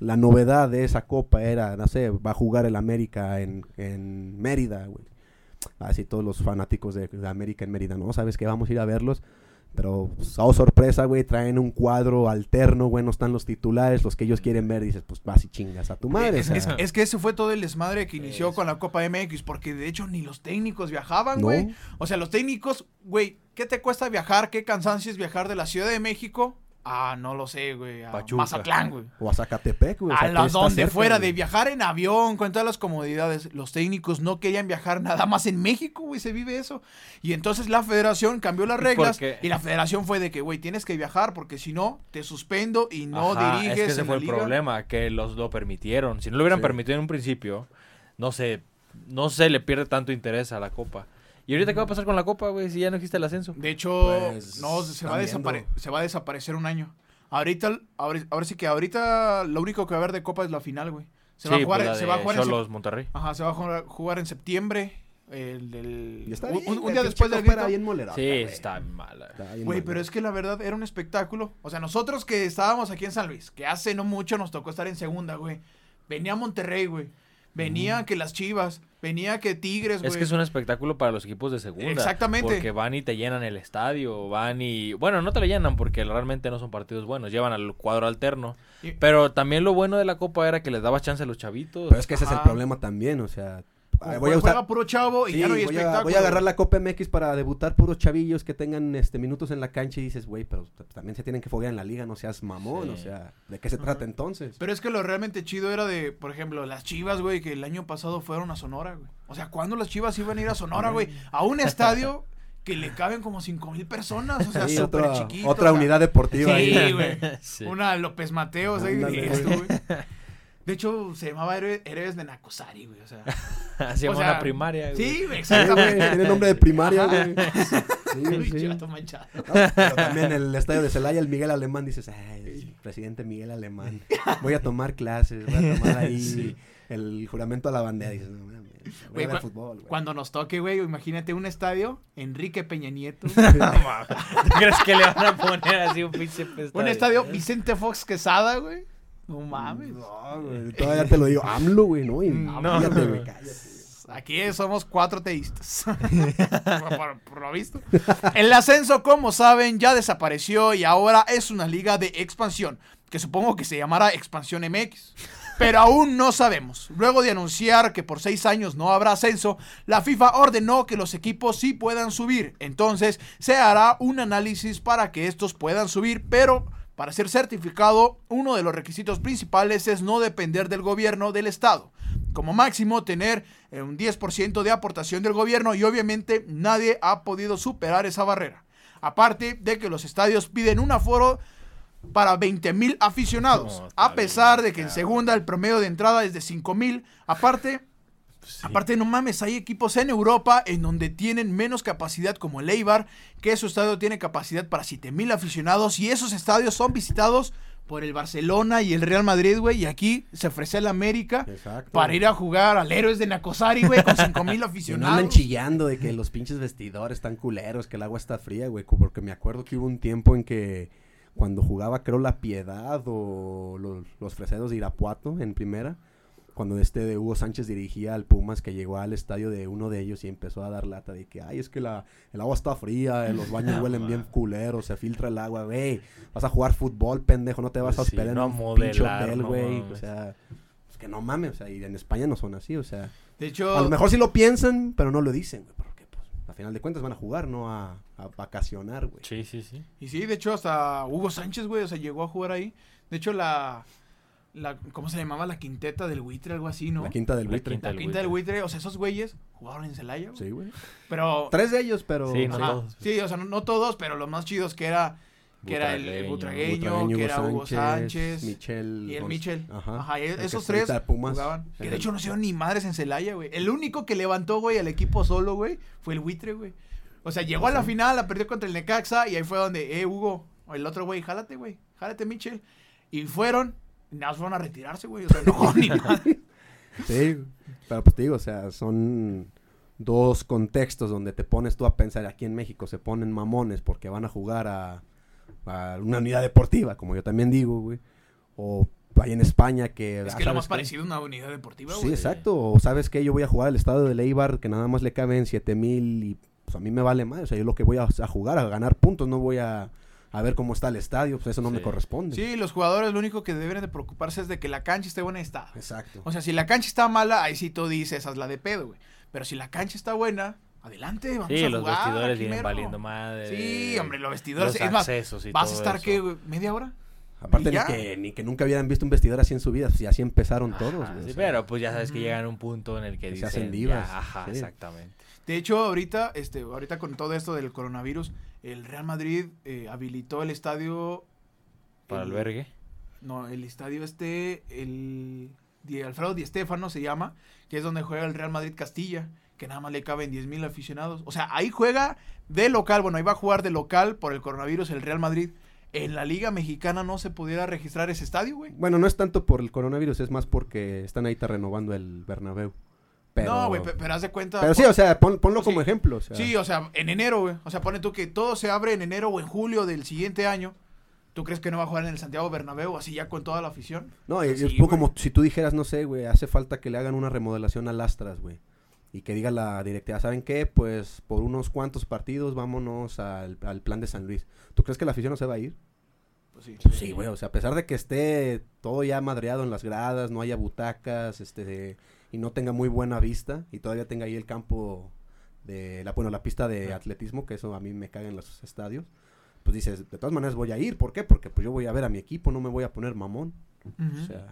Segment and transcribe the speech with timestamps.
[0.03, 4.41] La novedad de esa copa era, no sé, va a jugar el América en, en
[4.41, 5.05] Mérida, güey.
[5.79, 8.11] Así todos los fanáticos de, de América en Mérida, ¿no?
[8.13, 9.23] Sabes que vamos a ir a verlos.
[9.75, 14.15] Pero, pues, oh, sorpresa, güey, traen un cuadro alterno, güey, no están los titulares, los
[14.15, 16.37] que ellos quieren ver, dices, pues vas y chingas a tu madre.
[16.37, 18.55] Es, es- que ese fue todo el desmadre que inició Es.
[18.55, 21.45] con la Copa MX, porque de hecho ni los técnicos viajaban, No.
[21.47, 21.73] güey.
[21.97, 24.51] O sea, los técnicos, güey, ¿qué te cuesta viajar?
[24.51, 26.55] ¿Qué cansancio es viajar de la Ciudad de México?
[26.85, 28.03] Ah, no lo sé, güey.
[28.03, 28.41] A Pachuca.
[28.43, 29.05] Mazatlán, güey.
[29.19, 30.11] O a Zacatepec, güey.
[30.13, 31.29] o A sea, las donde cerca, fuera, güey.
[31.29, 33.53] de viajar en avión, con todas las comodidades.
[33.53, 36.81] Los técnicos no querían viajar nada más en México, güey, se vive eso.
[37.21, 40.59] Y entonces la federación cambió las reglas Porque- y la federación fue de que, güey,
[40.59, 44.01] tienes que viajar porque si no, te suspendo y no Ajá, diriges Es que ese
[44.01, 44.37] en fue la el liga.
[44.37, 46.21] problema, que los lo permitieron.
[46.21, 46.63] Si no lo hubieran Sí.
[46.63, 47.65] permitido en un principio,
[48.17, 48.61] no sé,
[49.07, 51.07] no se le pierde tanto interés a la copa.
[51.45, 53.23] ¿Y ahorita qué va a pasar con la copa, güey, si ya no existe el
[53.23, 53.53] ascenso?
[53.57, 55.27] De hecho, Pues, no, se va, a
[55.75, 56.93] se va a desaparecer un año.
[57.29, 60.51] Ahorita, ahora, ahora sí que ahorita lo único que va a haber de Copa es
[60.51, 61.05] la final, güey.
[61.37, 63.07] Se va a jugar, pues se va a jugar en, Monterrey.
[63.11, 64.93] ajá, se va a jugar, jugar en septiembre.
[65.31, 67.65] El, el- Y está un, bien, un- día después del grito.
[67.65, 67.83] bien
[68.13, 69.33] Sí, está mala.
[69.63, 71.53] Güey, pero es que la verdad era un espectáculo.
[71.63, 74.69] O sea, nosotros que estábamos aquí en San Luis, que hace no mucho nos tocó
[74.69, 75.59] estar en segunda, güey.
[76.07, 77.09] Venía Monterrey, güey.
[77.53, 80.09] Venía que las Chivas, venía que Tigres, güey.
[80.09, 81.91] Es que es un espectáculo para los equipos de segunda.
[81.91, 82.51] Exactamente.
[82.53, 84.93] Porque van y te llenan el estadio, van y...
[84.93, 88.55] Bueno, no te lo llenan porque realmente no son partidos buenos, llevan al cuadro alterno.
[88.81, 91.37] Y- Pero también lo bueno de la copa era que les daba chance a los
[91.37, 91.89] chavitos.
[91.89, 93.63] Pero es que ese es el problema también, o sea...
[93.99, 94.51] Juega- Voy a usar...
[94.53, 96.03] juega puro chavo y Sí, ya no hay voy, a, espectáculo.
[96.03, 99.59] voy a agarrar la Copa MX para debutar puros chavillos que tengan este minutos en
[99.59, 102.15] la cancha y dices, güey, pero también se tienen que foguear en la liga, no
[102.15, 102.89] seas mamón, Sí.
[102.93, 104.55] o sea, ¿de qué se trata entonces?
[104.59, 107.63] Pero es que lo realmente chido era de, por ejemplo, las Chivas, güey, que el
[107.63, 109.07] año pasado fueron a Sonora, güey.
[109.27, 111.09] O sea, ¿cuándo las Chivas iban a ir a Sonora, güey?
[111.31, 112.25] A un estadio
[112.63, 115.49] que le caben como cinco mil personas, o sea, súper otra, chiquito.
[115.49, 116.55] otra o sea, unidad deportiva.
[116.57, 116.93] Sí, ahí.
[116.93, 117.17] güey.
[117.41, 117.65] Sí.
[117.65, 119.63] Una López Mateos, ahí, esto, güey.
[120.65, 123.23] De hecho, se llamaba Héroe- Héroes de Nacosari, güey, o sea.
[123.79, 124.95] Así o llama sea, una primaria, güey.
[125.09, 126.07] Sí, exactamente.
[126.09, 127.35] tiene nombre de primaria, güey.
[128.13, 128.67] Sí, sí.
[128.67, 129.25] chato manchado.
[129.33, 129.43] No,
[129.75, 134.01] pero también el estadio de Celaya, el Miguel Alemán, dices, ay, presidente Miguel Alemán,
[134.43, 136.55] voy a tomar clases, voy a tomar ahí Sí.
[136.89, 138.11] el juramento a la bandera.
[138.11, 138.71] Dices, no, mames,
[139.11, 139.83] voy Güey, fútbol.
[139.87, 143.25] Cuando nos toque, güey, imagínate un estadio, Enrique Peña Nieto.
[143.27, 148.57] ¿Tú crees que le van a poner así un pinche un estadio Vicente Fox Quesada,
[148.57, 148.85] güey.
[149.33, 149.89] No mames.
[149.93, 152.21] No, güey, todavía te lo digo, AMLO, güey, ¿no?
[152.23, 152.61] Y No.
[152.61, 153.51] cállate, güey, cállate.
[154.09, 155.85] Aquí somos cuatro teístas.
[155.85, 155.97] por,
[156.97, 157.81] por- por lo visto.
[158.35, 162.77] El ascenso, como saben, ya desapareció y ahora es una liga de expansión,
[163.09, 165.15] que supongo que se llamará Expansión MX.
[165.57, 166.89] Pero aún no sabemos.
[166.97, 171.13] Luego de anunciar que por seis años no habrá ascenso, la FIFA ordenó que los
[171.13, 172.55] equipos sí puedan subir.
[172.59, 176.65] Entonces se hará un análisis para que estos puedan subir, pero
[176.95, 181.91] para ser certificado, uno de los requisitos principales es no depender del gobierno del estado.
[182.33, 187.57] Como máximo tener eh, un 10% de aportación del gobierno y obviamente nadie ha podido
[187.57, 188.63] superar esa barrera.
[189.01, 191.39] Aparte de que los estadios piden un aforo
[192.11, 195.87] para 20 mil aficionados, No, está a pesar de que en segunda el promedio de
[195.87, 197.05] entrada es de 5 mil.
[198.43, 202.69] Aparte, Aparte, no mames, hay equipos en Europa en donde tienen menos capacidad como el
[202.69, 203.07] Eibar,
[203.41, 207.53] que su estadio tiene capacidad para 7000 aficionados y esos estadios son visitados
[207.87, 211.91] por el Barcelona y el Real Madrid, güey, y aquí se ofrece el América Exacto.
[211.91, 215.29] para ir a jugar al Héroes de Nacosari, güey, con 5000 Y no andan aficionados.
[215.29, 218.85] chillando de que los pinches vestidores están culeros, que el agua está fría, güey.
[218.85, 220.91] Porque me acuerdo que hubo un tiempo en que
[221.35, 225.97] cuando jugaba, creo, La Piedad o los, los Fresedos de Irapuato en primera,
[226.53, 229.99] cuando este de Hugo Sánchez dirigía al Pumas, que llegó al estadio de uno de
[229.99, 232.75] ellos y empezó a dar lata de que, ay, es que la, el agua está
[232.75, 236.01] fría, eh, los baños huelen bien culeros, se filtra el agua, güey.
[236.33, 238.75] Vas a jugar fútbol, pendejo, no te vas a Pues sí, hospedar no en un
[238.75, 239.79] pinche hotel, no güey.
[239.79, 239.99] o mames.
[239.99, 240.35] sea,
[240.89, 243.09] es que no mames, o sea, y en España no son así, o sea.
[243.39, 245.75] De hecho, A lo mejor sí lo piensan, pero no lo dicen, güey.
[245.75, 249.23] Porque, pues, a final de cuentas van a jugar, no a, a vacacionar, güey.
[249.23, 249.83] Sí, sí, sí.
[249.99, 252.73] y sí, de hecho, hasta Hugo Sánchez, güey, o sea, llegó a jugar ahí.
[253.09, 253.85] De hecho, la,
[254.53, 255.45] la ¿cómo se llamaba?
[255.45, 257.03] La quinteta del buitre, algo así, ¿no?
[257.03, 257.73] La quinta del La buitre.
[257.75, 260.37] quinta La del quinta del buitre, o sea, esos güeyes jugaron en Celaya, güey.
[260.43, 260.67] Sí, güey.
[261.09, 262.31] Pero Tres de ellos, pero...
[262.31, 262.97] Sí, no todos.
[262.99, 265.17] Sí, o sea, no, no todos, pero los más chidos que era
[265.65, 267.07] que era el, el Butragueño.
[267.07, 269.05] que era Hugo Sánchez, Michel.
[269.09, 269.65] y el Michel.
[269.71, 269.99] Ajá.
[269.99, 271.65] Ajá, esos tres jugaban.
[271.77, 273.49] Que de hecho no hicieron ni madres en Celaya, güey.
[273.53, 276.73] El único que levantó, güey, al equipo solo, güey, fue el buitre, güey.
[277.23, 280.01] O sea, llegó a la final, la perdió contra el Necaxa y ahí fue donde,
[280.01, 282.61] eh, Hugo, o el otro güey, jálate, güey, jálate, Michel.
[283.11, 283.75] Y fueron,
[284.13, 285.25] nada más fueron a retirarse, güey.
[285.25, 286.21] O sea, no ni nada.
[287.05, 287.37] Sí,
[287.89, 289.51] pero pues te digo, o sea, son
[289.97, 294.09] dos contextos donde te pones tú a pensar, aquí en México se ponen mamones porque
[294.09, 295.03] van a jugar a,
[295.65, 297.99] a una unidad deportiva, como yo también digo, güey.
[298.55, 300.21] O ahí en España que...
[300.21, 300.69] Es ah, que lo ¿sabes más qué?
[300.69, 302.13] parecido a una unidad deportiva, Sí, güey.
[302.13, 302.55] exacto.
[302.57, 305.13] O sabes que yo voy a jugar al estado de Leibar que nada más le
[305.13, 307.41] caben 7 mil y pues a mí me vale más.
[307.41, 309.91] O sea, yo lo que voy a, a jugar, a ganar puntos, no voy a,
[310.33, 312.35] a ver cómo está el estadio, pues eso no me corresponde.
[312.35, 315.21] Sí, los jugadores lo único que deben de preocuparse es de que la cancha esté
[315.21, 315.67] en buen estado.
[315.75, 316.21] Exacto.
[316.25, 318.57] O sea, si la cancha está mala, ahí sí tú dices, esa es la de
[318.57, 318.99] pedo, güey.
[319.31, 321.95] Pero si la cancha está buena, adelante, vamos Sí, a los jugar.
[321.97, 322.63] vestidores aquí vienen mero.
[322.63, 323.55] valiendo madre.
[323.55, 324.73] Sí, hombre, los vestidores.
[324.73, 326.03] Los es más, accesos y vas a estar, eso.
[326.05, 326.35] ¿qué, güey?
[326.47, 326.91] ¿Media hora?
[327.39, 330.05] Aparte ni que, ni que nunca hubieran visto un vestidor así en su vida, si
[330.05, 331.07] así empezaron Ajá, todos.
[331.09, 331.35] sí, o sea.
[331.35, 333.47] pero pues ya sabes que llegan a un punto en el que Que se dicen
[333.49, 334.51] hacen ya, divas, ajá, sí.
[334.51, 335.15] exactamente.
[335.45, 338.31] De hecho, ahorita, este, ahorita con todo esto del coronavirus,
[338.63, 341.23] el Real Madrid eh, habilitó el estadio.
[342.07, 342.67] Para el- albergue.
[343.21, 345.49] No, el estadio este, el
[345.83, 347.35] Di Alfredo Di Stéfano se llama,
[347.69, 350.63] que es donde juega el Real Madrid Castilla, que nada más le caben 10 mil
[350.65, 351.21] aficionados.
[351.25, 352.17] O sea, ahí juega
[352.49, 355.51] de local, bueno, ahí va a jugar de local por el coronavirus el Real Madrid.
[355.93, 358.71] En la Liga Mexicana no se pudiera registrar ese estadio, güey.
[358.73, 362.73] Bueno, no es tanto por el coronavirus, es más porque están ahí renovando el Bernabéu.
[363.33, 364.61] Pero, No, güey, pe- pero haz de cuenta.
[364.61, 365.65] pero sí, o sea, pon- ponlo Sí.
[365.65, 366.17] como ejemplo.
[366.17, 366.35] o sea.
[366.35, 367.55] Sí, o sea, en enero, güey.
[367.63, 370.45] O sea, pone tú que todo se abre en enero o en julio del siguiente
[370.45, 370.75] año.
[371.33, 373.59] ¿Tú crees que no va a jugar en el Santiago Bernabéu así ya con toda
[373.61, 374.11] la afición?
[374.27, 374.87] No, es poco güey.
[374.89, 377.93] como si tú dijeras, no sé, güey, hace falta que le hagan una remodelación a
[377.93, 378.59] Lastras, güey.
[379.11, 380.67] Y que diga la directiva, ¿saben qué?
[380.67, 384.45] Pues por unos cuantos partidos vámonos al, al plan de San Luis.
[384.75, 385.75] ¿Tú crees que la afición no se va a ir?
[386.51, 386.77] Pues sí.
[386.83, 389.83] Pues sí, güey, o sea, a pesar de que esté todo ya madreado en las
[389.83, 391.97] gradas, no haya butacas, este,
[392.33, 395.11] y no tenga muy buena vista, y todavía tenga ahí el campo
[395.65, 398.63] de, la, bueno, la pista de atletismo, que eso a mí me caga en los
[398.63, 399.05] estadios,
[399.61, 401.23] pues dices, de todas maneras voy a ir, ¿por qué?
[401.23, 403.53] Porque pues yo voy a ver a mi equipo, no me voy a poner mamón,
[403.85, 404.23] Ujú.
[404.23, 404.47] o sea...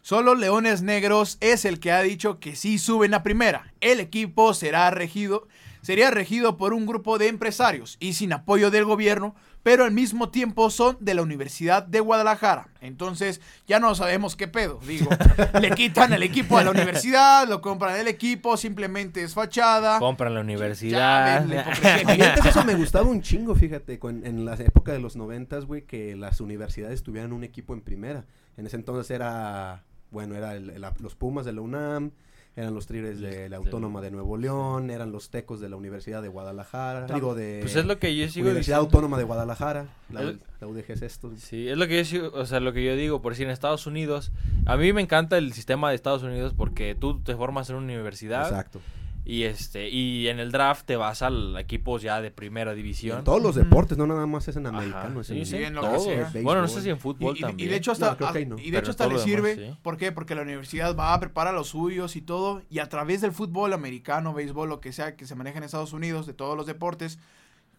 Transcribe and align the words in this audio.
Solo 0.00 0.36
Leones 0.36 0.82
Negros 0.82 1.36
es 1.40 1.64
el 1.64 1.80
que 1.80 1.90
ha 1.90 2.00
dicho 2.00 2.38
que 2.38 2.54
sí 2.54 2.78
suben 2.78 3.12
a 3.12 3.24
primera. 3.24 3.74
El 3.80 3.98
equipo 3.98 4.54
será 4.54 4.88
regido, 4.92 5.48
sería 5.82 6.12
regido 6.12 6.56
por 6.56 6.72
un 6.72 6.86
grupo 6.86 7.18
de 7.18 7.26
empresarios 7.26 7.96
y 7.98 8.12
sin 8.12 8.32
apoyo 8.32 8.70
del 8.70 8.84
gobierno, 8.84 9.34
pero 9.66 9.82
al 9.84 9.90
mismo 9.90 10.28
tiempo 10.28 10.70
son 10.70 10.96
de 11.00 11.12
la 11.14 11.22
Universidad 11.22 11.82
de 11.82 11.98
Guadalajara. 11.98 12.68
Entonces 12.80 13.40
ya 13.66 13.80
no 13.80 13.96
sabemos 13.96 14.36
qué 14.36 14.46
pedo. 14.46 14.78
Digo, 14.86 15.10
le 15.60 15.72
quitan 15.72 16.12
el 16.12 16.22
equipo 16.22 16.56
a 16.56 16.62
la 16.62 16.70
universidad, 16.70 17.48
lo 17.48 17.60
compran 17.60 17.96
el 17.96 18.06
equipo, 18.06 18.56
simplemente 18.56 19.24
es 19.24 19.34
fachada. 19.34 19.98
Compran 19.98 20.34
la 20.34 20.38
Ya 20.38 20.44
universidad. 20.44 21.40
ven 21.40 21.48
la 21.50 21.62
hipocresía 21.62 21.96
que 22.04 22.12
A 22.12 22.14
mí 22.16 22.22
antes 22.22 22.46
eso 22.46 22.64
me 22.64 22.76
gustaba 22.76 23.08
un 23.08 23.22
chingo, 23.22 23.56
fíjate, 23.56 23.98
con- 23.98 24.24
en 24.24 24.44
la 24.44 24.54
época 24.54 24.92
de 24.92 25.00
los 25.00 25.16
noventas, 25.16 25.64
güey, 25.64 25.82
que 25.82 26.14
las 26.14 26.40
universidades 26.40 27.02
tuvieran 27.02 27.32
un 27.32 27.42
equipo 27.42 27.74
en 27.74 27.80
primera. 27.80 28.24
En 28.56 28.68
ese 28.68 28.76
entonces 28.76 29.10
era, 29.10 29.82
bueno, 30.12 30.36
era 30.36 30.54
el- 30.54 30.70
el- 30.70 30.86
los 31.00 31.16
Pumas 31.16 31.44
de 31.44 31.52
la 31.54 31.60
UNAM, 31.62 32.12
eran 32.56 32.74
los 32.74 32.86
Tigres 32.86 33.20
de 33.20 33.48
la 33.50 33.58
Sí. 33.58 33.64
Autónoma 33.64 34.00
de 34.00 34.10
Nuevo 34.10 34.36
León, 34.38 34.90
eran 34.90 35.12
los 35.12 35.28
Tecos 35.30 35.60
de 35.60 35.68
la 35.68 35.76
Universidad 35.76 36.22
de 36.22 36.28
Guadalajara, 36.28 37.06
digo, 37.14 37.34
de 37.34 37.58
Pues 37.60 37.76
es 37.76 37.84
lo 37.84 37.98
que 37.98 38.16
yo 38.16 38.26
sigo 38.28 38.46
Universidad 38.46 38.78
diciendo. 38.78 38.96
Autónoma 38.96 39.18
de 39.18 39.24
Guadalajara, 39.24 39.86
la, 40.10 40.22
Es- 40.22 40.36
la 40.60 40.66
UDG 40.66 40.90
es 40.92 41.02
esto. 41.02 41.30
Sí, 41.36 41.68
es 41.68 41.76
lo 41.76 41.86
que 41.86 41.98
yo 41.98 42.04
sigo- 42.04 42.30
o 42.32 42.46
sea, 42.46 42.60
lo 42.60 42.72
que 42.72 42.82
yo 42.84 42.96
digo, 42.96 43.20
por 43.22 43.34
si 43.36 43.42
en 43.42 43.50
Estados 43.50 43.86
Unidos, 43.86 44.32
a 44.64 44.76
mí 44.76 44.92
me 44.92 45.02
encanta 45.02 45.36
el 45.38 45.52
sistema 45.52 45.90
de 45.90 45.96
Estados 45.96 46.22
Unidos 46.22 46.54
porque 46.56 46.94
tú 46.94 47.20
te 47.20 47.36
formas 47.36 47.68
en 47.70 47.76
una 47.76 47.84
universidad 47.84 48.48
Exacto. 48.48 48.80
Y 49.28 49.42
este 49.42 49.88
y 49.88 50.28
en 50.28 50.38
el 50.38 50.52
draft 50.52 50.86
te 50.86 50.94
vas 50.94 51.20
al 51.20 51.56
equipos 51.58 52.00
ya 52.00 52.20
de 52.20 52.30
primera 52.30 52.72
Y 52.72 52.76
división. 52.76 53.18
en 53.18 53.24
todos 53.24 53.42
los 53.42 53.56
deportes, 53.56 53.98
no 53.98 54.06
nada 54.06 54.24
más 54.26 54.46
es 54.46 54.54
en 54.54 54.66
americano, 54.68 55.20
es 55.20 55.26
sí, 55.26 55.38
en 55.40 55.46
sí, 55.46 55.56
en 55.56 55.74
lo 55.74 55.80
que 55.82 55.86
todos. 55.88 56.04
sea. 56.04 56.30
Bueno, 56.42 56.62
no 56.62 56.68
sé 56.68 56.80
si 56.80 56.90
en 56.90 57.00
fútbol 57.00 57.36
Y- 57.36 57.40
también. 57.40 57.68
y 57.68 57.70
de 57.70 57.76
hecho 57.76 57.90
hasta, 57.90 58.16
No, 58.20 58.32
no. 58.56 58.58
y 58.62 58.70
de 58.70 58.78
hecho 58.78 58.90
hasta 58.92 59.04
le 59.06 59.14
demás, 59.14 59.24
sirve, 59.24 59.54
sí. 59.56 59.76
¿por 59.82 59.96
qué? 59.96 60.12
Porque 60.12 60.36
la 60.36 60.42
universidad 60.42 60.94
va 60.96 61.12
a 61.12 61.18
preparar 61.18 61.52
a 61.54 61.56
los 61.56 61.68
suyos 61.68 62.14
y 62.14 62.22
todo, 62.22 62.62
y 62.70 62.78
a 62.78 62.88
través 62.88 63.20
del 63.20 63.32
fútbol 63.32 63.72
americano, 63.72 64.32
béisbol, 64.32 64.68
lo 64.68 64.80
que 64.80 64.92
sea 64.92 65.16
que 65.16 65.26
se 65.26 65.34
maneja 65.34 65.58
en 65.58 65.64
Estados 65.64 65.92
Unidos, 65.92 66.26
de 66.28 66.32
todos 66.32 66.56
los 66.56 66.66
deportes, 66.66 67.18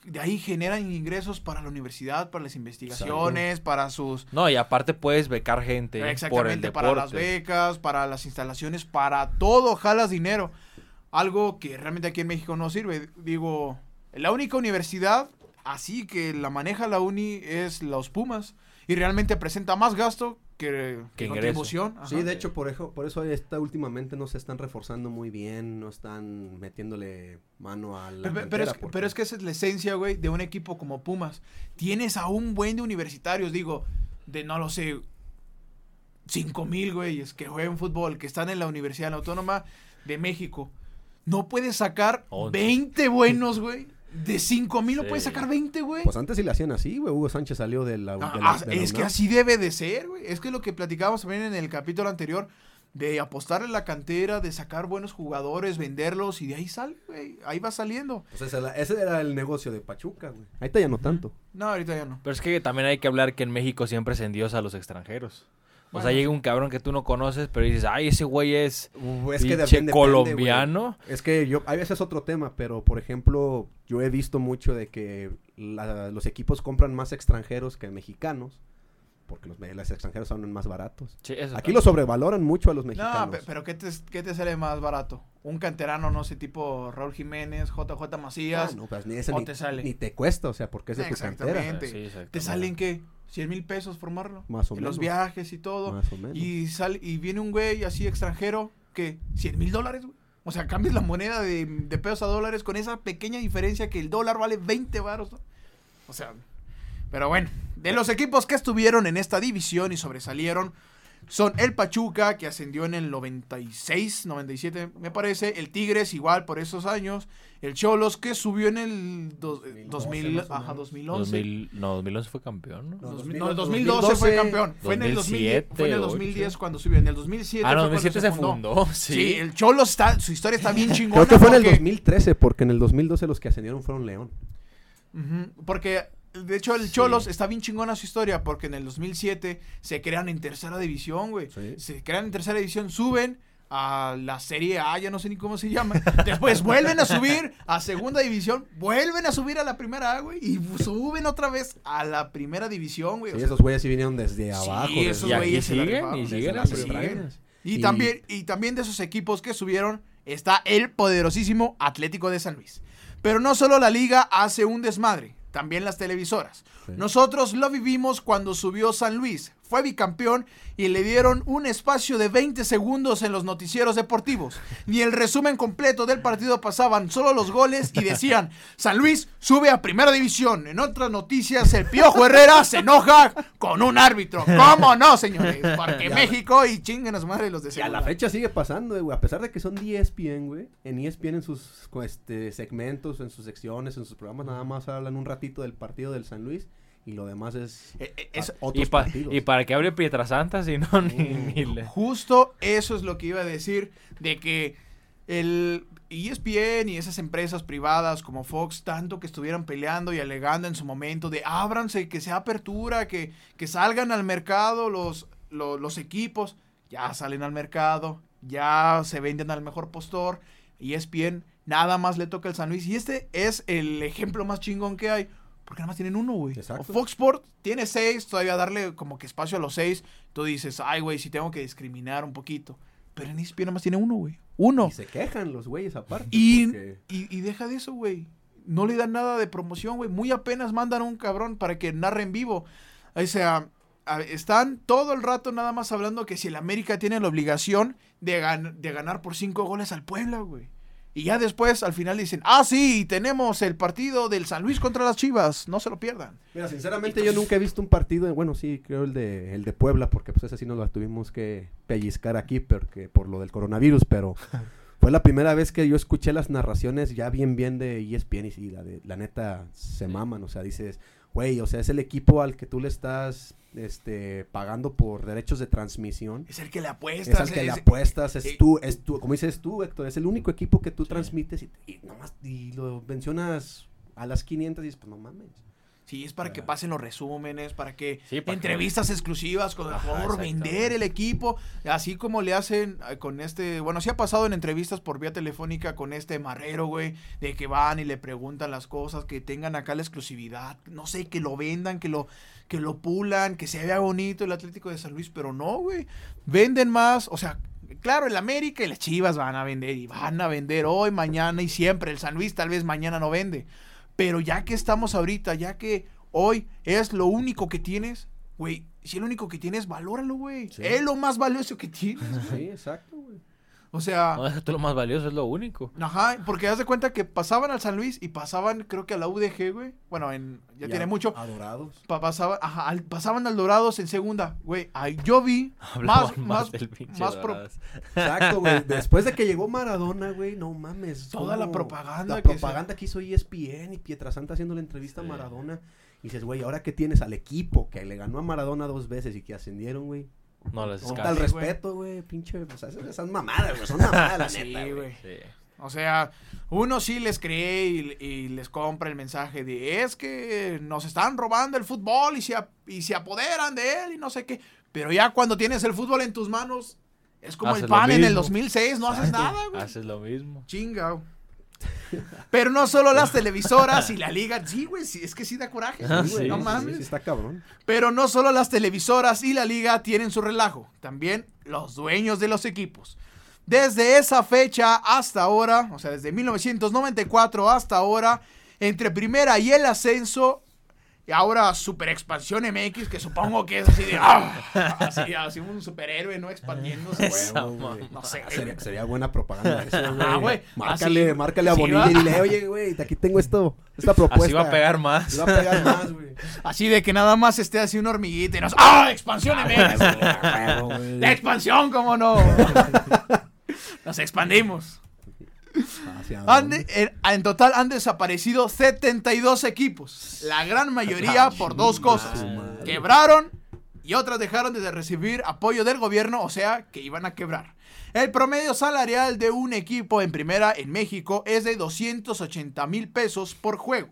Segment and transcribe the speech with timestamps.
[0.04, 4.28] de ahí generan ingresos para la universidad, para las investigaciones, para sus...
[4.32, 6.88] No, y aparte puedes becar gente por el Exactamente, deporte.
[6.89, 10.52] para las becas, para las instalaciones, para todo jalas dinero.
[11.12, 13.10] Algo que realmente aquí en México no sirve.
[13.16, 13.78] Digo,
[14.14, 15.30] la única universidad
[15.64, 18.55] así que la maneja la uni es los Pumas.
[18.89, 21.95] Y realmente presenta más gasto que, que contribución.
[21.97, 22.08] Ajá.
[22.08, 25.80] Sí, de hecho, por eso, por eso esta últimamente no se están reforzando muy bien,
[25.82, 29.36] no están metiéndole mano a la Pe- pe- Pero, es, porque- pero es que esa
[29.36, 31.41] es la esencia, güey, de un equipo como Pumas.
[31.76, 33.84] Tienes a un buen de universitarios, digo,
[34.26, 34.99] de no lo sé,
[36.28, 39.66] cinco mil güeyes que juegan fútbol, que están en la Universidad Autónoma
[40.05, 40.72] de México.
[41.28, 42.58] No puedes sacar Once.
[42.58, 43.86] 20 buenos, güey.
[44.26, 45.10] De 5 mil no Sí.
[45.10, 46.04] puedes sacar 20, güey.
[46.04, 47.14] Pues antes sí le hacían así, güey.
[47.14, 48.14] Hugo Sánchez salió de la.
[48.14, 50.24] Ah, de la- ah, de la es que así debe de ser, güey.
[50.26, 52.48] Es que lo que platicábamos también en el capítulo anterior,
[52.94, 57.38] de apostarle la cantera, de sacar buenos jugadores, venderlos y de ahí sale, güey.
[57.46, 58.24] Ahí va saliendo.
[58.32, 60.46] Pues ese, era- ese era el negocio de Pachuca, güey.
[60.62, 61.32] Ahorita ya no tanto.
[61.54, 62.20] No, ahorita ya no.
[62.24, 64.74] Pero es que también hay que hablar que en México siempre se endiosa a los
[64.74, 65.46] extranjeros.
[65.94, 68.92] O sea, llega un cabrón que tú no conoces, pero dices, ay, ese güey es
[68.96, 70.98] Uh, es que depende, colombiano.
[71.00, 71.14] güey.
[71.14, 74.88] Es que yo, a veces otro tema, pero por ejemplo, yo he visto mucho de
[74.90, 78.62] que la- los equipos compran más extranjeros que mexicanos.
[79.28, 81.16] Porque los, los extranjeros son más baratos.
[81.22, 83.30] Sí, eso Aquí los sobrevaloran mucho a los No, mexicanos.
[83.38, 85.22] pe- pero ¿qué te, ¿qué te sale más barato?
[85.44, 88.72] Un canterano, no sé, tipo Raúl Jiménez, JJ Macías.
[88.72, 89.84] Ah, no, pues, ni, ese o ni, te sale.
[89.84, 91.60] ni te cuesta, o sea, porque es de tu cantera.
[91.64, 92.28] Exactamente.
[92.32, 93.02] ¿Te salen qué?
[93.34, 94.46] ¿100 mil pesos formarlo?
[94.48, 95.00] Más o Y Los menos.
[95.00, 95.92] viajes y todo.
[95.94, 96.38] Más o menos.
[96.38, 100.16] Y, sale, y viene un güey así extranjero que 100 mil dólares, güey.
[100.46, 104.00] O sea, cambias la moneda de, de pesos a dólares con esa pequeña diferencia que
[104.00, 105.30] el dólar vale 20 varos.
[105.34, 105.40] ¿no?
[106.08, 106.34] O sea,
[107.12, 107.50] pero bueno,
[107.82, 110.74] de los equipos que estuvieron en esta división y sobresalieron
[111.30, 115.60] son el Pachuca, que ascendió en el 96, 97, me parece.
[115.60, 117.28] El Tigres, igual por esos años.
[117.62, 120.78] El Cholos, que subió en el dos- 2012, 2000, más o ajá, menos.
[120.78, 121.32] 2011.
[121.32, 122.98] 2000, no, 2011 fue campeón, ¿no?
[122.98, 124.76] No, 2000 2000, no, el 2012 fue campeón.
[124.82, 126.08] Fue en el 2010, 2007, fue en el ocho.
[126.12, 126.98] 2010 cuando subió.
[127.00, 128.86] En el 2007 ah, no, cuando 2007 se fundó.
[128.94, 129.34] Sí, Sí.
[129.34, 131.26] el Cholos está, su historia está bien chingona.
[131.26, 134.06] Creo que fue en el porque- 2013, porque en el 2012 los que ascendieron fueron
[134.06, 134.30] León.
[135.66, 136.04] Porque
[136.46, 136.92] de hecho el Sí.
[136.92, 141.32] Cholos está bien chingona su historia porque en el 2007 se crean en tercera división,
[141.32, 141.50] güey.
[141.52, 141.76] Sí.
[141.78, 145.58] Se crean en tercera división, suben a la Serie A, ya no sé ni cómo
[145.58, 145.96] se llama.
[146.26, 150.40] Después vuelven a subir a segunda división, vuelven a subir a la primera A, güey,
[150.42, 153.34] y suben otra vez a la primera división, güey.
[153.34, 154.94] Sí, o sea, esos güeyes sí vinieron desde Sí, abajo.
[154.96, 157.30] esos güeyes siguen, siguen las siguen.
[157.66, 162.40] Y, Y- también, y también de esos equipos que subieron está el poderosísimo Atlético de
[162.40, 162.82] San Luis.
[163.22, 166.64] Pero no solo la liga hace un desmadre, también las televisoras.
[166.86, 166.93] Sí.
[166.98, 170.45] Nosotros lo vivimos cuando subió San Luis, fue bicampeón
[170.76, 174.59] y le dieron un espacio de 20 segundos en los noticieros deportivos.
[174.86, 179.70] Ni el resumen completo del partido pasaban, solo los goles y decían, San Luis sube
[179.70, 180.68] a primera división.
[180.68, 184.45] En otras noticias, el Piojo Herrera se enoja con un árbitro.
[184.45, 185.57] ¿Cómo no, señores?
[185.76, 186.15] Porque Ya.
[186.15, 189.01] México y chinguen a su madre los de Y a la fecha sigue pasando, eh,
[189.01, 189.18] güey.
[189.18, 190.70] A pesar de que son de E ESPN, güey.
[190.84, 195.15] En ESPN, en sus este, segmentos, en sus secciones, en sus programas, nada más hablan
[195.15, 196.68] un ratito del partido del San Luis.
[197.08, 197.95] Y lo demás es.
[197.99, 199.34] Eh, eh, eso- a- otros Y, pa- partidos.
[199.34, 203.28] y para que hable Pietrasanta, si no, ni, ni le- Justo eso es lo que
[203.28, 204.76] iba a decir, de que
[205.28, 210.76] el ESPN y esas empresas privadas como Fox, tanto que estuvieran peleando y alegando en
[210.76, 215.97] su momento de ábranse, que sea apertura, que, que salgan al mercado los, lo- los
[215.97, 216.58] equipos,
[216.89, 220.41] ya salen al mercado, ya se venden al mejor postor,
[220.80, 224.95] ESPN nada más le toca el San Luis y este es el ejemplo más chingón
[224.95, 225.28] que hay.
[225.68, 226.53] Porque nada más tienen uno, güey.
[226.57, 226.86] Exacto.
[226.89, 230.03] O Fox Sport tiene seis, todavía darle como que espacio a los seis.
[230.32, 232.80] Tú dices, ay, güey, si tengo que discriminar un poquito.
[233.13, 234.39] Pero en ESPN nada más tiene uno, güey.
[234.55, 234.88] Uno.
[234.88, 236.28] Y se quejan los güeyes aparte.
[236.32, 238.28] Y, porque- y, y deja de eso, güey.
[238.65, 240.09] No le dan nada de promoción, güey.
[240.09, 242.63] Muy apenas mandan a un cabrón para que narre en vivo.
[243.13, 243.68] O sea,
[244.30, 248.41] están todo el rato nada más hablando que si el América tiene la obligación de,
[248.41, 250.70] gan- de ganar por cinco goles al Puebla, güey.
[251.18, 255.03] Y ya después, al final dicen, ah, sí, tenemos el partido del San Luis contra
[255.03, 255.68] las Chivas.
[255.68, 256.38] No se lo pierdan.
[256.53, 259.74] Mira, sinceramente yo nunca he visto un partido, bueno, sí, creo el de, el de
[259.74, 263.51] Puebla, porque pues ese sí nos lo tuvimos que pellizcar aquí, porque por lo del
[263.51, 264.36] coronavirus, pero
[265.01, 268.51] fue la primera vez que yo escuché las narraciones ya bien bien de ESPN y
[268.51, 270.99] sí, la, de, la neta se maman, o sea, dices,
[271.34, 275.60] güey, o sea, es el equipo al que tú le estás este, pagando por derechos
[275.60, 276.46] de transmisión.
[276.50, 277.28] Es el que le apuestas.
[277.28, 280.08] Es al que le es- apuestas, es eh, tú, es tú, como dices tú, Héctor,
[280.08, 284.44] es el único equipo que tú transmites y, y nomás, y lo mencionas a las
[284.44, 285.48] 500 y dices, pues no mames.
[286.08, 289.88] Sí, es para que pasen los resúmenes, para que Sí, para que- entrevistas exclusivas con
[289.88, 294.10] el Ajá, jugador, vender el equipo, así como le hacen eh, con este, bueno, sí
[294.10, 298.05] ha pasado en entrevistas por vía telefónica con este marrero, güey, de que van y
[298.05, 302.08] le preguntan las cosas, que tengan acá la exclusividad, no sé, que lo vendan, que
[302.08, 302.28] lo
[302.70, 306.08] que lo pulan, que se vea bonito el Atlético de San Luis, pero no, güey.
[306.45, 307.60] Venden más, o sea,
[307.99, 311.62] claro, el América y las Chivas van a vender y van a vender hoy, mañana
[311.62, 312.12] y siempre.
[312.12, 313.66] El San Luis tal vez mañana no vende.
[314.18, 319.15] Pero ya que estamos ahorita, ya que hoy es lo único que tienes, güey, si
[319.15, 320.68] es lo único que tienes, valóralo, güey.
[320.70, 320.82] Sí.
[320.84, 322.26] Es lo más valioso que tienes.
[322.49, 323.39] Sí, exacto, güey.
[323.92, 325.92] O sea, No, deja tú lo más valioso, es lo único.
[326.00, 329.18] ajá, porque haz de cuenta que pasaban al San Luis y pasaban, creo que a
[329.18, 329.94] la UDG, güey.
[330.10, 331.34] Bueno, en, ya, tiene mucho.
[331.38, 331.96] Adorados.
[332.06, 334.90] Pa- pasaba- ajá, al- pasaban al Dorados en segunda, güey.
[334.94, 337.58] Ay, yo vi más, Hablaban más, más más pro-.
[338.16, 338.84] Exacto, güey.
[338.88, 341.30] Después de que llegó Maradona, güey, no mames.
[341.30, 345.28] Toda la propaganda La que propaganda que hizo ESPN y Pietrasanta haciendo la entrevista Sí.
[345.28, 345.80] a Maradona.
[346.22, 349.36] Y dices, güey, ahora que tienes al equipo que le ganó a Maradona dos veces
[349.36, 350.28] y que ascendieron, güey.
[350.74, 351.24] No les Con escape.
[351.24, 351.65] tal Sí, güey.
[351.65, 352.63] respeto, güey, pinche.
[352.63, 353.88] O sea, esas esas mamadas, güey.
[353.88, 355.13] Son mamadas, la Sí, neta, güey.
[355.22, 355.38] Sí.
[355.80, 356.32] O sea,
[356.72, 361.38] uno sí les cree y, y les compra el mensaje de es que nos están
[361.38, 362.55] robando el fútbol y se,
[362.88, 364.59] y se apoderan de él y no sé qué.
[364.91, 366.97] Pero ya cuando tienes el fútbol en tus manos,
[367.41, 368.41] es como Haces el pan en el mismo.
[368.41, 369.82] 2006, no haces nada, güey.
[369.84, 370.63] Haces lo mismo.
[370.65, 371.22] Chinga.
[372.50, 374.66] Pero no solo las televisoras y la liga.
[374.66, 376.06] Sí, güey, sí, es que sí da coraje.
[376.06, 376.98] Ah, güey, sí, no sí, mames.
[376.98, 377.64] Sí, está cabrón.
[377.86, 382.48] Pero no solo las televisoras y la liga tienen su relajo, también los dueños de
[382.48, 383.18] los equipos.
[383.66, 388.42] Desde esa fecha hasta ahora, o sea, desde 1994 hasta ahora,
[388.80, 390.64] entre primera y el ascenso,
[391.28, 394.18] y ahora Super Expansión MX, que supongo que es así de.
[394.18, 394.54] ¡ah!
[395.00, 396.50] así, así un superhéroe, ¿no?
[396.50, 398.08] Expandiéndose, Esa güey.
[398.12, 398.56] No sé, güey.
[398.56, 400.28] Sería, sería buena propaganda eso, güey.
[400.28, 400.62] Ah, güey.
[400.78, 402.12] Márcale, Así- márcale a así Bonilla va.
[402.12, 404.46] y dile, oye, güey, aquí tengo esto, esta propuesta.
[404.46, 405.28] Así va a pegar más.
[405.28, 406.28] Así va a pegar más, güey.
[406.64, 408.74] Así de que nada más esté así una hormiguita y nos.
[408.78, 409.10] ¡Ah!
[409.12, 410.00] Expansión MX.
[411.20, 412.38] La expansión, ¿cómo no?
[414.06, 415.02] Nos expandimos.
[416.48, 420.40] Han de- en, en total han desaparecido 72 equipos.
[420.44, 422.46] La gran mayoría por dos cosas.
[422.86, 423.52] Quebraron
[424.04, 427.76] y otras dejaron de recibir apoyo del gobierno, o sea, que iban a quebrar.
[428.14, 433.54] El promedio salarial de un equipo en primera en México es de 280 mil pesos
[433.54, 434.10] por juego.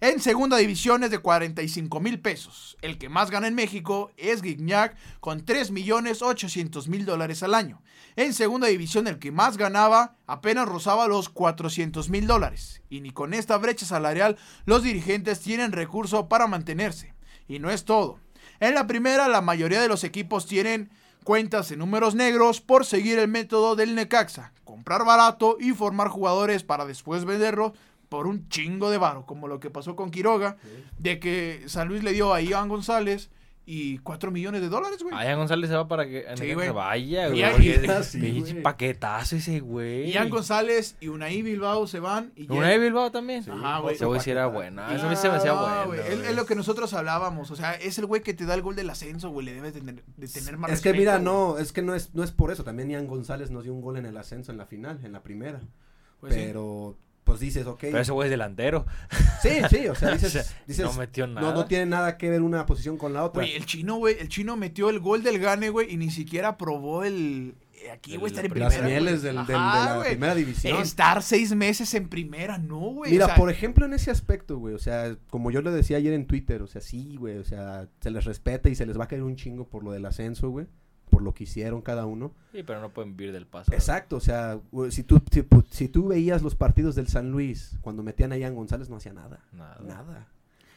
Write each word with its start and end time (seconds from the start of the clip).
En 0.00 0.20
segunda 0.20 0.56
división 0.56 1.02
es 1.02 1.10
de 1.10 1.18
45 1.18 2.00
mil 2.00 2.20
pesos. 2.20 2.76
El 2.82 2.98
que 2.98 3.08
más 3.08 3.30
gana 3.30 3.48
en 3.48 3.54
México 3.56 4.12
es 4.16 4.42
Guignac 4.42 4.96
con 5.20 5.44
3 5.44 5.72
millones 5.72 6.22
800 6.22 6.88
mil 6.88 7.04
dólares 7.04 7.42
al 7.42 7.54
año. 7.54 7.82
En 8.18 8.34
segunda 8.34 8.66
división 8.66 9.06
el 9.06 9.20
que 9.20 9.30
más 9.30 9.56
ganaba 9.56 10.16
apenas 10.26 10.68
rozaba 10.68 11.06
los 11.06 11.28
400 11.28 12.10
mil 12.10 12.26
dólares. 12.26 12.82
Y 12.90 13.00
ni 13.00 13.12
con 13.12 13.32
esta 13.32 13.56
brecha 13.58 13.86
salarial 13.86 14.36
los 14.64 14.82
dirigentes 14.82 15.38
tienen 15.38 15.70
recurso 15.70 16.28
para 16.28 16.48
mantenerse. 16.48 17.14
Y 17.46 17.60
no 17.60 17.70
es 17.70 17.84
todo. 17.84 18.18
En 18.58 18.74
la 18.74 18.88
primera 18.88 19.28
la 19.28 19.40
mayoría 19.40 19.80
de 19.80 19.86
los 19.86 20.02
equipos 20.02 20.46
tienen 20.46 20.90
cuentas 21.22 21.70
en 21.70 21.78
números 21.78 22.16
negros 22.16 22.60
por 22.60 22.84
seguir 22.84 23.20
el 23.20 23.28
método 23.28 23.76
del 23.76 23.94
Necaxa. 23.94 24.52
Comprar 24.64 25.04
barato 25.04 25.56
y 25.60 25.70
formar 25.70 26.08
jugadores 26.08 26.64
para 26.64 26.86
después 26.86 27.24
venderlos 27.24 27.70
por 28.08 28.26
un 28.26 28.48
chingo 28.48 28.90
de 28.90 28.98
varo, 28.98 29.26
como 29.26 29.46
lo 29.46 29.60
que 29.60 29.70
pasó 29.70 29.94
con 29.94 30.10
Quiroga, 30.10 30.56
de 30.98 31.20
que 31.20 31.62
San 31.68 31.86
Luis 31.86 32.02
le 32.02 32.14
dio 32.14 32.34
a 32.34 32.40
Ian 32.40 32.68
González 32.68 33.30
y 33.70 33.98
4 33.98 34.30
millones 34.30 34.62
de 34.62 34.70
dólares, 34.70 35.02
güey. 35.02 35.14
Allá 35.14 35.34
González 35.34 35.68
se 35.68 35.76
va 35.76 35.86
para 35.86 36.06
que 36.06 36.24
Sí, 36.36 36.54
se 36.54 36.70
vaya, 36.70 37.28
güey. 37.28 38.02
sí, 38.02 38.54
paquetazo 38.62 39.36
ese 39.36 39.60
güey. 39.60 40.10
Ian 40.10 40.30
González 40.30 40.96
y 41.00 41.08
Unai 41.08 41.42
Bilbao 41.42 41.86
se 41.86 42.00
van 42.00 42.32
y 42.34 42.50
¿Una 42.50 42.68
de 42.68 42.78
Bilbao 42.78 43.10
también? 43.10 43.44
Ajá, 43.50 43.80
güey. 43.80 43.94
Ese 43.94 44.06
güey 44.06 44.20
sí 44.20 44.30
era 44.30 44.46
buena. 44.46 44.94
Eso 44.94 45.06
a 45.06 45.10
mí 45.10 45.16
se 45.16 45.28
me 45.28 45.36
hacía 45.36 45.52
bueno. 45.52 45.86
güey, 45.86 46.00
Es, 46.00 46.34
lo 46.34 46.46
que 46.46 46.54
nosotros 46.54 46.94
hablábamos. 46.94 47.50
O 47.50 47.56
sea, 47.56 47.74
es 47.74 47.98
el 47.98 48.06
güey 48.06 48.22
que 48.22 48.32
te 48.32 48.46
da 48.46 48.54
el 48.54 48.62
gol 48.62 48.74
del 48.74 48.88
ascenso, 48.88 49.28
güey. 49.28 49.44
Le 49.44 49.52
debes 49.52 49.74
tener, 49.74 50.02
de 50.16 50.28
tener 50.28 50.56
más 50.56 50.70
Es 50.70 50.80
que 50.80 50.94
mira, 50.94 51.18
güey. 51.18 51.24
no, 51.24 51.58
es 51.58 51.72
que 51.72 51.82
no 51.82 51.94
es, 51.94 52.14
no 52.14 52.24
es 52.24 52.32
por 52.32 52.50
eso. 52.50 52.64
También 52.64 52.88
Ian 52.88 53.06
González 53.06 53.50
nos 53.50 53.64
dio 53.64 53.74
un 53.74 53.82
gol 53.82 53.98
en 53.98 54.06
el 54.06 54.16
ascenso 54.16 54.50
en 54.50 54.56
la 54.56 54.64
final, 54.64 54.98
en 55.04 55.12
la 55.12 55.22
primera. 55.22 55.60
Pues 56.20 56.32
sí. 56.32 56.40
Pues 57.28 57.40
dices, 57.40 57.66
ok. 57.66 57.78
Pero 57.82 58.00
ese 58.00 58.10
güey 58.12 58.26
es 58.26 58.30
delantero. 58.30 58.86
Sí, 59.42 59.50
sí, 59.70 59.86
o 59.86 59.94
sea, 59.94 60.10
dices, 60.14 60.34
O 60.34 60.42
sea, 60.42 60.56
dices, 60.66 60.84
no 60.84 60.92
metió 60.94 61.26
no, 61.26 61.40
nada. 61.40 61.54
no 61.54 61.66
tiene 61.66 61.86
nada 61.86 62.16
que 62.18 62.28
ver 62.30 62.42
una 62.42 62.66
posición 62.66 62.96
con 62.98 63.12
la 63.12 63.22
otra. 63.24 63.42
Güey, 63.42 63.54
el 63.54 63.66
chino, 63.66 63.96
güey, 63.96 64.16
el 64.18 64.28
chino 64.28 64.56
metió 64.56 64.90
el 64.90 64.98
gol 64.98 65.22
del 65.22 65.38
gane, 65.38 65.70
güey, 65.70 65.92
y 65.92 65.96
ni 65.96 66.10
siquiera 66.10 66.56
probó 66.58 67.04
el... 67.04 67.54
eh, 67.74 67.90
Aquí, 67.92 68.16
güey, 68.16 68.32
estar 68.32 68.44
en 68.44 68.50
las 68.52 68.58
Las 68.60 68.74
primera, 68.74 69.00
mieles 69.00 69.22
güey. 69.22 69.34
del, 69.36 69.46
del- 69.46 69.56
Ajá, 69.56 69.92
de 69.92 69.98
la 70.00 70.04
primera 70.06 70.34
división. 70.34 70.82
Estar 70.82 71.22
seis 71.22 71.54
meses 71.54 71.94
en 71.94 72.08
primera, 72.08 72.58
no, 72.58 72.78
güey. 72.80 73.12
Mira, 73.12 73.26
o 73.26 73.28
sea, 73.28 73.36
por 73.36 73.50
ejemplo, 73.50 73.86
en 73.86 73.92
ese 73.92 74.10
aspecto, 74.10 74.58
güey, 74.58 74.74
o 74.74 74.78
sea, 74.78 75.14
como 75.30 75.50
yo 75.50 75.62
le 75.62 75.70
decía 75.70 75.98
ayer 75.98 76.12
en 76.14 76.26
Twitter, 76.26 76.62
o 76.62 76.66
sea, 76.66 76.80
sí, 76.80 77.16
güey, 77.18 77.38
o 77.38 77.44
sea, 77.44 77.86
se 78.00 78.10
les 78.10 78.24
respeta 78.24 78.68
y 78.68 78.74
se 78.74 78.86
les 78.86 78.98
va 78.98 79.04
a 79.04 79.08
caer 79.08 79.22
un 79.22 79.36
chingo 79.36 79.68
por 79.68 79.84
lo 79.84 79.92
del 79.92 80.04
ascenso, 80.06 80.50
güey, 80.50 80.66
por 81.18 81.24
lo 81.24 81.34
que 81.34 81.42
hicieron 81.42 81.82
cada 81.82 82.06
uno. 82.06 82.30
Sí, 82.52 82.62
pero 82.62 82.80
no 82.80 82.90
pueden 82.90 83.16
vivir 83.16 83.32
del 83.32 83.44
paso. 83.44 83.72
Exacto, 83.72 84.14
o 84.14 84.20
sea, 84.20 84.60
si 84.90 85.02
tú, 85.02 85.20
si 85.68 85.88
tú 85.88 86.06
veías 86.06 86.42
los 86.42 86.54
partidos 86.54 86.94
del 86.94 87.08
San 87.08 87.32
Luis, 87.32 87.76
cuando 87.80 88.04
metían 88.04 88.30
a 88.30 88.36
Ian 88.36 88.54
González 88.54 88.88
no 88.88 88.94
hacía 88.94 89.12
nada, 89.12 89.40
Nada. 89.50 89.80
nada. 89.82 90.28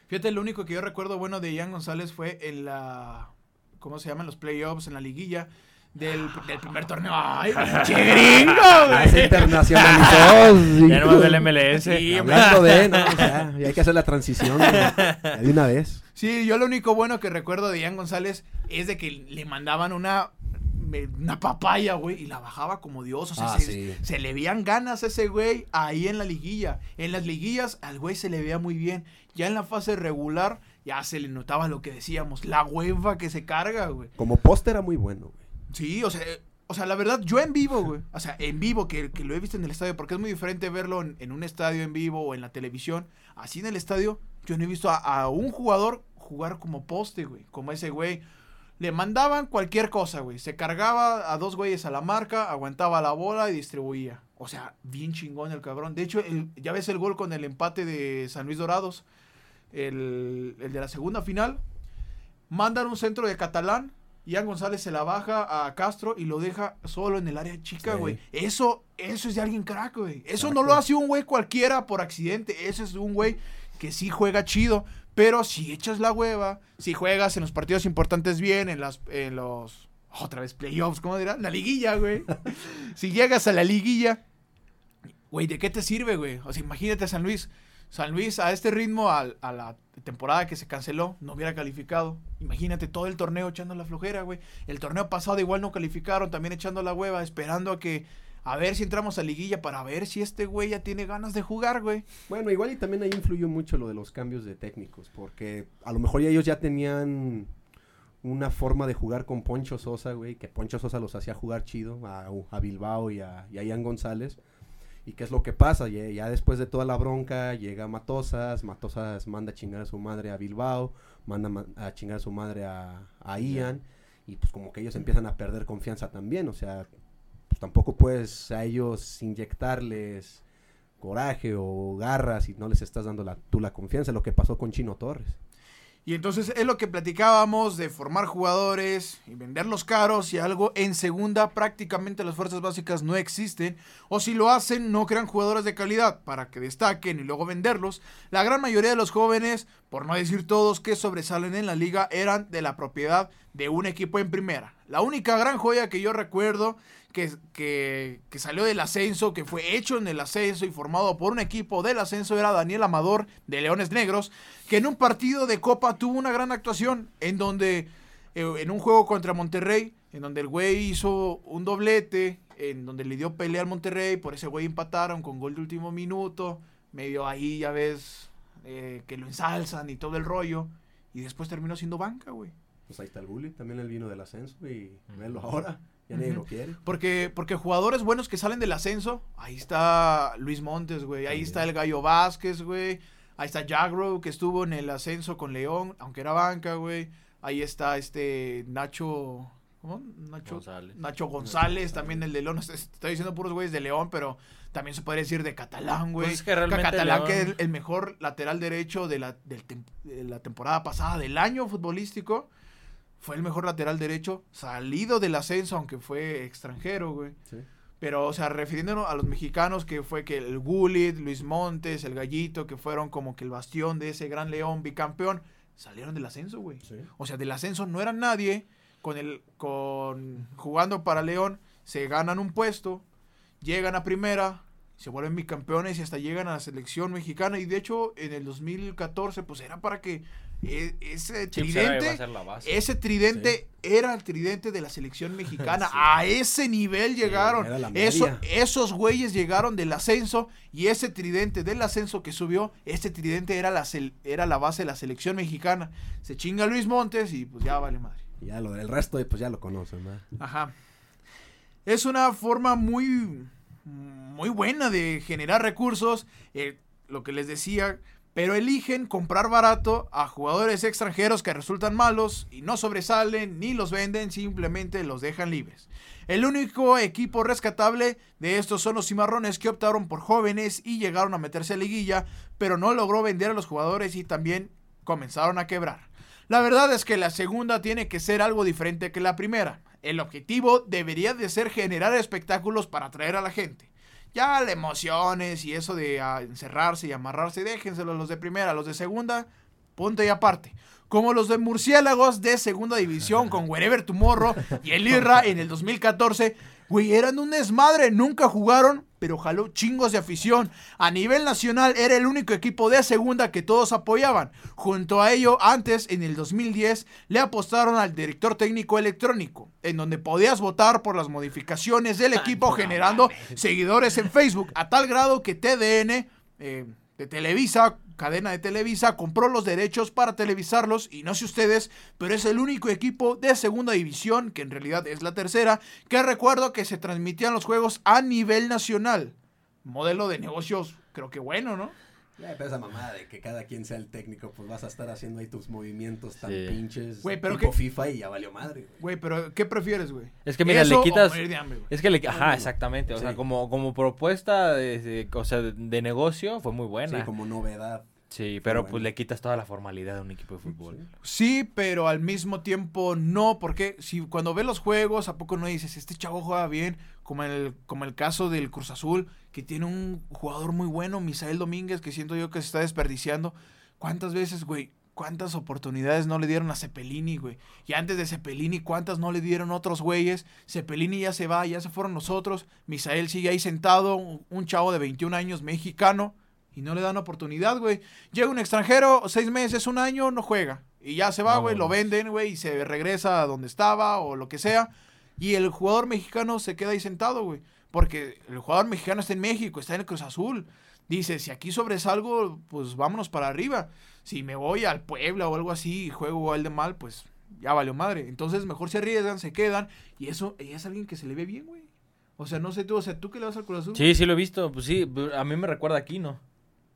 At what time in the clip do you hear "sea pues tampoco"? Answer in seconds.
126.53-127.97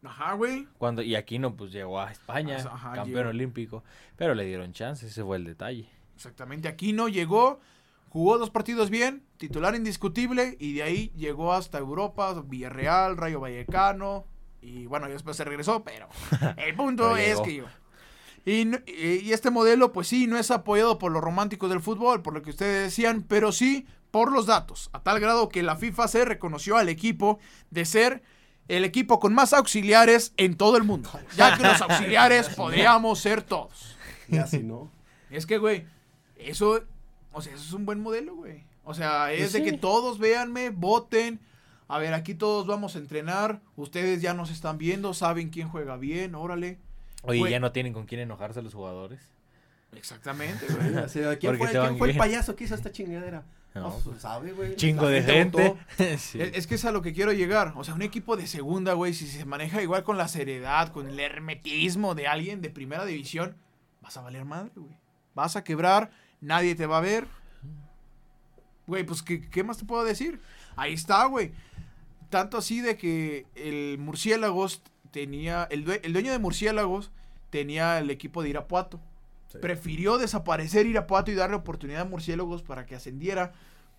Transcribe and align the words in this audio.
Ajá, 0.06 0.34
güey. 0.34 0.68
Cuando, 0.78 1.02
y 1.02 1.16
Aquino 1.16 1.56
pues 1.56 1.72
llegó 1.72 2.00
a 2.00 2.12
España, 2.12 2.58
Ajá, 2.58 2.94
campeón 2.94 3.18
llegó. 3.20 3.30
olímpico. 3.30 3.84
Pero 4.16 4.34
le 4.36 4.46
dieron 4.46 4.74
chance, 4.74 5.08
ese 5.08 5.24
fue 5.24 5.38
el 5.38 5.44
detalle. 5.46 5.90
Exactamente, 6.16 6.68
aquí 6.68 6.94
no 6.94 7.10
llegó, 7.10 7.60
jugó 8.10 8.38
dos 8.38 8.50
partidos 8.50 8.90
bien, 8.90 9.24
titular 9.38 9.76
indiscutible, 9.76 10.56
y 10.60 10.74
de 10.74 10.84
ahí 10.84 11.12
llegó 11.18 11.52
hasta 11.54 11.78
Europa, 11.78 12.42
Villarreal, 12.46 13.18
Rayo 13.18 13.40
Vallecano, 13.42 14.26
y 14.62 14.86
bueno, 14.86 15.08
después 15.10 15.36
se 15.36 15.44
regresó, 15.44 15.84
pero 15.84 16.08
el 16.58 16.74
punto 16.76 17.04
Pero 17.14 17.18
es 17.18 17.40
que 17.42 17.64
y- 18.46 19.26
y 19.28 19.34
este 19.34 19.50
modelo, 19.50 19.92
pues 19.92 20.08
sí, 20.08 20.28
no 20.28 20.38
es 20.38 20.52
apoyado 20.52 20.98
por 21.00 21.12
los 21.12 21.22
románticos 21.24 21.70
del 21.70 21.82
fútbol, 21.82 22.22
por 22.22 22.34
lo 22.34 22.42
que 22.42 22.52
ustedes 22.52 22.84
decían, 22.86 23.24
pero 23.28 23.52
sí 23.52 23.88
por 24.12 24.32
los 24.32 24.46
datos, 24.46 24.90
a 24.94 25.02
tal 25.04 25.20
grado 25.20 25.50
que 25.50 25.64
la 25.64 25.76
FIFA 25.76 26.08
se 26.08 26.24
reconoció 26.26 26.78
al 26.78 26.88
equipo 26.90 27.40
de 27.72 27.84
ser 27.86 28.24
el 28.68 28.84
equipo 28.86 29.20
con 29.20 29.34
más 29.34 29.54
auxiliares 29.54 30.34
en 30.38 30.56
todo 30.56 30.78
el 30.78 30.84
mundo, 30.84 31.10
ya 31.36 31.58
que 31.58 31.64
los 31.64 31.82
auxiliares 31.82 32.50
podríamos 32.50 33.20
ser 33.20 33.42
todos. 33.42 33.96
Y 34.28 34.38
así, 34.38 34.60
¿no? 34.64 34.92
Es 35.30 35.46
que, 35.46 35.58
güey, 35.58 35.86
eso, 36.38 36.84
o 37.32 37.42
sea, 37.42 37.54
eso 37.54 37.64
es 37.64 37.74
un 37.74 37.86
buen 37.86 38.00
modelo, 38.00 38.36
güey. 38.36 38.64
O 38.84 38.94
sea, 38.94 39.32
es 39.34 39.40
Pues 39.40 39.54
de 39.54 39.64
que 39.64 39.74
todos 39.74 40.20
véanme, 40.20 40.70
voten. 40.70 41.40
A 41.88 41.98
ver, 42.00 42.14
aquí 42.14 42.34
todos 42.34 42.66
vamos 42.68 42.96
a 42.96 43.00
entrenar. 43.00 43.62
Ustedes 43.76 44.22
ya 44.22 44.34
nos 44.34 44.50
están 44.52 44.78
viendo, 44.78 45.14
saben 45.14 45.50
quién 45.50 45.70
juega 45.70 45.98
bien, 45.98 46.36
órale. 46.36 46.80
Oye, 47.24 47.40
Güey. 47.40 47.52
ya 47.52 47.60
no 47.60 47.72
tienen 47.72 47.94
con 47.94 48.06
quién 48.06 48.22
enojarse 48.22 48.62
los 48.62 48.74
jugadores. 48.74 49.20
Exactamente, 49.96 50.66
güey. 50.68 50.96
Así, 51.04 51.20
¿Quién 51.20 51.38
Porque 51.42 51.58
fue, 51.58 51.68
te 51.68 51.80
quién 51.80 51.98
fue 51.98 52.12
el 52.12 52.18
payaso 52.18 52.56
que 52.56 52.64
hizo 52.66 52.76
esta 52.76 52.92
chingadera? 52.92 53.44
No, 53.76 53.82
No, 53.90 54.00
pues, 54.00 54.22
sabe, 54.22 54.54
güey. 54.54 54.76
Chingo 54.76 55.08
de 55.08 55.22
gente. 55.22 55.76
Sí. 56.18 56.42
Es, 56.42 56.52
es 56.58 56.68
que 56.68 56.76
es 56.76 56.86
a 56.86 56.92
lo 56.92 57.02
que 57.02 57.14
quiero 57.14 57.34
llegar. 57.34 57.74
O 57.76 57.84
sea, 57.84 57.94
un 57.94 58.02
equipo 58.02 58.38
de 58.38 58.48
segunda, 58.48 58.94
güey, 58.94 59.14
si 59.14 59.28
se 59.28 59.46
maneja 59.46 59.82
igual 59.82 60.04
con 60.04 60.18
la 60.18 60.28
seriedad, 60.30 60.92
con 60.94 61.08
el 61.10 61.20
hermetismo 61.20 62.16
de 62.16 62.28
alguien 62.28 62.62
de 62.62 62.70
primera 62.70 63.06
división, 63.06 63.58
vas 64.02 64.16
a 64.18 64.22
valer 64.22 64.46
madre, 64.46 64.72
güey. 64.76 64.98
Vas 65.34 65.56
a 65.58 65.64
quebrar, 65.64 66.12
nadie 66.42 66.74
te 66.76 66.86
va 66.86 66.98
a 67.00 67.02
ver. 67.02 67.28
Güey, 68.88 69.04
pues, 69.04 69.22
¿qué, 69.24 69.42
qué 69.50 69.64
más 69.64 69.78
te 69.78 69.86
puedo 69.86 70.04
decir? 70.04 70.40
Ahí 70.76 70.94
está, 70.94 71.26
güey. 71.26 71.52
Tanto 72.30 72.58
así 72.58 72.82
de 72.82 72.98
que 72.98 73.46
el 73.56 73.98
Murciélagos 73.98 74.82
tenía, 75.12 75.68
el, 75.70 75.86
due- 75.86 76.00
el 76.04 76.14
dueño 76.14 76.32
de 76.32 76.40
Murciélagos 76.40 77.12
tenía 77.50 77.98
el 78.00 78.10
equipo 78.10 78.42
de 78.44 78.50
Irapuato. 78.50 79.00
Sí. 79.56 79.60
Prefirió 79.62 80.18
desaparecer 80.18 80.86
Irapuato 80.86 81.32
y 81.32 81.36
darle 81.36 81.56
oportunidad 81.58 82.02
a 82.02 82.06
Murciélagos 82.06 82.62
para 82.64 82.86
que 82.86 82.96
ascendiera 82.96 83.54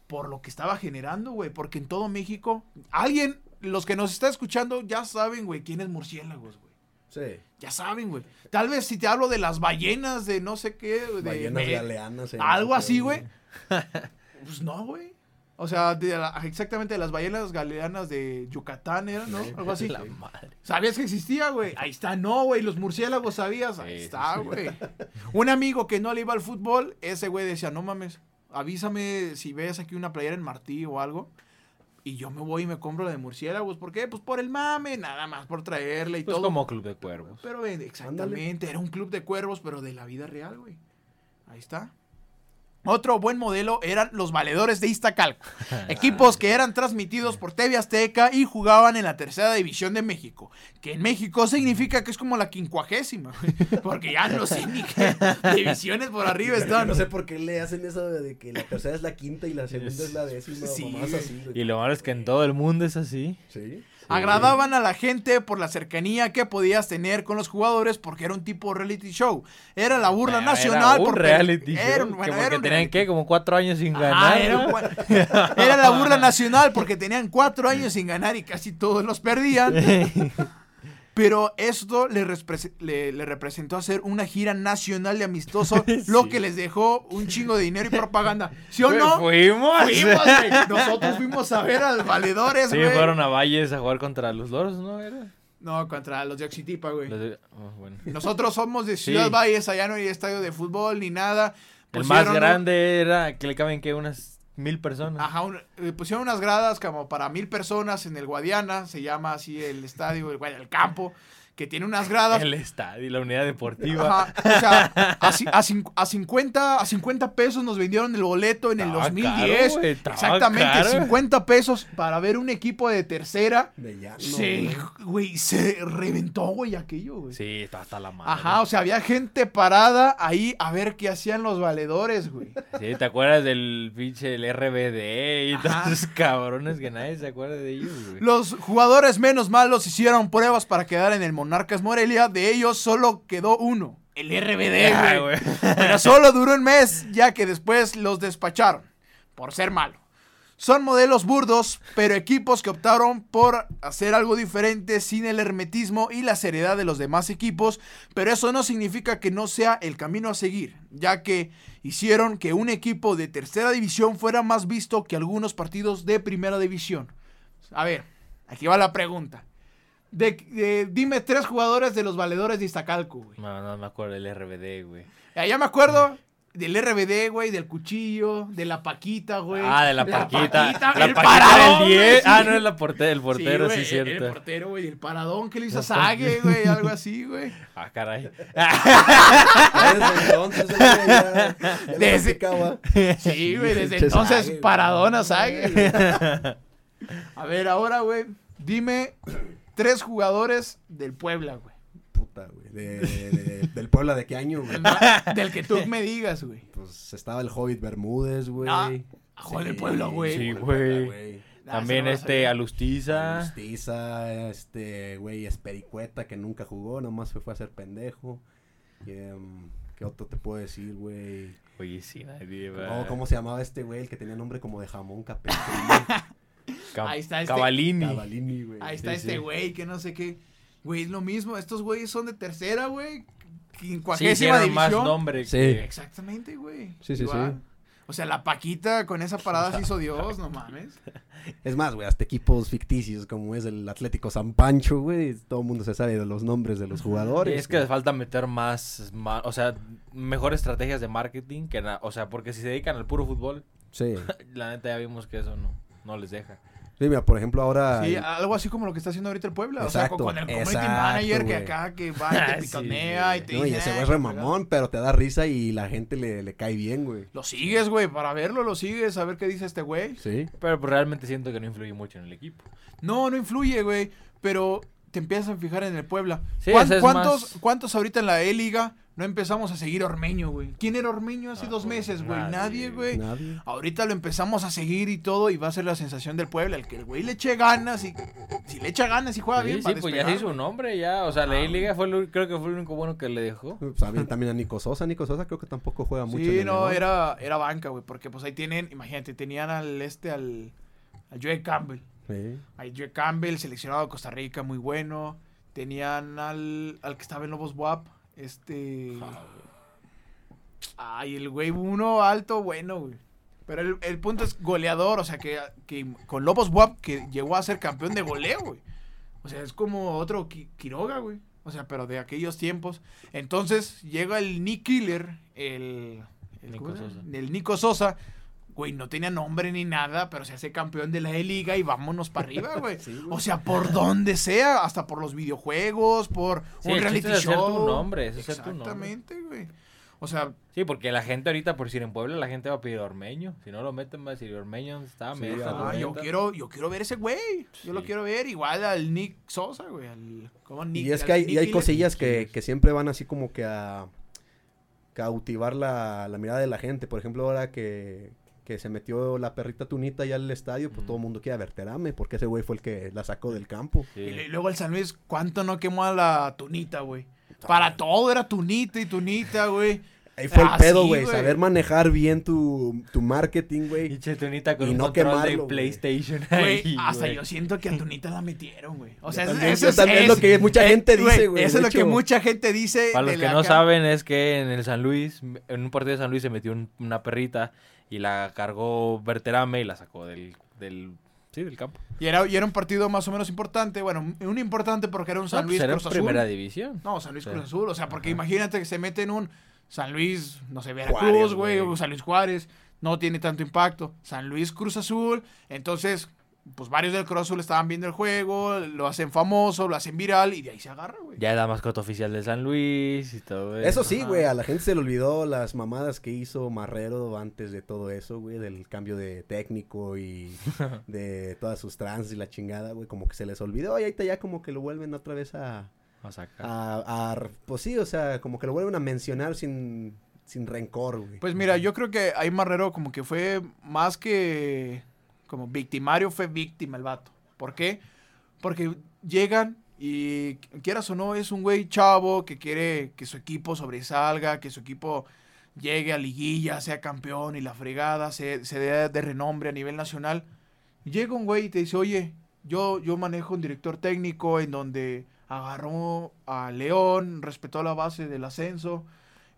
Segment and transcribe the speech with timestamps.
[0.07, 1.50] por lo que estaba generando, güey.
[1.50, 5.88] Porque en todo México, alguien, los que nos está escuchando, ya saben, güey, quién es
[5.88, 6.66] Murciélagos, güey.
[7.09, 7.40] Sí.
[7.61, 8.22] Ya saben, güey.
[8.50, 11.72] Tal vez si te hablo de las ballenas, de no sé qué, de Ballenas me-
[11.72, 12.34] galeanas.
[12.34, 13.22] eh, algo así, güey.
[14.44, 15.15] Pues no, güey.
[15.59, 19.38] O sea, de la- exactamente de las ballenas galeanas de Yucatán, ¿era, no?
[19.38, 19.88] Algo así.
[19.88, 20.50] La madre.
[20.62, 21.72] ¿Sabías que existía, güey?
[21.78, 22.61] Ahí está, no, güey.
[22.61, 23.78] Los murciélagos, ¿sabías?
[23.78, 24.68] Ahí está, güey.
[25.32, 29.52] Un amigo que no le iba al fútbol, ese güey decía, no mames, avísame si
[29.54, 31.30] ves aquí una playera en Martí o algo.
[32.04, 33.78] Y yo me voy y me compro la de murciélagos.
[33.78, 34.07] ¿Por qué?
[34.07, 36.44] Pues por el mame, nada más, por traerle y Pues todo.
[36.44, 37.40] como Club de Cuervos.
[37.42, 40.76] Pero eh, exactamente, era un club de cuervos, pero de la vida real, güey.
[41.48, 41.92] Ahí está.
[42.87, 45.45] Otro buen modelo eran los valedores de Iztacalco.
[45.89, 50.51] Equipos que eran transmitidos por TV Azteca y jugaban en la tercera división de México.
[50.80, 53.32] Que en México significa que es como la quincuagésima,
[53.82, 55.14] Porque ya no sé ni qué
[55.55, 56.87] divisiones por arriba están.
[56.89, 59.55] No sé por qué le hacen eso de que la tercera es la quinta y
[59.55, 60.66] la segunda es la décima.
[60.76, 61.43] Sí, o así.
[61.55, 63.39] Y lo malo es que en todo el mundo es así.
[63.49, 63.82] Sí.
[64.09, 68.34] Agradaban a la gente por la cercanía que podías tener con los jugadores porque era
[68.34, 69.44] un tipo reality show.
[69.74, 72.57] Era la burla Bueno, nacional era un por reality show, Era un- que bueno, porque
[72.57, 72.90] un tenían reality.
[72.90, 74.38] que como cuatro años sin ganar.
[74.40, 74.88] era, un buen-
[75.57, 79.74] era la burla nacional porque tenían cuatro años sin ganar y casi todos los perdían.
[81.16, 82.26] Pero esto le,
[82.80, 87.56] le- le representó hacer una gira nacional de amistoso, lo que les dejó un chingo
[87.56, 88.50] de dinero y propaganda.
[88.68, 89.18] ¿Sí o no?
[89.18, 89.82] Fuimos.
[89.84, 90.50] Fuimos, güey.
[90.68, 92.90] Nosotros fuimos a ver a los valedores, Sí, güey.
[92.90, 95.00] fueron a Valles a jugar contra los loros, ¿no?
[95.00, 95.32] Era?
[95.60, 97.08] No, contra los de Oxitipa, güey.
[97.08, 97.96] De- oh, bueno.
[98.04, 99.30] Nosotros somos de Ciudad.
[99.30, 101.54] Valles, allá no hay estadio de fútbol ni nada.
[101.94, 105.22] El más grande era que le caben que unas mil personas.
[105.22, 109.32] Ajá, un- eh, pusieron unas gradas como para mil personas en el Guadiana, se llama
[109.32, 111.12] así el estadio, el, el campo,
[111.57, 112.42] que tiene unas gradas.
[112.42, 114.22] El estadio, la unidad deportiva.
[114.28, 114.84] Ajá, o sea,
[115.20, 118.88] a, ci- a cin- a 50, a 50 pesos nos vendieron el boleto en el
[118.88, 119.74] Estaba 2010.
[119.74, 120.90] caro, estaba Exactamente, caro.
[120.90, 123.72] 50 pesos para ver un equipo de tercera.
[123.78, 124.76] De ya, no, se, güey.
[125.07, 127.34] güey, se reventó, güey, aquello, güey.
[127.34, 128.32] Sí, está hasta la madre.
[128.32, 132.48] Ajá, o sea, había gente parada ahí a ver qué hacían los valedores, güey.
[132.78, 135.84] Sí, ¿te acuerdas del pinche el RBD y Ajá.
[135.84, 138.20] todos esos cabrones que nadie se acuerda de ellos, güey?
[138.20, 142.28] Los jugadores menos malos hicieron pruebas para quedar en el Monarcas Morelia.
[142.28, 145.38] De ellos solo quedó uno, el RBD, güey.
[145.76, 148.82] Pero solo duró un mes, ya que después los despacharon
[149.34, 150.01] por ser malo.
[150.57, 156.22] Son modelos burdos, pero equipos que optaron por hacer algo diferente sin el hermetismo y
[156.22, 157.78] la seriedad de los demás equipos,
[158.14, 161.51] pero eso no significa que no sea el camino a seguir, ya que
[161.82, 166.59] hicieron que un equipo de tercera división fuera más visto que algunos partidos de primera
[166.59, 167.12] división.
[167.70, 168.05] A ver,
[168.49, 169.44] aquí va la pregunta.
[170.16, 173.38] De, de- dime tres jugadores de los valedores de Iztacalco, güey.
[173.38, 175.04] No, no me acuerdo del RBD, güey.
[175.34, 176.16] Ya, ya me acuerdo
[176.54, 179.60] del RBD, güey, del cuchillo, de la Paquita, güey.
[179.62, 180.72] Ah, de la Paquita.
[180.72, 182.00] La el Paquita paradón, del 10.
[182.00, 184.24] güey, Ah, no, es la porte- el portero, sí, güey, cierto.
[184.26, 187.52] El, portero, güey, el paradón que le hizo a Sague, güey, algo así, güey.
[187.74, 188.30] Ah, caray.
[188.56, 192.38] Ya desde entonces, güey, ya, ya le Desde-.
[193.18, 195.92] Sí, güey, desde entonces paradón a Sague.
[197.36, 198.24] A ver, ahora, güey,
[198.56, 199.12] dime
[199.77, 201.77] tres jugadores del Puebla, güey.
[202.11, 202.68] Puta, güey.
[202.70, 204.81] De, de- del Puebla de qué año, güey.
[204.81, 204.91] No,
[205.35, 206.62] Del que tú me digas, güey.
[206.72, 208.68] Pues estaba el Hobbit Bermúdez, güey.
[208.72, 208.91] Ah,
[209.37, 210.37] Juan del Puebla, güey.
[210.37, 211.41] Sí, güey.
[211.64, 212.47] También este.
[212.47, 213.43] Alustiza.
[213.43, 218.41] Justiza, este, güey, Espericueta, que nunca jugó, nomás se fue a hacer pendejo.
[219.05, 221.55] Y, em, ¿Qué otro te puedo decir, güey?
[221.79, 222.87] Oye, sí, nadie va.
[222.87, 224.01] No, ¿Cómo se llamaba este güey?
[224.01, 226.07] El que tenía nombre como de jamón capestrino.
[226.94, 228.06] Ca- Ahí está este- Cavalini.
[228.06, 228.78] Cavalini, güey.
[228.82, 229.36] Ahí está Sí, este sí.
[229.38, 230.38] güey, que no sé qué.
[230.84, 231.56] Güey, es lo mismo.
[231.56, 233.24] Estos güeyes son de tercera, güey.
[233.80, 235.04] Sí, quincuagésima hicieron más división.
[235.04, 235.50] nombre Sí.
[235.58, 235.84] que...
[235.84, 236.96] Exactamente, güey.
[237.00, 237.54] Sí, sí, Igual.
[237.54, 237.72] sí.
[238.08, 240.94] O sea, la Paquita con esa parada se hizo Dios, no mames.
[241.64, 245.34] Es más, güey, hasta equipos ficticios como es el Atlético San Pancho, güey.
[245.34, 247.58] Todo el mundo se sabe de los nombres de los jugadores.
[247.58, 249.12] Es que les falta meter más,
[249.42, 249.74] o sea,
[250.12, 253.64] mejores estrategias de marketing que na- o sea, porque si se dedican al puro fútbol,
[253.90, 254.14] Sí.
[254.54, 255.74] la neta ya vimos que eso no,
[256.07, 256.59] no les deja.
[256.98, 258.02] Sí, mira, por ejemplo, ahora...
[258.02, 259.84] Sí, algo así como lo que está haciendo ahorita el Puebla.
[259.84, 263.32] o sea, con, con el community exacto, manager que acá que va y te piconea
[263.34, 264.42] sí, y te No, y dice, ese "Ah, güey es qué re fregada".
[264.42, 267.26] mamón, pero te da risa y la gente le, le cae bien, güey.
[267.34, 270.16] Lo sigues, güey, para verlo, lo sigues, a ver qué dice este güey.
[270.16, 270.46] Sí.
[270.59, 272.64] Pero pues, realmente siento que no influye mucho en el equipo.
[273.02, 274.80] No, no influye, güey, pero
[275.11, 276.40] te empiezas a fijar en el Puebla.
[276.61, 280.04] Sí, ¿Cuán- ese es ¿Cuántos, más- ¿Cuántos ahorita en la E-Liga no empezamos a seguir
[280.04, 280.72] Ormeño, güey?
[280.78, 282.38] ¿Quién era Ormeño hace Ah, dos meses, güey?
[282.50, 283.16] nadie, güey.
[283.16, 283.60] Nadie.
[283.64, 286.76] Ahorita lo empezamos a seguir y todo y va a ser la sensación del Puebla.
[286.76, 288.14] El que el güey le eche ganas y
[288.66, 290.50] si le echa ganas y juega Sí, bien, sí, para pues ya se despegar, hizo
[290.50, 291.24] un nombre, ya.
[291.24, 293.40] O sea, la Ah, E-Liga fue el, creo que fue el único bueno que le
[293.40, 293.76] dejó.
[293.78, 295.06] Pues, también, también a Nico Sosa.
[295.06, 296.44] Nico Sosa creo que tampoco juega mucho.
[296.44, 300.72] Sí, no, era, era banca, güey, porque pues ahí tienen, imagínate, tenían al este, al,
[301.30, 302.00] al Joe Campbell.
[302.28, 302.58] Sí.
[302.76, 305.36] Ahí Joe Campbell, seleccionado de Costa Rica, muy bueno.
[305.72, 308.06] Tenían al, al que estaba en Lobos WAP,
[308.37, 309.18] este...
[310.97, 313.14] Ay, el güey uno alto, bueno, güey.
[313.66, 317.57] Pero el, el punto es goleador, o sea, que, que con Lobos WAP que llegó
[317.57, 318.80] a ser campeón de goleo, güey.
[319.43, 321.41] O sea, es como otro Qui- Quiroga, güey.
[321.64, 323.01] O sea, pero de aquellos tiempos.
[323.32, 326.22] Entonces llega el Nick Killer, el,
[326.62, 326.97] el, Nico.
[326.97, 327.20] Sosa.
[327.32, 328.16] el Nico Sosa.
[328.77, 332.29] Güey, no tenía nombre ni nada, pero se hace campeón de la E-Liga y vámonos
[332.31, 332.99] para arriba, güey.
[333.01, 333.27] Sí, güey.
[333.37, 337.79] O sea, por donde sea, hasta por los videojuegos, por Sí, un reality hacer show.
[337.79, 338.85] tu nombre, es hacer tu nombre.
[338.85, 339.66] Exactamente, güey.
[340.18, 342.81] O sea, Sí, porque la gente ahorita, por si en Puebla, la gente va a
[342.83, 343.55] pedir Ormeño.
[343.64, 345.35] Si no lo meten, va a decir Ormeño, ¿dónde está?
[345.35, 346.20] Sí, ah, yo meta".
[346.20, 347.66] quiero, yo quiero ver ese güey.
[347.83, 348.07] Yo lo Sí.
[348.07, 350.07] quiero ver igual al Nick Sosa, güey.
[350.07, 351.07] Al, ¿cómo Nick?
[351.07, 354.07] Y es que hay, y hay cosillas que, que siempre van así como que a
[355.14, 357.07] cautivar la, la mirada de la gente.
[357.07, 358.33] Por ejemplo, ahora que,
[358.66, 361.06] que se metió la perrita tunita ya al estadio, pues Mm.
[361.06, 364.04] todo el mundo quiere verterame, porque ese güey fue el que la sacó del campo.
[364.12, 364.20] Sí.
[364.20, 367.24] Y luego el San Luis, ¿cuánto no quemó a la tunita, güey?
[367.66, 370.02] Para todo era tunita y tunita, güey.
[370.39, 371.24] Ahí fue el Ah, pedo, güey.
[371.24, 374.09] Saber manejar bien tu, tu marketing, güey.
[374.11, 375.68] Pinche tunita con Y un no control quemarlo, güey.
[375.68, 379.12] PlayStation Güey, hasta yo siento que a Tunita la metieron, güey.
[379.22, 381.16] O sea, Yo eso- también- eso yo es, también es- lo que mucha eh, gente
[381.16, 383.11] dice, güey, Eso es lo que mucha gente dice.
[383.14, 386.18] Para los que no saben es que en el San Luis, en un partido de
[386.18, 387.72] San Luis se metió un- una perrita
[388.11, 391.12] y la cargó Berterame y la sacó del, del,
[391.51, 391.99] sí, del campo.
[392.20, 394.03] Y era, y era un partido más o menos importante.
[394.03, 396.18] Bueno, un- importante porque era un San No, Luis pues era Cruz Azul.
[396.18, 397.01] primera división.
[397.05, 397.51] No, San Luis Sí.
[397.51, 397.89] Cruz Azul.
[397.89, 399.49] O sea, porque imagínate que se mete en un
[399.89, 402.68] San Luis, no sé, Veracruz, güey, o San Luis Juárez.
[403.01, 404.14] No tiene tanto impacto.
[404.22, 405.43] San Luis Cruz Azul.
[405.68, 406.28] Entonces,
[406.74, 410.53] pues varios del Cruz Azul estaban viendo el juego, lo hacen famoso, lo hacen viral
[410.53, 411.39] y de ahí se agarra, güey.
[411.39, 413.89] Ya es la mascota oficial de San Luis y todo eso.
[413.89, 417.70] Eso sí, güey, a la gente se le olvidó las mamadas que hizo Marrero antes
[417.70, 420.57] de todo eso, güey, del cambio de técnico y
[421.07, 424.24] de todas sus trans y la chingada, güey, como que se les olvidó y ahorita
[424.24, 425.89] ya como que lo vuelven otra vez a,
[426.22, 426.66] A sacar.
[426.66, 430.14] a, a- pues sí, o sea, como que lo vuelven a mencionar sin,
[430.44, 431.38] sin rencor, güey.
[431.38, 435.02] Pues mira, yo creo que ahí Marrero como que fue más que
[435.46, 437.30] como victimario, fue víctima el vato.
[437.56, 438.00] ¿Por qué?
[438.60, 438.96] Porque
[439.26, 444.60] llegan y quieras o no, es un güey chavo que quiere que su equipo sobresalga,
[444.60, 445.24] que su equipo
[445.80, 449.96] llegue a liguilla, sea campeón y la fregada, se, se dé de renombre a nivel
[449.96, 450.44] nacional.
[451.04, 452.32] Llega un güey y te dice, oye,
[452.64, 458.44] yo, yo manejo un director técnico en donde agarró a León, respetó la base del
[458.44, 459.05] ascenso,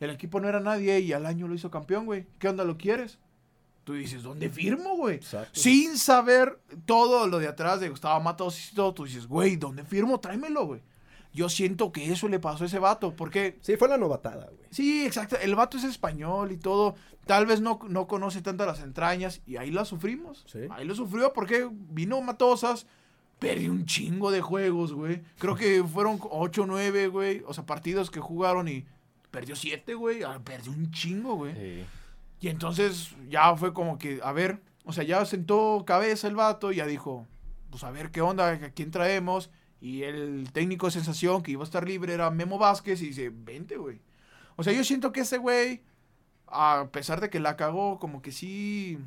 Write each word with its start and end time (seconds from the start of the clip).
el 0.00 0.10
equipo 0.10 0.40
no 0.40 0.48
era 0.48 0.60
nadie 0.60 1.00
y 1.00 1.12
al 1.12 1.26
año 1.26 1.48
lo 1.48 1.54
hizo 1.54 1.70
campeón, 1.70 2.06
güey. 2.06 2.26
¿Qué 2.38 2.48
onda, 2.48 2.64
lo 2.64 2.76
quieres? 2.78 3.18
Tú 3.84 3.94
dices, 3.94 4.22
¿dónde 4.22 4.50
firmo, 4.50 4.96
güey? 4.96 5.16
Exacto. 5.16 5.58
Sin 5.58 5.96
saber 5.96 6.60
todo 6.84 7.26
lo 7.26 7.38
de 7.38 7.48
atrás 7.48 7.80
de 7.80 7.88
Gustavo 7.88 8.20
Matos 8.20 8.70
y 8.70 8.74
todo, 8.74 8.92
tú 8.92 9.04
dices, 9.04 9.26
güey, 9.26 9.56
¿dónde 9.56 9.82
firmo? 9.82 10.20
Tráemelo, 10.20 10.66
güey. 10.66 10.82
Yo 11.32 11.48
siento 11.48 11.90
que 11.92 12.12
eso 12.12 12.28
le 12.28 12.38
pasó 12.38 12.64
a 12.64 12.66
ese 12.66 12.78
vato, 12.78 13.14
porque 13.14 13.58
Sí, 13.60 13.76
fue 13.76 13.88
la 13.88 13.96
novatada, 13.96 14.46
güey. 14.46 14.68
Sí, 14.70 15.06
exacto. 15.06 15.36
El 15.40 15.54
vato 15.54 15.78
es 15.78 15.84
español 15.84 16.52
y 16.52 16.58
todo. 16.58 16.96
Tal 17.26 17.46
vez 17.46 17.60
no, 17.60 17.78
no 17.88 18.06
conoce 18.06 18.42
tanto 18.42 18.66
las 18.66 18.80
entrañas 18.80 19.40
y 19.46 19.56
ahí 19.56 19.70
la 19.70 19.84
sufrimos. 19.84 20.44
Sí. 20.46 20.60
Ahí 20.70 20.84
lo 20.84 20.94
sufrió 20.94 21.32
porque 21.32 21.68
vino 21.72 22.20
Matosas, 22.20 22.86
perdió 23.38 23.70
un 23.70 23.86
chingo 23.86 24.30
de 24.30 24.40
juegos, 24.40 24.92
güey. 24.92 25.22
Creo 25.38 25.54
que 25.54 25.82
fueron 25.84 26.18
8 26.30 26.62
o 26.62 26.66
9, 26.66 27.08
güey. 27.08 27.42
O 27.46 27.54
sea, 27.54 27.64
partidos 27.66 28.10
que 28.10 28.20
jugaron 28.20 28.68
y 28.68 28.84
perdió 29.30 29.56
7, 29.56 29.94
güey. 29.94 30.22
Ah, 30.22 30.40
Perdió 30.42 30.72
un 30.72 30.90
chingo, 30.90 31.34
güey. 31.36 31.54
Sí. 31.54 31.84
Y 32.40 32.48
entonces 32.48 33.14
ya 33.28 33.56
fue 33.56 33.72
como 33.72 33.98
que, 33.98 34.20
a 34.22 34.32
ver, 34.32 34.60
o 34.84 34.92
sea, 34.92 35.04
ya 35.04 35.24
sentó 35.24 35.84
cabeza 35.86 36.28
el 36.28 36.36
vato 36.36 36.72
y 36.72 36.76
ya 36.76 36.86
dijo, 36.86 37.26
pues 37.70 37.84
a 37.84 37.90
ver 37.90 38.10
qué 38.10 38.20
onda, 38.20 38.52
a 38.52 38.70
quién 38.70 38.90
traemos. 38.90 39.50
Y 39.80 40.02
el 40.02 40.50
técnico 40.52 40.86
de 40.86 40.92
sensación 40.92 41.42
que 41.42 41.52
iba 41.52 41.62
a 41.62 41.64
estar 41.64 41.86
libre 41.86 42.14
era 42.14 42.30
Memo 42.30 42.58
Vázquez 42.58 43.00
y 43.02 43.08
dice, 43.08 43.30
vente, 43.32 43.76
güey. 43.76 44.00
O 44.56 44.64
sea, 44.64 44.72
yo 44.72 44.82
siento 44.82 45.12
que 45.12 45.20
ese 45.20 45.38
güey, 45.38 45.82
a 46.46 46.88
pesar 46.90 47.20
de 47.20 47.30
que 47.30 47.38
la 47.38 47.56
cagó, 47.56 47.98
como 47.98 48.22
que 48.22 48.32
sí, 48.32 48.98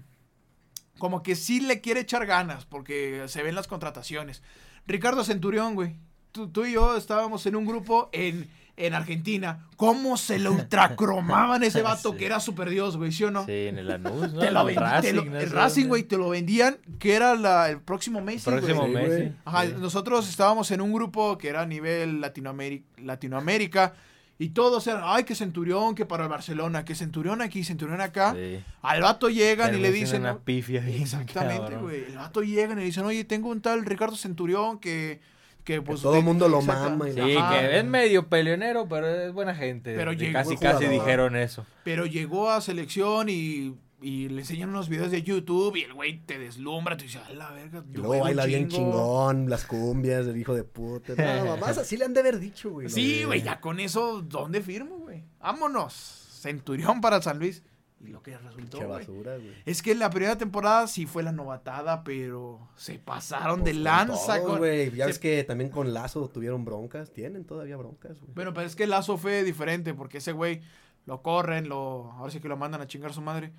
como 0.98 1.24
que 1.24 1.36
sí 1.36 1.60
le 1.62 1.82
quiere 1.82 2.02
echar 2.02 2.26
ganas, 2.26 2.66
porque 2.66 3.24
se 3.28 3.44
ven 3.44 3.56
las 3.56 3.68
contrataciones. 3.68 4.42
Ricardo 4.88 5.24
Centurión, 5.24 5.76
güey. 5.76 5.96
Tú, 6.32 6.48
tú 6.48 6.66
y 6.66 6.74
yo 6.74 6.96
estábamos 6.96 7.46
en 7.46 7.56
un 7.58 7.66
grupo 7.66 8.10
en, 8.14 8.50
en 8.78 8.94
Argentina. 8.94 9.68
¿Cómo 9.76 10.16
se 10.16 10.40
lo 10.40 10.54
ultracromaban 10.54 11.62
ese 11.64 11.82
vato 11.84 12.12
Sí. 12.12 12.18
que 12.18 12.26
era 12.26 12.40
super 12.40 12.70
Dios, 12.70 12.96
güey? 12.98 13.12
¿Sí 13.12 13.24
o 13.26 13.32
no? 13.32 13.46
Sí, 13.46 13.52
en 13.68 13.78
el 13.78 13.92
Anus, 13.92 14.32
¿no? 14.34 14.40
Te 14.40 14.50
lo 14.52 14.68
El 14.70 14.76
vendi- 14.78 15.02
te 15.02 15.14
lo- 15.14 15.26
no 15.26 15.38
el 15.40 15.50
Racing, 15.52 15.88
güey, 15.88 16.04
te 16.04 16.18
lo 16.18 16.30
vendían 16.30 16.78
que 17.00 17.16
era 17.16 17.36
la- 17.36 17.70
el 17.70 17.82
próximo 17.82 18.22
Messi, 18.22 18.50
güey. 18.50 18.62
Próximo 18.62 18.88
güey. 18.88 19.28
sí. 19.28 19.34
Ajá, 19.44 19.66
Sí. 19.66 19.74
nosotros 19.78 20.30
estábamos 20.30 20.72
en 20.72 20.80
un 20.82 20.94
grupo 20.94 21.38
que 21.38 21.50
era 21.50 21.62
a 21.62 21.66
nivel 21.66 22.22
Latinoamérica, 22.22 22.86
Latinoamérica 23.04 23.94
Y 24.42 24.50
todos 24.50 24.88
eran, 24.88 25.04
ay, 25.06 25.24
que 25.24 25.36
Centurión, 25.36 25.94
que 25.94 26.04
para 26.08 26.24
el 26.24 26.30
Barcelona, 26.32 26.84
que 26.84 26.96
Centurión 26.96 27.44
aquí, 27.44 27.64
Centurión 27.64 28.02
acá. 28.02 28.34
Sí. 28.36 28.64
Al 28.82 29.02
vato 29.04 29.30
llegan 29.30 29.68
Pero 29.68 29.78
y 29.78 29.82
le 29.84 29.92
dicen, 29.92 30.22
una 30.22 30.34
¿no? 30.34 30.40
pifia 30.40 30.84
Exactamente, 30.88 31.76
güey. 31.76 32.06
El 32.06 32.16
vato 32.16 32.42
llegan 32.42 32.80
y 32.80 32.82
le 32.82 32.86
dicen, 32.88 33.04
oye, 33.06 33.24
tengo 33.24 33.50
un 33.50 33.62
tal 33.62 33.86
Ricardo 33.86 34.16
Centurión 34.16 34.80
que, 34.80 35.20
que 35.64 35.84
pues... 35.84 36.02
todo 36.02 36.18
el 36.18 36.24
mundo 36.24 36.50
lo 36.50 36.64
mama 36.64 37.08
y- 37.08 37.14
Sí, 37.14 37.36
Ajá. 37.38 37.60
que 37.60 37.78
es 37.78 37.86
medio 37.86 38.30
peleonero, 38.30 38.88
pero 38.90 39.08
es 39.08 39.32
buena 39.32 39.54
gente. 39.54 39.94
Pero 39.96 40.12
llegó 40.12 40.34
casi, 40.34 40.58
casi 40.58 40.88
dijeron 40.88 41.36
eso. 41.36 41.64
Pero 41.84 42.08
llegó 42.08 42.50
a 42.50 42.62
selección 42.62 43.30
y, 43.30 43.76
y 44.02 44.30
le 44.30 44.42
enseñan 44.42 44.70
unos 44.70 44.90
videos 44.90 45.12
de 45.12 45.22
YouTube 45.22 45.76
y 45.76 45.84
el 45.84 45.94
güey 45.94 46.20
te 46.26 46.40
deslumbra, 46.40 46.98
te 46.98 47.04
dice, 47.04 47.20
a 47.20 47.30
la 47.34 47.52
verga. 47.52 47.84
Y 47.90 47.98
luego 47.98 48.20
baila 48.24 48.46
bien 48.46 48.68
chingo". 48.68 48.92
chingón, 48.92 49.50
las 49.50 49.66
cumbias, 49.66 50.26
el 50.28 50.38
hijo 50.38 50.56
de 50.56 50.64
puta. 50.64 51.14
No, 51.16 51.46
mamás 51.58 51.78
así 51.78 51.98
le 51.98 52.06
han 52.06 52.14
de 52.14 52.20
haber 52.22 52.40
dicho, 52.40 52.72
güey. 52.72 52.90
Sí, 52.90 53.24
güey, 53.24 53.42
ya 53.44 53.62
con 53.62 53.80
eso, 53.80 54.22
¿dónde 54.22 54.62
firmo, 54.62 54.98
güey? 54.98 55.24
Vámonos. 55.40 55.94
Centurión 56.42 57.02
para 57.02 57.22
San 57.22 57.38
Luis. 57.40 57.64
Y 58.04 58.08
lo 58.08 58.24
que 58.24 58.36
resultó, 58.36 58.78
güey. 58.78 58.90
basura, 58.90 59.36
güey. 59.36 59.54
Es 59.64 59.84
que 59.84 59.92
en 59.92 60.00
la 60.00 60.10
primera 60.10 60.36
temporada 60.36 60.88
sí 60.88 61.06
fue 61.06 61.22
la 61.22 61.32
novatada, 61.32 62.04
pero 62.04 62.68
se 62.76 62.98
pasaron 62.98 63.60
Pues 63.60 63.66
de 63.66 63.72
con 63.74 63.84
lanza. 63.84 64.38
todo, 64.38 64.48
con- 64.48 64.58
güey. 64.58 64.90
Ya 64.90 65.04
se- 65.06 65.10
ves 65.10 65.20
que 65.20 65.44
también 65.44 65.70
con 65.70 65.94
Lazo 65.94 66.28
tuvieron 66.28 66.66
broncas. 66.66 67.14
Tienen 67.14 67.46
todavía 67.46 67.78
broncas, 67.78 68.20
güey. 68.20 68.34
Bueno, 68.34 68.56
pero 68.56 68.66
es 68.66 68.76
que 68.76 68.88
Lazo 68.88 69.18
fue 69.18 69.44
diferente 69.44 69.94
porque 69.94 70.18
ese 70.18 70.32
güey 70.32 70.62
lo 71.06 71.22
corren, 71.22 71.70
lo, 71.70 72.12
ahora 72.14 72.32
sí 72.32 72.40
que 72.40 72.48
lo 72.48 72.58
mandan 72.58 72.82
a 72.82 72.88
chingar 72.88 73.14
su 73.14 73.22
madre. 73.22 73.54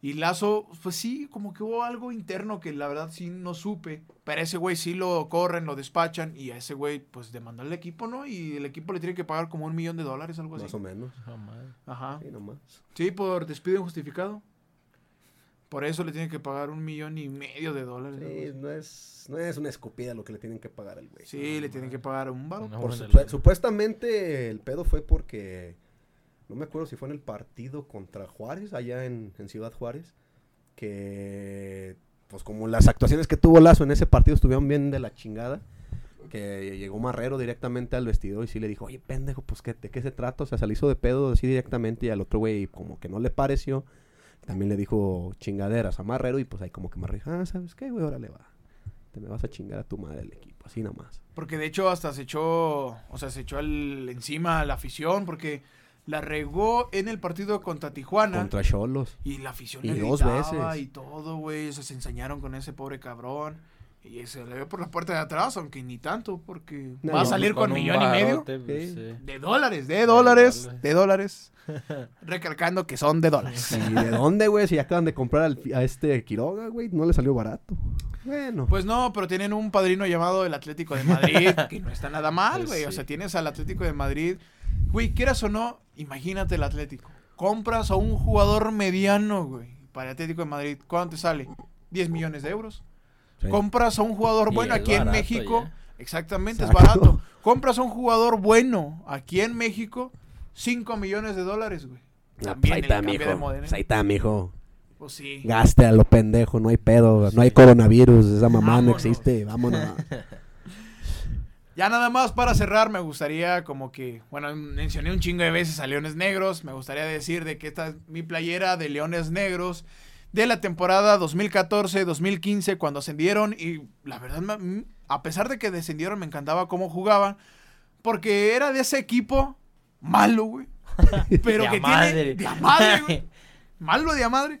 Y 0.00 0.12
Lazo, 0.12 0.68
pues 0.82 0.94
sí, 0.94 1.26
como 1.28 1.52
que 1.52 1.64
hubo 1.64 1.82
algo 1.82 2.12
interno 2.12 2.60
que 2.60 2.72
la 2.72 2.86
verdad 2.86 3.10
sí 3.10 3.30
no 3.30 3.52
supe. 3.54 4.04
Pero 4.22 4.40
ese 4.40 4.56
güey 4.56 4.76
sí 4.76 4.94
lo 4.94 5.28
corren, 5.28 5.64
lo 5.66 5.74
despachan 5.74 6.36
y 6.36 6.52
a 6.52 6.56
ese 6.56 6.74
güey 6.74 7.00
pues 7.00 7.32
demandó 7.32 7.62
al 7.62 7.72
equipo, 7.72 8.06
¿no? 8.06 8.24
Y 8.24 8.56
el 8.56 8.64
equipo 8.64 8.92
le 8.92 9.00
tiene 9.00 9.16
que 9.16 9.24
pagar 9.24 9.48
como 9.48 9.66
un 9.66 9.74
millón 9.74 9.96
de 9.96 10.04
dólares, 10.04 10.38
algo 10.38 10.54
Más 10.56 10.64
así. 10.64 10.76
o 10.76 10.78
menos. 10.78 11.12
Ajá. 11.86 12.20
Sí, 12.22 12.30
nomás. 12.30 12.58
Sí, 12.94 13.10
por 13.10 13.44
despido 13.46 13.78
injustificado. 13.78 14.40
Por 15.68 15.84
eso 15.84 16.02
le 16.04 16.12
tienen 16.12 16.30
que 16.30 16.40
pagar 16.40 16.70
un 16.70 16.82
millón 16.82 17.18
y 17.18 17.28
medio 17.28 17.74
de 17.74 17.82
dólares. 17.84 18.20
Sí, 18.26 18.52
no 18.58 18.70
es, 18.70 19.26
no 19.28 19.36
es 19.36 19.56
una 19.58 19.68
escupida 19.68 20.14
lo 20.14 20.24
que 20.24 20.32
le 20.32 20.38
tienen 20.38 20.60
que 20.60 20.70
pagar 20.70 20.98
al 20.98 21.08
güey. 21.08 21.26
Sí, 21.26 21.60
le 21.60 21.68
tienen 21.68 21.90
que 21.90 21.98
pagar 21.98 22.30
un 22.30 22.48
varo. 22.48 22.68
No, 22.68 22.80
Por 22.80 22.96
la- 22.96 23.28
supuestamente 23.28 24.48
el 24.48 24.60
pedo 24.60 24.84
fue 24.84 25.02
porque 25.02 25.76
no 26.48 26.56
me 26.56 26.64
acuerdo 26.64 26.86
si 26.86 26.96
fue 26.96 27.08
en 27.08 27.12
el 27.12 27.20
partido 27.20 27.86
contra 27.88 28.26
Juárez, 28.26 28.72
allá 28.74 29.04
en, 29.04 29.32
Ciudad 29.48 29.72
Juárez, 29.72 30.14
que 30.76 31.96
pues 32.28 32.42
como 32.42 32.68
las 32.68 32.88
actuaciones 32.88 33.26
que 33.26 33.36
tuvo 33.36 33.60
Lazo 33.60 33.84
en 33.84 33.90
ese 33.90 34.06
partido 34.06 34.34
estuvieron 34.34 34.68
bien 34.68 34.90
de 34.90 34.98
la 34.98 35.14
chingada, 35.14 35.62
que 36.30 36.76
llegó 36.78 36.98
Marrero 36.98 37.38
directamente 37.38 37.96
al 37.96 38.04
vestidor 38.04 38.44
y 38.44 38.48
sí 38.48 38.60
le 38.60 38.68
dijo, 38.68 38.84
oye 38.84 38.98
pendejo, 38.98 39.40
pues 39.42 39.62
¿qué, 39.62 39.72
¿de 39.74 39.90
qué 39.90 40.02
se 40.02 40.10
trata? 40.10 40.44
O 40.44 40.46
sea, 40.46 40.58
se 40.58 40.66
le 40.66 40.74
hizo 40.74 40.88
de 40.88 40.96
pedo 40.96 41.32
así 41.32 41.46
directamente 41.46 42.06
y 42.06 42.10
al 42.10 42.20
otro 42.20 42.38
güey 42.38 42.66
como 42.66 42.98
que 43.00 43.08
no 43.08 43.18
le 43.18 43.30
pareció. 43.30 43.84
También 44.46 44.68
le 44.68 44.76
dijo 44.76 45.32
chingaderas 45.38 46.00
a 46.00 46.02
Marrero 46.02 46.38
y 46.38 46.44
pues 46.44 46.62
ahí 46.62 46.70
como 46.70 46.90
que 46.90 46.98
Marrero 46.98 47.24
ah, 47.32 47.46
¿sabes 47.46 47.74
qué, 47.74 47.90
güey? 47.90 48.04
Órale 48.04 48.28
va. 48.28 48.46
Te 49.12 49.20
me 49.20 49.28
vas 49.28 49.42
a 49.44 49.48
chingar 49.48 49.78
a 49.78 49.84
tu 49.84 49.96
madre 49.96 50.20
el 50.20 50.32
equipo, 50.32 50.66
así 50.66 50.82
nomás. 50.82 51.22
Porque 51.34 51.56
de 51.56 51.64
hecho 51.66 51.88
hasta 51.88 52.12
se 52.12 52.22
echó, 52.22 52.88
o 52.88 53.16
sea, 53.18 53.30
se 53.30 53.40
echó 53.40 53.56
al- 53.58 54.08
encima 54.10 54.60
a 54.60 54.66
la 54.66 54.74
afición 54.74 55.24
porque 55.24 55.62
la 56.08 56.20
regó 56.22 56.88
en 56.92 57.06
el 57.06 57.20
partido 57.20 57.60
contra 57.60 57.92
Tijuana. 57.92 58.38
Contra 58.38 58.62
Cholos. 58.62 59.18
Y 59.24 59.38
la 59.38 59.50
afición 59.50 59.84
Y 59.84 59.92
le 59.92 60.00
dos 60.00 60.24
veces. 60.24 60.58
y 60.76 60.86
todo, 60.86 61.36
güey. 61.36 61.68
o 61.68 61.72
sea, 61.72 61.84
se 61.84 61.92
ensañaron 61.94 62.40
con 62.40 62.54
ese 62.54 62.72
pobre 62.72 62.98
cabrón. 62.98 63.58
Y 64.04 64.26
se 64.26 64.42
le 64.44 64.54
vio 64.54 64.68
por 64.68 64.80
la 64.80 64.90
puerta 64.90 65.12
de 65.12 65.18
atrás, 65.18 65.56
aunque 65.58 65.82
ni 65.82 65.98
tanto, 65.98 66.40
porque 66.46 66.94
No, 67.02 67.12
va 67.12 67.22
a 67.22 67.24
salir 67.26 67.52
con, 67.54 67.70
un 67.72 67.74
millón 67.78 68.00
y 68.02 68.06
medio. 68.06 68.42
pues, 68.44 68.94
Sí. 68.94 69.14
De 69.22 69.38
dólares, 69.38 69.86
de 69.86 70.06
dólares, 70.06 70.70
de 70.80 70.94
dólares. 70.94 71.52
Recalcando 72.22 72.86
que 72.86 72.96
son 72.96 73.20
de 73.20 73.28
dólares. 73.28 73.76
¿Y 73.90 73.92
de 73.92 74.10
dónde, 74.10 74.48
güey? 74.48 74.66
Si 74.66 74.78
acaban 74.78 75.04
de 75.04 75.12
comprar 75.12 75.44
al- 75.44 75.60
a 75.74 75.82
este 75.82 76.24
Quiroga, 76.24 76.68
güey, 76.68 76.88
no 76.90 77.04
le 77.04 77.12
salió 77.12 77.34
barato. 77.34 77.74
Bueno. 78.24 78.66
Pues 78.66 78.84
no, 78.84 79.12
pero 79.12 79.26
tienen 79.28 79.52
un 79.52 79.70
padrino 79.70 80.06
llamado 80.06 80.46
el 80.46 80.54
Atlético 80.54 80.96
de 80.96 81.04
Madrid, 81.04 81.50
que 81.68 81.80
no 81.80 81.90
está 81.90 82.08
nada 82.08 82.30
mal, 82.30 82.58
Pues 82.60 82.68
güey. 82.70 82.84
O 82.86 82.92
sea, 82.92 83.04
tienes 83.04 83.34
al 83.34 83.46
Atlético 83.46 83.84
de 83.84 83.92
Madrid. 83.92 84.36
Güey, 84.90 85.12
quieras 85.12 85.42
o 85.42 85.48
no, 85.48 85.80
imagínate 85.96 86.54
el 86.56 86.62
Atlético. 86.62 87.10
Compras 87.36 87.90
a 87.90 87.96
un 87.96 88.16
jugador 88.16 88.72
mediano, 88.72 89.44
güey, 89.44 89.68
para 89.92 90.10
el 90.10 90.14
Atlético 90.14 90.42
de 90.42 90.48
Madrid. 90.48 90.78
¿Cuánto 90.86 91.10
te 91.16 91.16
sale? 91.18 91.48
10 91.90 92.10
millones 92.10 92.42
de 92.42 92.50
euros. 92.50 92.82
Sí. 93.40 93.48
Compras 93.48 93.98
a 93.98 94.02
un 94.02 94.14
jugador 94.14 94.48
Y 94.50 94.54
bueno 94.54 94.74
aquí 94.74 94.94
en 94.94 95.10
México. 95.10 95.64
ya. 95.64 95.74
Exactamente, 95.98 96.64
Exacto. 96.64 96.82
es 96.82 96.88
barato. 96.88 97.20
Compras 97.42 97.78
a 97.78 97.82
un 97.82 97.90
jugador 97.90 98.40
bueno 98.40 99.02
aquí 99.06 99.40
en 99.40 99.56
México, 99.56 100.12
5 100.54 100.96
millones 100.96 101.36
de 101.36 101.42
dólares, 101.42 101.86
güey. 101.86 102.00
También 102.40 102.60
pues 102.60 102.72
ahí 102.72 102.80
está, 102.80 103.02
mijo. 103.02 103.38
Pues 103.38 103.72
ahí 103.72 103.80
está, 103.80 104.02
mijo. 104.02 104.52
Pues 104.98 105.12
sí. 105.12 105.42
Gaste 105.44 105.86
a 105.86 105.92
lo 105.92 106.04
pendejo, 106.04 106.58
no 106.60 106.68
hay 106.68 106.76
pedo, 106.76 107.30
no 107.32 107.42
hay 107.42 107.50
coronavirus, 107.52 108.26
esa 108.26 108.48
mamá 108.48 108.82
no 108.82 108.90
existe, 108.92 109.44
vámonos. 109.44 109.80
Ya 111.78 111.88
nada 111.88 112.10
más 112.10 112.32
para 112.32 112.54
cerrar, 112.54 112.90
me 112.90 112.98
gustaría 112.98 113.62
como 113.62 113.92
que, 113.92 114.20
bueno, 114.32 114.52
mencioné 114.56 115.12
un 115.12 115.20
chingo 115.20 115.44
de 115.44 115.52
veces 115.52 115.78
a 115.78 115.86
Leones 115.86 116.16
Negros, 116.16 116.64
me 116.64 116.72
gustaría 116.72 117.04
decir 117.04 117.44
de 117.44 117.56
que 117.56 117.68
esta 117.68 117.86
es 117.86 117.94
mi 118.08 118.24
playera 118.24 118.76
de 118.76 118.88
Leones 118.88 119.30
Negros 119.30 119.84
de 120.32 120.48
la 120.48 120.60
temporada 120.60 121.20
2014-2015 121.20 122.78
cuando 122.78 122.98
ascendieron 122.98 123.54
y 123.56 123.82
la 124.02 124.18
verdad, 124.18 124.42
a 125.06 125.22
pesar 125.22 125.48
de 125.48 125.60
que 125.60 125.70
descendieron, 125.70 126.18
me 126.18 126.26
encantaba 126.26 126.66
cómo 126.66 126.90
jugaban, 126.90 127.36
porque 128.02 128.56
era 128.56 128.72
de 128.72 128.80
ese 128.80 128.98
equipo 128.98 129.56
malo, 130.00 130.46
güey, 130.46 130.66
pero 131.44 131.62
De 131.62 131.70
que 131.70 131.80
madre. 131.80 132.12
tiene 132.12 132.34
de 132.34 132.46
a 132.48 132.54
madre, 132.56 133.00
güey. 133.02 133.28
malo 133.78 134.14
de 134.14 134.24
a 134.24 134.28
madre, 134.28 134.60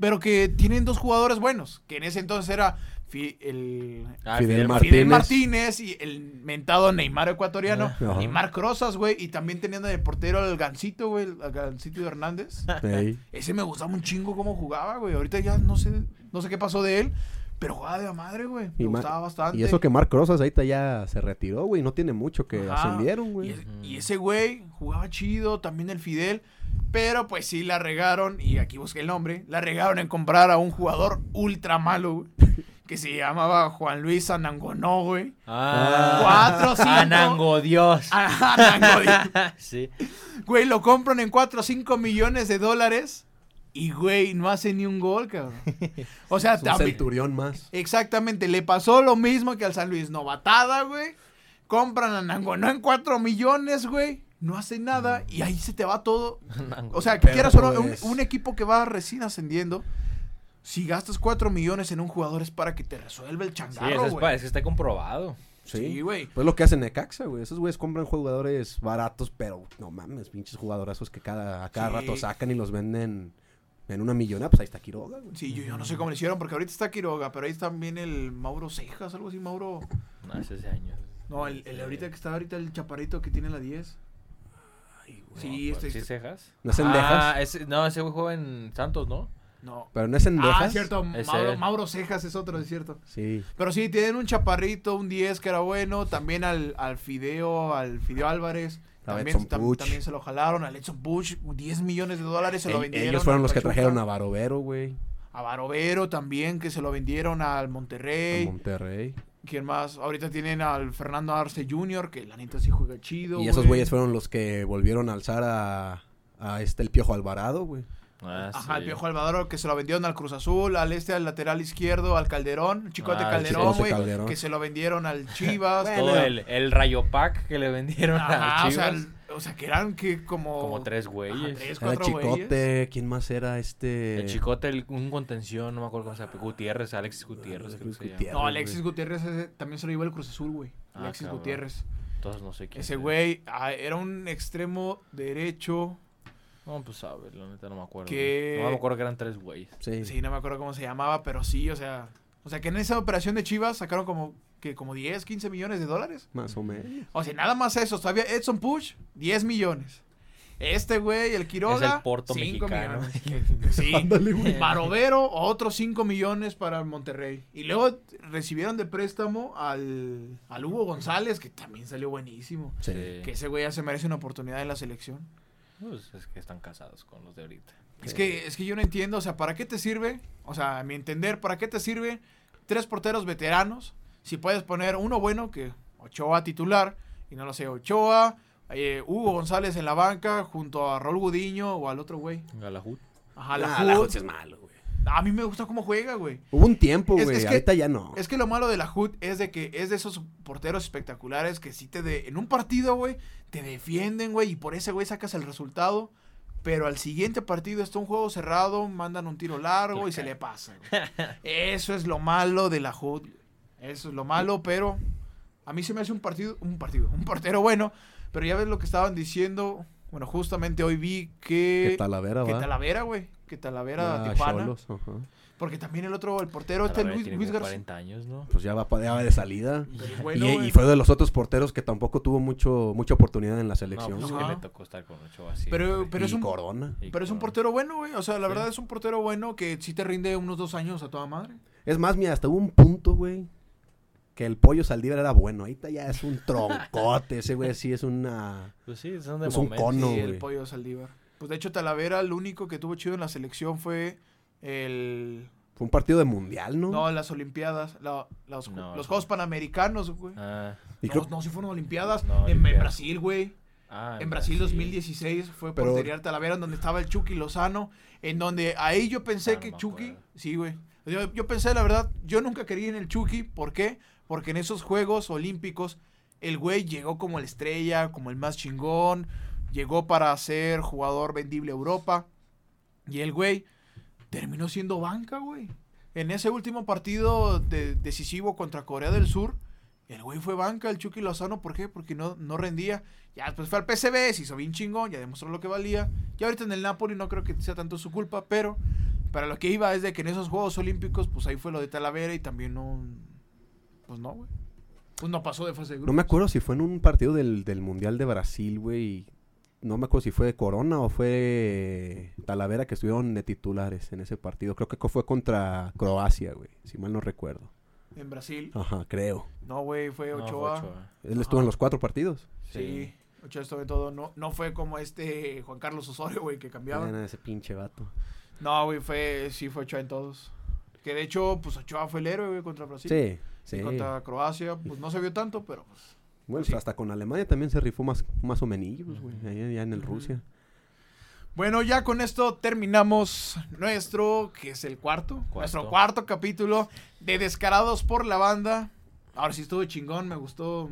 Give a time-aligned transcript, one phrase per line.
[0.00, 2.76] pero que tienen dos jugadores buenos, que en ese entonces era
[3.10, 4.90] Fi- el Ah, Fidel Fidel Martínez.
[4.92, 7.86] Fidel Martínez y el mentado Neymar ecuatoriano.
[7.86, 8.14] Ajá.
[8.16, 9.16] Neymar Crozas, güey.
[9.18, 11.26] Y también teniendo de portero al Gancito, güey.
[11.42, 12.64] Al Gancito Hernández.
[12.82, 13.18] Ey.
[13.32, 15.14] Ese me gustaba un chingo cómo jugaba, güey.
[15.14, 15.90] Ahorita ya no sé,
[16.32, 17.12] no sé qué pasó de él.
[17.58, 18.68] Pero jugaba de la madre, güey.
[18.78, 19.58] Me Y, gustaba bastante.
[19.58, 22.74] y eso que Marc Rosas ahorita ya se retiró, güey, no tiene mucho que Ajá.
[22.90, 23.50] ascendieron, Y, güey.
[23.50, 26.40] es- y ese güey jugaba chido, también el Fidel.
[26.90, 30.56] Pero pues sí la regaron, y aquí busqué el nombre, la regaron en comprar a
[30.56, 32.28] un jugador ultra malo, güey,
[32.90, 35.32] que se llamaba Juan Luis Anangonó, güey.
[35.46, 36.88] Ah, Cuatro, cinco.
[36.90, 38.08] Anango Dios.
[38.10, 39.12] Anangonó.
[39.58, 39.90] sí.
[40.44, 43.26] Güey, lo compran en 4 o 5 millones de dólares
[43.72, 45.54] y, güey, no hace ni un gol, cabrón.
[46.28, 47.68] O sea, Es un también- centurión más.
[47.70, 50.10] exactamente, le pasó lo mismo que al San Luis.
[50.10, 51.14] Novatada, güey.
[51.68, 54.24] Compran a Nangonó en 4 millones, güey.
[54.40, 56.40] No hace nada y ahí se te va todo.
[56.92, 59.84] O sea, que quieras o no, un, un equipo que va recién ascendiendo,
[60.62, 63.88] si gastas 4 millones en un jugador es para que te resuelva el Sí, changarro,
[63.94, 64.20] eso es, güey.
[64.20, 65.36] pa- es que está comprobado.
[65.64, 66.26] Sí, güey.
[66.26, 67.42] Pues lo que hacen Necaxa, güey.
[67.44, 71.94] Esos güeyes compran jugadores baratos, pero no mames, pinches jugadorazos que cada, a cada Sí.
[71.94, 73.32] rato sacan y los venden
[73.88, 74.48] en una millona.
[74.50, 75.36] Pues ahí está Quiroga, güey.
[75.36, 77.68] Sí, yo, yo no sé cómo le hicieron, porque ahorita está Quiroga, pero ahí está
[77.68, 79.80] también el Mauro Cejas, algo así, Mauro.
[80.26, 80.96] No, hace ese año.
[81.28, 83.96] No, el, el ahorita que está ahorita el chaparrito que tiene la 10.
[85.36, 86.52] Sí, este, ¿Sí este- cejas?
[86.62, 87.40] ¿No es en ah, Dejas?
[87.40, 89.28] ese- no, ese güey juega en Santos, ¿no?
[89.62, 89.88] No.
[89.92, 90.72] Pero no es en Ah, Dejas.
[90.72, 91.58] cierto, Ese Mauro, es.
[91.58, 92.98] Mauro Cejas es otro, es cierto.
[93.04, 93.44] Sí.
[93.56, 98.00] Pero sí, tienen un chaparrito, un 10 que era bueno, también al, al Fideo, al
[98.00, 98.80] Fideo Álvarez.
[99.04, 102.78] También, tam- también se lo jalaron, al Edson Puch, 10 millones de dólares se lo
[102.80, 103.08] vendieron.
[103.08, 104.94] ellos fueron los que trajeron a Barovero, güey.
[105.32, 108.46] A Barovero también, que se lo vendieron al Monterrey.
[108.46, 109.14] Monterrey.
[109.46, 109.96] ¿Quién más?
[109.96, 113.40] Ahorita tienen al Fernando Arce Jr., que la neta sí juega chido.
[113.40, 113.68] Y esos güey.
[113.68, 116.02] güeyes fueron los que volvieron a alzar a,
[116.38, 117.84] a este el Piojo Alvarado, güey.
[118.22, 118.86] Ah, Ajá, el sí.
[118.86, 122.28] viejo Alvador que se lo vendieron al Cruz Azul, al este, al lateral izquierdo, al
[122.28, 124.26] Calderón, Chicote Ah, el Calderón, Chicote güey, Calderón.
[124.26, 125.84] que se lo vendieron al Chivas.
[125.84, 129.06] Bueno, Todo el, el Rayo Pack que le vendieron Ajá, a o sea, Chivas.
[129.06, 130.60] el- o sea, que eran que como...
[130.60, 131.56] como tres Ajá, güeyes.
[131.56, 132.34] tres, Era el cuatro güeyes.
[132.34, 134.16] Chicote, ¿quién más era este?
[134.18, 136.34] El chicote, el- un contención, no me acuerdo cómo se llama.
[136.40, 137.76] Gutiérrez, Alexis Gutiérrez.
[137.76, 138.12] creo que se llama.
[138.16, 138.32] Gutiérrez.
[138.34, 140.72] No, Alexis Gutiérrez ese también se lo llevó el Cruz Azul, güey.
[140.94, 141.38] Ah, Alexis cabrón.
[141.38, 141.84] Gutiérrez.
[142.16, 142.80] Entonces no sé quién.
[142.80, 145.96] Ese güey ah, era un extremo derecho.
[146.66, 148.08] No, pues a ver, la neta no me acuerdo.
[148.08, 149.68] Que- No me acuerdo que eran tres güeyes.
[149.80, 150.04] Sí.
[150.04, 152.08] Sí, no me acuerdo cómo se llamaba, pero sí, o sea...
[152.44, 155.78] O sea, que en esa operación de Chivas sacaron como, que como 10, 15 millones
[155.78, 156.28] de dólares.
[156.32, 157.06] Más o menos.
[157.12, 157.98] O sea, nada más eso.
[157.98, 160.02] Todavía Edson Push, 10 millones.
[160.58, 163.00] Este güey, el Quiroga, Es el Porto 5 mexicano.
[163.24, 163.46] millones.
[163.74, 163.94] Sí.
[163.94, 164.58] Ándale, güey.
[164.58, 167.44] Barovero, otros 5 millones para Monterrey.
[167.54, 167.98] Y luego
[168.30, 172.72] recibieron de préstamo al, al Hugo González, que también salió buenísimo.
[172.80, 172.92] Sí.
[173.24, 175.20] Que ese güey ya se merece una oportunidad en la selección.
[175.80, 177.72] Pues es que están casados con los de ahorita.
[178.02, 180.20] Es que, es que yo no entiendo, o sea, ¿para qué te sirve?
[180.44, 182.20] O sea, a mi entender, ¿para qué te sirve
[182.66, 183.94] tres porteros veteranos?
[184.22, 186.96] Si puedes poner uno bueno, que Ochoa titular,
[187.30, 188.36] y no lo sé, Ochoa,
[188.70, 192.42] eh, Hugo González en la banca, junto a Raúl Gudiño o al otro güey.
[192.54, 193.00] Galahut.
[193.36, 193.98] Ajá, la la Hood.
[193.98, 194.59] Hood sí es malo.
[195.06, 196.40] A mí me gusta cómo juega, güey.
[196.50, 197.36] Hubo un tiempo, Es- güey.
[197.36, 198.12] es que- Ahorita ya no.
[198.16, 201.58] Es que lo malo de la HUD es de que es de esos porteros espectaculares
[201.60, 203.16] que sí te de, en un partido, güey,
[203.50, 206.12] te defienden, güey, y por ese güey sacas el resultado.
[206.62, 210.36] Pero al siguiente partido está un juego cerrado, mandan un tiro largo y se le
[210.36, 210.74] pasa.
[210.90, 211.02] güey.
[211.42, 213.22] Eso es lo malo de la HUD.
[213.80, 214.98] Eso es lo malo, pero
[215.64, 217.92] a mí se me hace un partido, un partido, un portero bueno.
[218.30, 219.86] Pero ya ves lo que estaban diciendo.
[220.10, 221.86] Bueno, justamente hoy vi que.
[221.92, 222.60] Que Talavera que va.
[222.60, 223.28] Talavera, güey.
[223.50, 224.60] Que Talavera Ah, Tijuana.
[224.62, 224.86] Cholos.
[225.58, 227.70] Porque también el otro, el portero, este Luis, tiene Luis García.
[227.70, 228.46] 40 años, ¿no?
[228.52, 229.86] Pues ya va, pa- ya va de salida.
[229.92, 233.66] Y- bueno, y, fue de los otros porteros que tampoco tuvo mucho mucha oportunidad en
[233.66, 234.20] la No, selección.
[234.20, 234.46] pues Ajá.
[234.46, 235.68] que le tocó estar con Ochoa así.
[235.68, 236.94] Pero- pero es un- Corona.
[237.10, 238.14] Pero es un portero bueno, güey.
[238.14, 238.50] O sea, la Sí.
[238.54, 241.56] verdad es un portero bueno que sí te rinde unos dos años a toda madre.
[241.84, 243.48] Es más, mira, hasta hubo un punto, güey,
[244.36, 245.64] que el pollo Saldívar era bueno.
[245.64, 247.40] Ahorita ya es un troncote.
[247.40, 248.74] Ese güey sí es una...
[248.86, 249.98] Pues sí, son de Es un cono.
[249.98, 250.38] No, sí, el güey.
[250.38, 251.08] pollo Saldívar.
[251.40, 254.18] Pues de hecho, Talavera, lo único que tuvo chido en la selección fue
[254.60, 255.48] el.
[255.74, 256.90] Fue un partido de mundial, ¿no?
[256.90, 257.96] No, las Olimpiadas.
[258.02, 260.34] la- los, No, los Juegos Panamericanos, güey.
[260.36, 262.24] Ah, Y no, creo- no, sí fueron Olimpiadas.
[262.24, 262.62] No, en.
[262.62, 263.54] Brasil, güey.
[263.88, 267.90] ah, En Brasil 2016 fue Pero- portería Talavera, en donde estaba el Chucky Lozano.
[268.20, 270.10] En donde ahí yo pensé Ah, que Chucky.
[270.10, 270.22] acuerdo.
[270.34, 270.74] Sí, güey.
[271.06, 273.44] Yo, yo pensé, la verdad, yo nunca quería en el Chucky.
[273.44, 273.98] ¿Por qué?
[274.26, 275.96] Porque en esos Juegos Olímpicos,
[276.42, 279.26] el güey llegó como la estrella, como el más chingón.
[279.72, 282.26] Llegó para ser jugador vendible a Europa.
[283.08, 283.64] Y el güey
[284.30, 285.68] terminó siendo banca, güey.
[286.14, 289.56] En ese último partido de- decisivo contra Corea del Sur,
[290.08, 291.60] el güey fue banca, el Chucky Lozano.
[291.60, 291.88] ¿Por qué?
[291.88, 293.04] Porque no, no rendía.
[293.36, 296.10] Ya después fue al PCB, se hizo bien chingón, ya demostró lo que valía.
[296.36, 298.76] Y ahorita en el Napoli no creo que sea tanto su culpa, pero
[299.30, 301.80] para lo que iba es de que en esos Juegos Olímpicos, pues ahí fue lo
[301.80, 303.00] de Talavera y también no.
[304.08, 304.48] Pues no, güey.
[305.14, 306.06] Pues no pasó de fase de grupos.
[306.08, 309.26] No me acuerdo si fue en un partido del, del Mundial de Brasil, güey.
[309.82, 314.36] No me acuerdo si fue Corona o fue Talavera que estuvieron de titulares en ese
[314.36, 314.74] partido.
[314.74, 316.68] Creo que fue contra Croacia, güey.
[316.84, 317.70] Si mal no recuerdo.
[318.16, 318.70] En Brasil.
[318.74, 319.46] Ajá, creo.
[319.66, 321.10] No, güey, fue No, fue Ochoa.
[321.22, 322.46] Él estuvo en los cuatro partidos.
[322.64, 323.14] Sí.
[323.44, 324.10] Ochoa estuvo en todo.
[324.10, 327.08] No, no fue como este Juan Carlos Osorio, güey, que cambiaba.
[327.08, 328.06] Era ese pinche vato.
[328.60, 330.52] No, güey, fue, sí fue Ochoa en todos.
[331.02, 333.10] Que de hecho, pues Ochoa fue el héroe, güey, contra Brasil.
[333.10, 333.76] Sí, sí.
[333.78, 336.16] Y contra Croacia, pues no se vio tanto, pero pues.
[336.50, 336.74] Bueno, sí.
[336.74, 339.34] hasta con Alemania también se rifó más, más o menos, güey.
[339.46, 340.02] Allá, allá en el.
[340.02, 340.42] Rusia.
[341.54, 345.58] Bueno, ya con esto terminamos nuestro, que es el cuarto, Cuarto.
[345.58, 348.90] nuestro cuarto capítulo de Descarados por la Banda.
[349.34, 350.90] Ahora sí estuvo chingón, me gustó,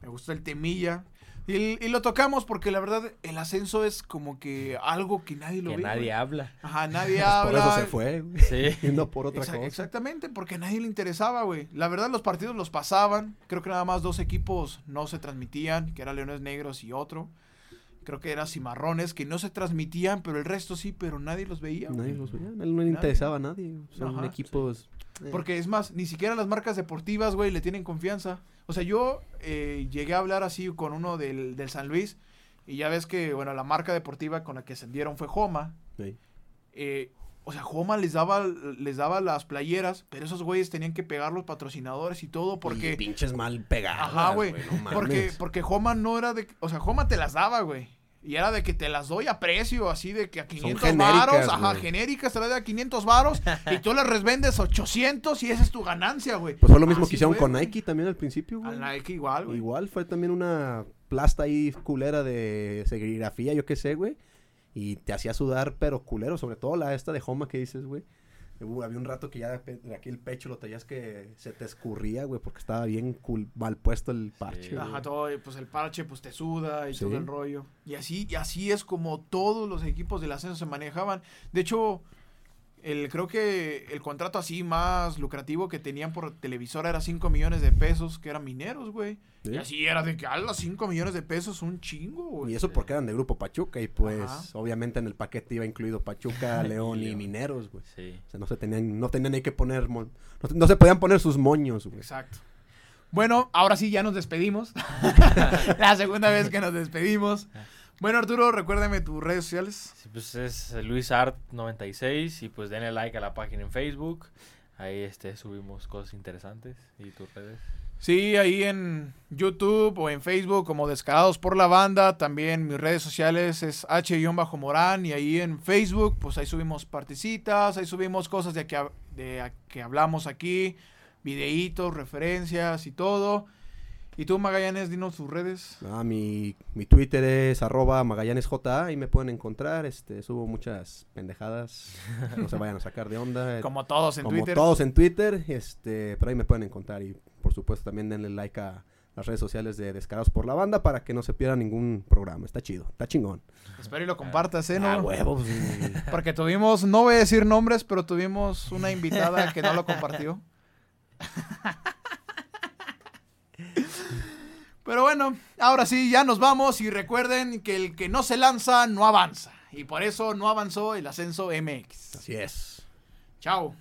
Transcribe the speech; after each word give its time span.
me 0.00 0.08
gustó 0.08 0.32
el 0.32 0.42
temilla. 0.42 1.04
Y, 1.46 1.84
y 1.84 1.88
lo 1.88 2.02
tocamos 2.02 2.44
porque 2.44 2.70
la 2.70 2.78
verdad 2.78 3.12
el 3.24 3.36
ascenso 3.36 3.84
es 3.84 4.02
como 4.04 4.38
que 4.38 4.78
algo 4.82 5.24
que 5.24 5.34
nadie 5.34 5.60
lo 5.60 5.70
Que 5.70 5.76
ve. 5.78 5.82
nadie 5.82 5.98
güey. 6.00 6.10
habla. 6.10 6.52
Ajá, 6.62 6.86
nadie 6.86 7.16
Por 7.18 7.24
habla. 7.26 7.58
eso 7.58 7.74
se 7.80 7.86
fue, 7.86 8.20
güey. 8.20 8.40
Sí. 8.42 8.76
Y 8.86 8.90
no 8.92 9.10
por 9.10 9.26
otra 9.26 9.40
cosa. 9.40 9.64
Exactamente, 9.64 10.28
porque 10.28 10.54
a 10.54 10.58
nadie 10.58 10.80
le 10.80 10.86
interesaba, 10.86 11.42
güey. 11.42 11.68
La 11.72 11.88
verdad, 11.88 12.10
los 12.10 12.22
partidos 12.22 12.54
los 12.54 12.70
pasaban. 12.70 13.36
Creo 13.48 13.60
que 13.62 13.70
nada 13.70 13.84
más 13.84 14.02
dos 14.02 14.18
equipos 14.20 14.80
no 14.86 15.06
se 15.06 15.18
transmitían, 15.18 15.92
que 15.94 16.02
eran 16.02 16.16
Leones 16.16 16.40
Negros 16.40 16.84
y 16.84 16.92
otro. 16.92 17.28
Creo 18.04 18.18
que 18.18 18.32
eran 18.32 18.46
Cimarrones, 18.48 19.14
que 19.14 19.24
no 19.24 19.38
se 19.38 19.48
transmitían, 19.50 20.22
pero 20.22 20.38
el 20.38 20.44
resto 20.44 20.74
sí, 20.76 20.90
pero 20.92 21.18
nadie 21.20 21.46
los 21.46 21.60
veía. 21.60 21.88
güey. 21.88 22.00
Nadie 22.00 22.14
los 22.14 22.32
veía. 22.32 22.48
Él 22.48 22.74
no 22.76 22.82
le 22.82 22.88
interesaba 22.88 23.36
a 23.36 23.38
nadie. 23.40 23.76
Son 23.90 24.16
Ajá, 24.18 24.26
equipos. 24.26 24.88
eh, 25.24 25.28
Porque 25.30 25.58
es 25.58 25.66
más, 25.68 25.92
ni 25.92 26.06
siquiera 26.06 26.34
las 26.34 26.48
marcas 26.48 26.74
deportivas, 26.76 27.36
güey, 27.36 27.50
le 27.52 27.60
tienen 27.60 27.84
confianza. 27.84 28.40
O 28.66 28.72
sea, 28.72 28.82
yo 28.82 29.20
eh, 29.40 29.88
llegué 29.90 30.14
a 30.14 30.18
hablar 30.18 30.42
así 30.42 30.68
con 30.74 30.92
uno 30.92 31.16
del, 31.16 31.56
del 31.56 31.68
San 31.70 31.88
Luis. 31.88 32.16
Y 32.66 32.76
ya 32.76 32.88
ves 32.88 33.06
que, 33.06 33.34
bueno, 33.34 33.54
la 33.54 33.64
marca 33.64 33.92
deportiva 33.92 34.44
con 34.44 34.54
la 34.54 34.64
que 34.64 34.74
ascendieron 34.74 35.16
fue 35.16 35.26
Joma. 35.26 35.74
sí. 35.96 36.16
Eh, 36.74 37.12
o 37.44 37.52
sea, 37.52 37.62
Joma 37.62 37.96
les 37.96 38.12
daba, 38.12 38.46
les 38.46 38.96
daba 38.96 39.20
las 39.20 39.44
playeras, 39.44 40.04
pero 40.08 40.24
esos 40.24 40.44
güeyes 40.44 40.70
tenían 40.70 40.94
que 40.94 41.02
pegar 41.02 41.32
los 41.32 41.44
patrocinadores 41.44 42.22
y 42.22 42.28
todo 42.28 42.60
porque... 42.60 42.92
Y 42.92 42.96
pinches 42.96 43.32
mal 43.32 43.64
pegadas. 43.64 44.06
Ajá, 44.06 44.34
güey. 44.34 44.52
no 44.52 44.90
porque, 44.92 45.32
porque 45.38 45.60
Joma 45.60 45.94
no 45.96 46.18
era 46.18 46.34
de... 46.34 46.46
O 46.60 46.68
sea, 46.68 46.78
Joma 46.78 47.08
te 47.08 47.16
las 47.16 47.32
daba, 47.32 47.62
güey. 47.62 47.88
Y 48.24 48.36
era 48.36 48.52
de 48.52 48.62
que 48.62 48.72
te 48.72 48.88
las 48.88 49.08
doy 49.08 49.26
a 49.26 49.40
precio, 49.40 49.90
así 49.90 50.12
de 50.12 50.30
que 50.30 50.40
a 50.40 50.46
500 50.46 50.80
genéricas, 50.80 51.18
varos, 51.18 51.48
ajá, 51.48 51.70
güey. 51.70 51.82
genéricas, 51.82 52.32
te 52.32 52.38
las 52.38 52.50
doy 52.50 52.58
a 52.58 52.62
500 52.62 53.04
varos 53.04 53.42
y 53.70 53.78
tú 53.78 53.92
las 53.94 54.06
revendes 54.06 54.60
800 54.60 55.42
y 55.42 55.50
esa 55.50 55.62
es 55.62 55.72
tu 55.72 55.82
ganancia, 55.82 56.36
güey. 56.36 56.54
Pues 56.54 56.70
fue 56.70 56.80
lo 56.80 56.86
mismo 56.86 57.02
Así 57.02 57.10
que 57.10 57.16
hicieron 57.16 57.34
fue, 57.34 57.40
con. 57.40 57.52
Nike 57.52 57.82
también 57.82 58.08
al 58.08 58.16
principio, 58.16 58.60
güey. 58.60 58.78
Nike 58.78 59.14
igual, 59.14 59.46
güey. 59.46 59.56
Igual 59.56 59.88
fue 59.88 60.04
también 60.04 60.30
una 60.30 60.84
plasta 61.08 61.42
ahí 61.42 61.72
culera 61.82 62.22
de 62.22 62.84
serigrafía, 62.86 63.54
yo 63.54 63.64
qué 63.64 63.74
sé, 63.74 63.96
güey. 63.96 64.16
Y 64.72 64.96
te 64.96 65.12
hacía 65.12 65.34
sudar, 65.34 65.74
pero 65.78 66.04
culero, 66.04 66.38
sobre 66.38 66.56
todo 66.56 66.76
la 66.76 66.94
esta 66.94 67.12
de 67.12 67.22
Homa 67.26 67.48
que 67.48 67.58
dices, 67.58 67.84
güey. 67.84 68.04
Hubo- 68.64 68.82
había 68.84 68.98
un 68.98 69.04
rato 69.04 69.30
que 69.30 69.40
ya 69.40 69.58
de, 69.58 69.94
aquí 69.94 70.08
el 70.08 70.18
pecho 70.18 70.48
lo 70.48 70.58
traías 70.58 70.84
que 70.84 71.32
se 71.36 71.52
te 71.52 71.64
escurría, 71.64 72.24
güey, 72.24 72.40
porque 72.40 72.58
estaba 72.58 72.84
bien 72.86 73.18
mal 73.54 73.76
puesto 73.76 74.12
el 74.12 74.32
parche. 74.38 74.70
Sí. 74.70 74.76
Ajá, 74.76 75.02
todo, 75.02 75.32
y 75.32 75.38
pues 75.38 75.56
el 75.56 75.66
parche 75.66 76.04
pues 76.04 76.20
te 76.20 76.32
suda 76.32 76.88
y 76.88 76.94
Sí. 76.94 77.04
todo 77.04 77.16
el 77.16 77.26
rollo. 77.26 77.66
Y 77.84 77.94
así, 77.94 78.26
y 78.28 78.34
así 78.36 78.70
es 78.72 78.84
como 78.84 79.20
todos 79.20 79.68
los 79.68 79.84
equipos 79.84 80.20
del 80.20 80.32
ascenso 80.32 80.56
se 80.56 80.66
manejaban. 80.66 81.22
De 81.52 81.60
hecho, 81.62 82.02
el, 82.82 83.08
creo 83.08 83.26
que 83.26 83.86
el 83.90 84.00
contrato 84.00 84.38
así 84.38 84.62
más 84.62 85.18
lucrativo 85.18 85.68
que 85.68 85.78
tenían 85.78 86.12
por 86.12 86.34
televisora 86.38 86.90
era 86.90 87.00
5 87.00 87.30
millones 87.30 87.62
de 87.62 87.72
pesos, 87.72 88.18
que 88.18 88.30
eran 88.30 88.44
mineros, 88.44 88.90
güey. 88.90 89.18
Sí. 89.44 89.52
Y 89.52 89.56
así 89.56 89.86
era 89.86 90.02
de 90.02 90.16
que 90.16 90.26
a 90.26 90.36
los 90.38 90.56
5 90.56 90.86
millones 90.88 91.14
de 91.14 91.22
pesos 91.22 91.62
un 91.62 91.80
chingo, 91.80 92.24
güey. 92.24 92.52
Y 92.52 92.56
eso 92.56 92.72
porque 92.72 92.92
eran 92.92 93.06
de 93.06 93.12
Grupo 93.12 93.38
Pachuca 93.38 93.80
y 93.80 93.88
pues 93.88 94.22
Ajá. 94.22 94.42
obviamente 94.54 94.98
en 94.98 95.06
el 95.06 95.14
paquete 95.14 95.54
iba 95.54 95.64
incluido 95.64 96.02
Pachuca, 96.02 96.62
León 96.64 97.02
y. 97.02 97.14
Mineros, 97.14 97.70
güey. 97.70 97.84
Sí. 97.94 98.20
O 98.26 98.30
sea, 98.30 98.40
no 98.40 98.46
se 98.46 98.56
tenían, 98.56 98.98
no 98.98 99.08
tenían 99.08 99.32
ni 99.32 99.42
que 99.42 99.52
poner, 99.52 99.88
no, 99.88 100.08
no 100.54 100.66
se 100.66 100.76
podían 100.76 101.00
poner 101.00 101.20
sus 101.20 101.38
moños, 101.38 101.86
güey. 101.86 101.98
Exacto. 101.98 102.38
Bueno, 103.12 103.50
ahora 103.52 103.76
sí 103.76 103.90
ya 103.90 104.02
nos 104.02 104.14
despedimos. 104.14 104.72
La 105.78 105.94
segunda 105.96 106.30
vez 106.30 106.48
que 106.48 106.60
nos 106.60 106.72
despedimos. 106.72 107.48
Bueno, 108.02 108.18
Arturo, 108.18 108.50
recuérdame 108.50 109.00
tus 109.00 109.22
redes 109.22 109.44
sociales. 109.44 109.92
Sí, 109.94 110.08
pues 110.12 110.34
es 110.34 110.74
luisart96 110.74 112.42
y 112.42 112.48
pues 112.48 112.68
denle 112.68 112.90
like 112.90 113.16
a 113.16 113.20
la 113.20 113.32
página 113.32 113.62
en 113.62 113.70
Facebook. 113.70 114.26
Ahí 114.76 115.02
este 115.02 115.36
subimos 115.36 115.86
cosas 115.86 116.12
interesantes 116.12 116.76
y 116.98 117.10
tus 117.10 117.32
redes. 117.32 117.60
Sí, 118.00 118.36
ahí 118.36 118.64
en 118.64 119.14
YouTube 119.30 119.96
o 120.00 120.10
en 120.10 120.20
Facebook 120.20 120.66
como 120.66 120.88
Descarados 120.88 121.38
por 121.38 121.56
la 121.56 121.68
Banda. 121.68 122.18
También 122.18 122.66
mis 122.66 122.76
redes 122.76 123.04
sociales 123.04 123.62
es 123.62 123.86
H-Morán 123.88 125.06
y 125.06 125.12
ahí 125.12 125.40
en 125.40 125.60
Facebook 125.60 126.16
pues 126.18 126.38
ahí 126.38 126.46
subimos 126.46 126.84
partecitas, 126.84 127.76
ahí 127.76 127.86
subimos 127.86 128.28
cosas 128.28 128.52
de 128.52 128.66
que, 128.66 128.84
de 129.14 129.52
que 129.68 129.80
hablamos 129.80 130.26
aquí, 130.26 130.76
videitos, 131.22 131.94
referencias 131.94 132.84
y 132.88 132.90
todo. 132.90 133.46
Y 134.16 134.26
tú 134.26 134.38
Magallanes, 134.38 134.90
dinos 134.90 135.16
tus 135.16 135.30
redes. 135.30 135.78
Ah, 135.90 136.04
mi, 136.04 136.54
mi 136.74 136.84
Twitter 136.84 137.24
es 137.24 137.62
arroba 137.62 138.04
magallanesja, 138.04 138.84
ahí 138.84 138.96
me 138.96 139.08
pueden 139.08 139.30
encontrar, 139.30 139.86
este, 139.86 140.22
subo 140.22 140.46
muchas 140.46 141.06
pendejadas, 141.14 141.94
no 142.36 142.48
se 142.48 142.56
vayan 142.56 142.76
a 142.76 142.80
sacar 142.80 143.08
de 143.08 143.16
onda. 143.16 143.60
Como 143.62 143.86
todos 143.86 144.18
en 144.18 144.24
como 144.24 144.36
Twitter. 144.36 144.54
todos 144.54 144.80
en 144.80 144.92
Twitter, 144.92 145.44
este, 145.48 146.16
pero 146.18 146.28
ahí 146.28 146.34
me 146.34 146.44
pueden 146.44 146.64
encontrar 146.64 147.02
y 147.02 147.16
por 147.40 147.54
supuesto 147.54 147.84
también 147.84 148.10
denle 148.10 148.28
like 148.28 148.60
a 148.60 148.84
las 149.16 149.26
redes 149.26 149.40
sociales 149.40 149.76
de 149.78 149.92
Descarados 149.92 150.30
por 150.30 150.46
la 150.46 150.54
Banda 150.54 150.82
para 150.82 151.04
que 151.04 151.14
no 151.14 151.22
se 151.22 151.32
pierda 151.32 151.56
ningún 151.56 152.04
programa, 152.06 152.44
está 152.44 152.60
chido, 152.60 152.86
está 152.90 153.06
chingón. 153.06 153.40
Espero 153.80 154.04
y 154.04 154.06
lo 154.06 154.18
compartas, 154.18 154.68
¿eh? 154.70 154.78
Ah, 154.82 154.98
¿no? 154.98 155.04
huevos. 155.04 155.46
Porque 156.10 156.34
tuvimos, 156.34 156.84
no 156.84 157.02
voy 157.02 157.14
a 157.14 157.18
decir 157.18 157.46
nombres, 157.46 157.82
pero 157.82 158.04
tuvimos 158.04 158.72
una 158.72 158.90
invitada 158.90 159.52
que 159.54 159.62
no 159.62 159.72
lo 159.72 159.86
compartió. 159.86 160.38
Pero 164.84 165.02
bueno, 165.02 165.36
ahora 165.58 165.86
sí, 165.86 166.10
ya 166.10 166.24
nos 166.24 166.38
vamos 166.38 166.80
y 166.80 166.90
recuerden 166.90 167.60
que 167.60 167.76
el 167.76 167.94
que 167.94 168.08
no 168.08 168.22
se 168.22 168.36
lanza 168.36 168.86
no 168.86 169.06
avanza. 169.06 169.52
Y 169.70 169.84
por 169.84 170.02
eso 170.02 170.34
no 170.34 170.48
avanzó 170.48 170.94
el 170.94 171.06
ascenso 171.06 171.50
MX. 171.50 172.16
Así 172.16 172.34
es. 172.34 172.82
Chao. 173.40 173.74